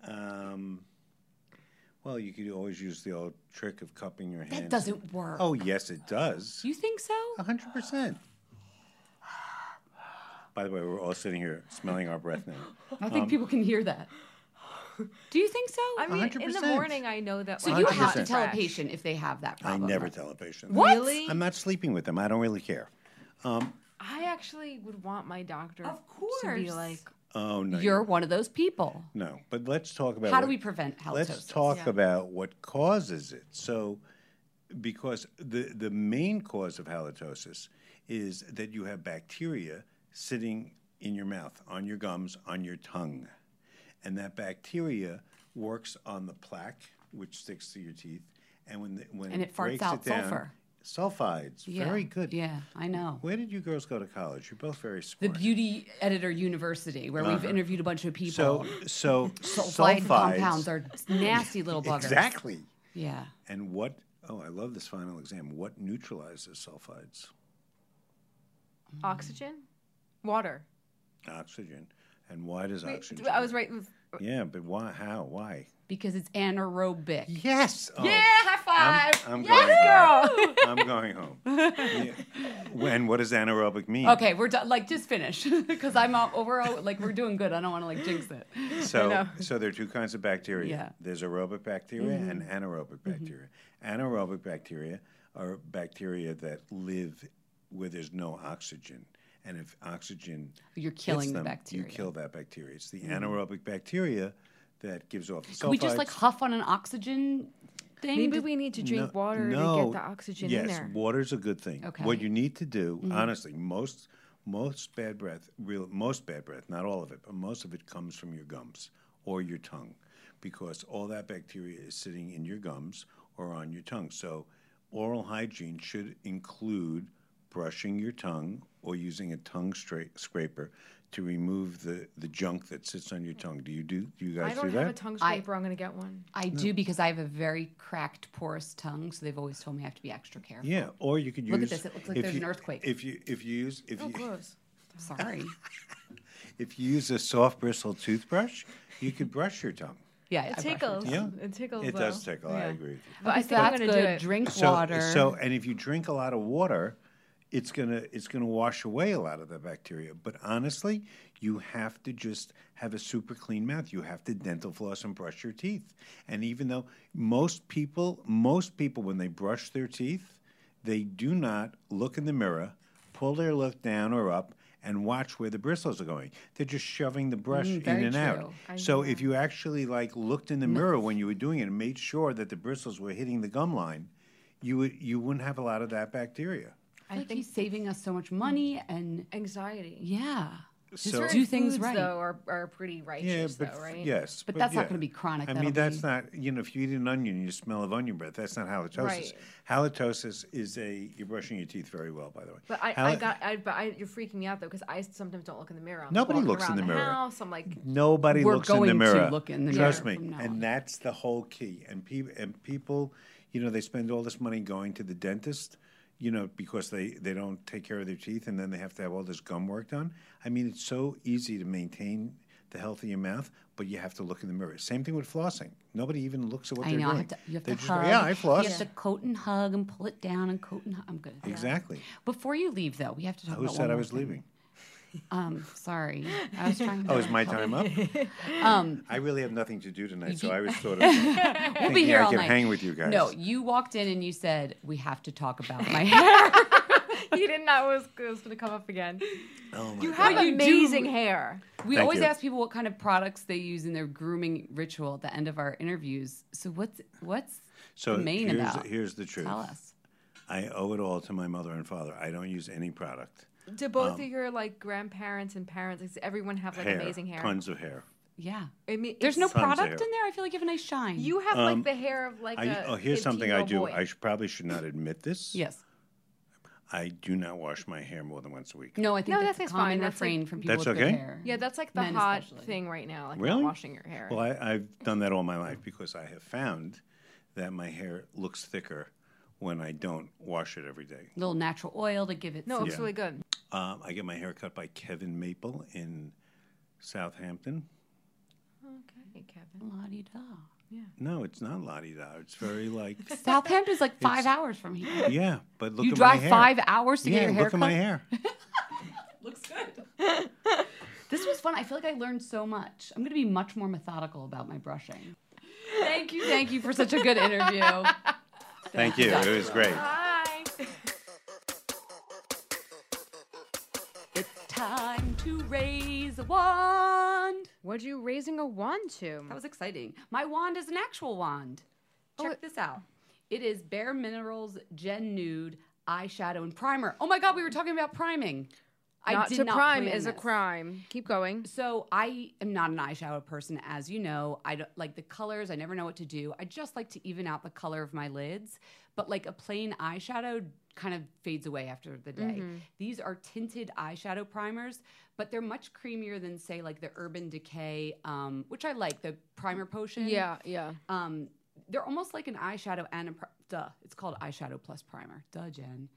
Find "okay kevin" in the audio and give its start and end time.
299.35-299.97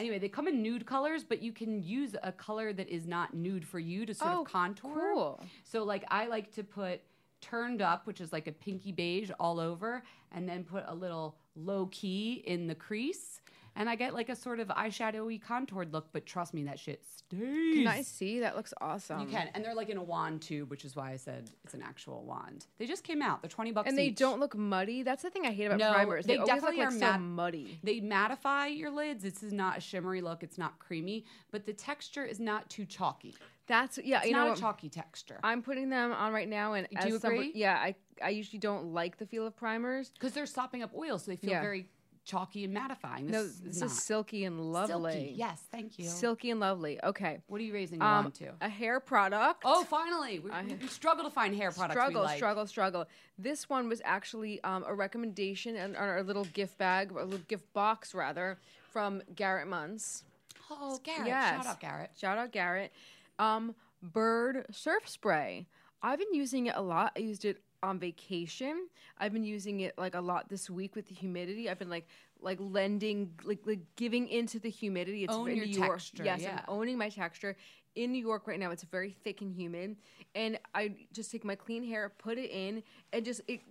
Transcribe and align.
Anyway, 0.00 0.18
they 0.18 0.30
come 0.30 0.48
in 0.48 0.62
nude 0.62 0.86
colors, 0.86 1.22
but 1.24 1.42
you 1.42 1.52
can 1.52 1.82
use 1.82 2.16
a 2.22 2.32
color 2.32 2.72
that 2.72 2.88
is 2.88 3.06
not 3.06 3.34
nude 3.34 3.66
for 3.66 3.78
you 3.78 4.06
to 4.06 4.14
sort 4.14 4.32
Oh, 4.32 4.40
of 4.40 4.46
contour. 4.46 4.94
cool. 5.12 5.40
So, 5.62 5.84
like, 5.84 6.04
I 6.10 6.26
like 6.26 6.50
to 6.54 6.64
put 6.64 7.02
turned 7.42 7.82
up, 7.82 8.06
which 8.06 8.20
is 8.20 8.32
like 8.32 8.46
a 8.46 8.52
pinky 8.52 8.92
beige 8.92 9.30
all 9.38 9.60
over, 9.60 10.02
and 10.32 10.48
then 10.48 10.64
put 10.64 10.84
a 10.86 10.94
little 10.94 11.36
low 11.54 11.86
key 11.90 12.42
in 12.46 12.66
the 12.66 12.74
crease. 12.74 13.42
And 13.76 13.88
I 13.88 13.94
get 13.94 14.14
like 14.14 14.28
a 14.28 14.36
sort 14.36 14.60
of 14.60 14.68
eyeshadowy 14.68 15.40
contoured 15.40 15.92
look, 15.92 16.08
but 16.12 16.26
trust 16.26 16.52
me, 16.52 16.64
that 16.64 16.78
shit 16.78 17.02
stays. 17.04 17.40
Can 17.74 17.86
I 17.86 18.02
see? 18.02 18.40
That 18.40 18.56
looks 18.56 18.74
awesome. 18.80 19.20
You 19.20 19.26
can, 19.28 19.48
and 19.54 19.64
they're 19.64 19.74
like 19.74 19.88
in 19.88 19.96
a 19.96 20.02
wand 20.02 20.42
tube, 20.42 20.70
which 20.70 20.84
is 20.84 20.96
why 20.96 21.12
I 21.12 21.16
said 21.16 21.48
it's 21.64 21.74
an 21.74 21.80
actual 21.82 22.24
wand. 22.24 22.66
They 22.78 22.86
just 22.86 23.04
came 23.04 23.22
out. 23.22 23.42
They're 23.42 23.48
twenty 23.48 23.70
bucks, 23.72 23.88
And 23.88 23.96
they 23.96 24.06
each. 24.06 24.16
don't 24.18 24.40
look 24.40 24.56
muddy. 24.56 25.02
That's 25.02 25.22
the 25.22 25.30
thing 25.30 25.46
I 25.46 25.52
hate 25.52 25.66
about 25.66 25.78
No, 25.78 25.92
primers. 25.92 26.26
They, 26.26 26.36
they 26.36 26.44
definitely 26.44 26.78
look 26.78 26.86
like 26.86 26.88
are 26.88 26.98
so 26.98 26.98
mat- 26.98 27.20
muddy. 27.20 27.78
They 27.84 28.00
mattify 28.00 28.76
your 28.76 28.90
lids. 28.90 29.22
This 29.22 29.42
is 29.42 29.52
not 29.52 29.78
a 29.78 29.80
shimmery 29.80 30.20
look. 30.20 30.42
It's 30.42 30.58
not 30.58 30.78
creamy, 30.80 31.24
but 31.52 31.64
the 31.64 31.72
texture 31.72 32.24
is 32.24 32.40
not 32.40 32.68
too 32.68 32.84
chalky. 32.84 33.34
That's 33.66 33.98
yeah. 34.02 34.18
It's 34.18 34.26
you 34.26 34.32
not 34.32 34.48
what? 34.48 34.58
a 34.58 34.60
chalky 34.60 34.88
texture. 34.88 35.38
I'm 35.44 35.62
putting 35.62 35.90
them 35.90 36.12
on 36.12 36.32
right 36.32 36.48
now, 36.48 36.72
and 36.72 36.88
Do 37.00 37.08
you 37.08 37.16
agree? 37.16 37.52
yeah, 37.54 37.76
I 37.76 37.94
I 38.22 38.30
usually 38.30 38.58
don't 38.58 38.92
like 38.92 39.16
the 39.18 39.26
feel 39.26 39.46
of 39.46 39.56
primers. 39.56 40.10
Because 40.10 40.32
they're 40.32 40.44
sopping 40.46 40.82
up 40.82 40.90
oil, 40.94 41.18
so 41.18 41.30
they 41.30 41.36
feel 41.36 41.50
Yeah. 41.50 41.60
very 41.62 41.86
chalky 42.30 42.64
and 42.64 42.76
mattifying. 42.76 43.26
This 43.26 43.32
no, 43.32 43.40
is 43.42 43.60
this 43.60 43.80
not. 43.80 43.86
is 43.86 44.02
silky 44.02 44.44
and 44.44 44.60
lovely. 44.72 45.12
Silky. 45.12 45.34
Yes, 45.36 45.62
thank 45.72 45.98
you. 45.98 46.04
Silky 46.06 46.50
and 46.50 46.60
lovely. 46.60 47.02
Okay. 47.02 47.40
What 47.48 47.60
are 47.60 47.64
you 47.64 47.74
raising 47.74 47.98
your 47.98 48.06
Um, 48.08 48.24
wand 48.26 48.34
to? 48.34 48.52
a 48.60 48.68
hair 48.68 49.00
product. 49.00 49.62
Oh, 49.64 49.84
finally! 49.84 50.38
We, 50.38 50.50
we 50.80 50.86
struggle 50.86 51.24
to 51.24 51.30
find 51.30 51.54
hair 51.54 51.72
products 51.72 51.94
struggle, 51.94 52.22
like. 52.22 52.36
struggle, 52.36 52.66
struggle. 52.66 53.06
This 53.38 53.68
one 53.68 53.88
was 53.88 54.00
actually 54.04 54.62
um, 54.62 54.84
a 54.86 54.94
recommendation 54.94 55.76
and 55.76 55.96
on 55.96 56.08
our 56.08 56.22
little 56.22 56.44
gift 56.44 56.78
bag, 56.78 57.10
a 57.10 57.24
little 57.24 57.38
gift 57.48 57.72
box 57.72 58.14
rather, 58.14 58.58
from 58.92 59.22
Garrett 59.34 59.66
Munce. 59.68 60.22
Oh, 60.70 61.00
Garrett. 61.02 61.26
Yes. 61.26 61.56
Shout 61.56 61.66
out 61.66 61.80
Garrett. 61.80 62.10
Shout 62.16 62.38
out 62.38 62.52
Garrett. 62.52 62.92
Um, 63.38 63.74
Byrd 64.02 64.66
surf 64.70 65.08
spray. 65.08 65.66
I've 66.02 66.18
been 66.18 66.32
using 66.32 66.66
it 66.66 66.74
a 66.76 66.80
lot. 66.80 67.12
I 67.16 67.18
used 67.20 67.44
it 67.44 67.60
on 67.82 67.98
vacation. 67.98 68.88
I've 69.18 69.32
been 69.32 69.44
using 69.44 69.80
it 69.80 69.96
like 69.98 70.14
a 70.14 70.20
lot 70.20 70.48
this 70.48 70.68
week 70.68 70.94
with 70.94 71.06
the 71.08 71.14
humidity. 71.14 71.68
I've 71.70 71.78
been 71.78 71.90
like 71.90 72.06
like 72.40 72.58
lending 72.60 73.32
like 73.44 73.60
like 73.66 73.80
giving 73.96 74.28
into 74.28 74.58
the 74.58 74.70
humidity. 74.70 75.24
It's 75.24 75.34
Own 75.34 75.50
in 75.50 75.56
your 75.56 75.66
New 75.66 75.78
York. 75.78 75.90
texture, 75.98 76.24
Yes, 76.24 76.40
yeah. 76.42 76.58
I'm 76.58 76.64
owning 76.68 76.98
my 76.98 77.08
texture. 77.08 77.56
In 77.96 78.12
New 78.12 78.20
York 78.20 78.46
right 78.46 78.58
now, 78.58 78.70
it's 78.70 78.84
very 78.84 79.10
thick 79.24 79.40
and 79.40 79.52
humid, 79.52 79.96
and 80.36 80.60
I 80.74 80.94
just 81.12 81.32
take 81.32 81.44
my 81.44 81.56
clean 81.56 81.82
hair, 81.82 82.08
put 82.08 82.38
it 82.38 82.50
in, 82.50 82.84
and 83.12 83.24
just 83.24 83.40
it 83.48 83.62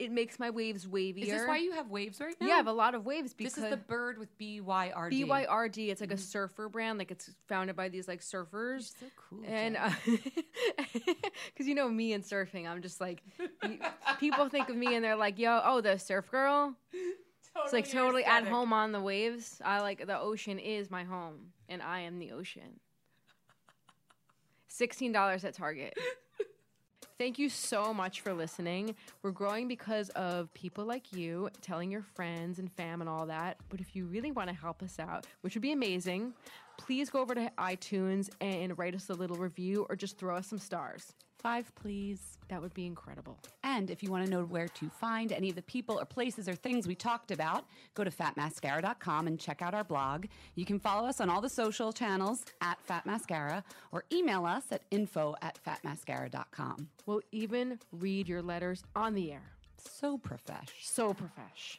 it 0.00 0.10
makes 0.10 0.38
my 0.38 0.48
waves 0.48 0.86
wavier. 0.86 1.24
Is 1.24 1.28
this 1.28 1.46
why 1.46 1.58
you 1.58 1.72
have 1.72 1.90
waves 1.90 2.20
right 2.20 2.34
now? 2.40 2.46
Yeah, 2.46 2.54
I 2.54 2.56
have 2.56 2.68
a 2.68 2.72
lot 2.72 2.94
of 2.94 3.04
waves 3.04 3.34
because 3.34 3.54
This 3.54 3.64
is 3.64 3.70
the 3.70 3.76
Byrd 3.76 4.16
with 4.16 4.36
B 4.38 4.62
Y 4.62 4.92
R 4.96 5.10
D. 5.10 5.18
B 5.18 5.24
Y 5.24 5.44
R 5.44 5.68
D. 5.68 5.90
It's 5.90 6.00
like 6.00 6.10
a 6.10 6.14
mm-hmm. 6.14 6.22
surfer 6.22 6.70
brand. 6.70 6.98
Like 6.98 7.10
it's 7.10 7.30
founded 7.48 7.76
by 7.76 7.90
these 7.90 8.08
like 8.08 8.22
surfers. 8.22 8.98
so 8.98 9.06
cool, 9.16 9.42
And 9.46 9.76
because 9.76 10.56
uh, 10.96 11.32
you 11.58 11.74
know 11.74 11.88
me 11.90 12.14
and 12.14 12.24
surfing, 12.24 12.66
I'm 12.66 12.80
just 12.80 12.98
like 12.98 13.22
people 14.18 14.48
think 14.48 14.70
of 14.70 14.76
me 14.76 14.94
and 14.94 15.04
they're 15.04 15.16
like, 15.16 15.38
"Yo, 15.38 15.60
oh, 15.62 15.82
the 15.82 15.98
surf 15.98 16.30
girl." 16.30 16.74
Totally 17.52 17.64
it's 17.64 17.72
like 17.72 17.84
Totally 17.84 18.22
totally 18.22 18.24
at 18.24 18.48
home 18.48 18.72
on 18.72 18.92
the 18.92 19.00
waves. 19.00 19.60
I 19.62 19.80
like 19.80 20.06
the 20.06 20.18
ocean 20.18 20.58
is 20.58 20.90
my 20.90 21.04
home, 21.04 21.52
and 21.68 21.82
I 21.82 22.00
am 22.00 22.18
the 22.18 22.32
ocean. 22.32 22.80
Sixteen 24.68 25.12
dollars 25.12 25.44
at 25.44 25.52
Target. 25.52 25.94
Thank 27.20 27.38
you 27.38 27.50
so 27.50 27.92
much 27.92 28.22
for 28.22 28.32
listening. 28.32 28.94
We're 29.22 29.30
growing 29.30 29.68
because 29.68 30.08
of 30.16 30.50
people 30.54 30.86
like 30.86 31.12
you 31.12 31.50
telling 31.60 31.90
your 31.90 32.00
friends 32.00 32.58
and 32.58 32.72
fam 32.72 33.02
and 33.02 33.10
all 33.10 33.26
that. 33.26 33.58
But 33.68 33.78
if 33.78 33.94
you 33.94 34.06
really 34.06 34.32
want 34.32 34.48
to 34.48 34.54
help 34.54 34.82
us 34.82 34.98
out, 34.98 35.26
which 35.42 35.54
would 35.54 35.60
be 35.60 35.72
amazing, 35.72 36.32
please 36.78 37.10
go 37.10 37.20
over 37.20 37.34
to 37.34 37.52
iTunes 37.58 38.30
and 38.40 38.78
write 38.78 38.94
us 38.94 39.10
a 39.10 39.12
little 39.12 39.36
review 39.36 39.84
or 39.90 39.96
just 39.96 40.16
throw 40.16 40.34
us 40.34 40.46
some 40.46 40.58
stars. 40.58 41.12
Five, 41.40 41.74
please. 41.74 42.38
That 42.48 42.60
would 42.60 42.74
be 42.74 42.84
incredible. 42.84 43.38
And 43.62 43.90
if 43.90 44.02
you 44.02 44.10
want 44.10 44.26
to 44.26 44.30
know 44.30 44.44
where 44.44 44.68
to 44.68 44.90
find 44.90 45.32
any 45.32 45.48
of 45.48 45.56
the 45.56 45.62
people 45.62 45.98
or 45.98 46.04
places 46.04 46.48
or 46.48 46.54
things 46.54 46.86
we 46.86 46.94
talked 46.94 47.30
about, 47.30 47.64
go 47.94 48.04
to 48.04 48.10
fatmascara.com 48.10 49.26
and 49.26 49.40
check 49.40 49.62
out 49.62 49.72
our 49.72 49.84
blog. 49.84 50.26
You 50.54 50.66
can 50.66 50.78
follow 50.78 51.08
us 51.08 51.20
on 51.20 51.30
all 51.30 51.40
the 51.40 51.48
social 51.48 51.92
channels 51.92 52.44
at 52.60 52.78
Fat 52.82 53.06
Mascara 53.06 53.64
or 53.90 54.04
email 54.12 54.44
us 54.44 54.64
at 54.70 54.82
info 54.90 55.34
at 55.40 55.58
fatmascara.com. 55.64 56.88
We'll 57.06 57.22
even 57.32 57.78
read 57.90 58.28
your 58.28 58.42
letters 58.42 58.82
on 58.94 59.14
the 59.14 59.32
air. 59.32 59.52
So 59.78 60.18
profesh. 60.18 60.68
So 60.82 61.14
profesh. 61.14 61.78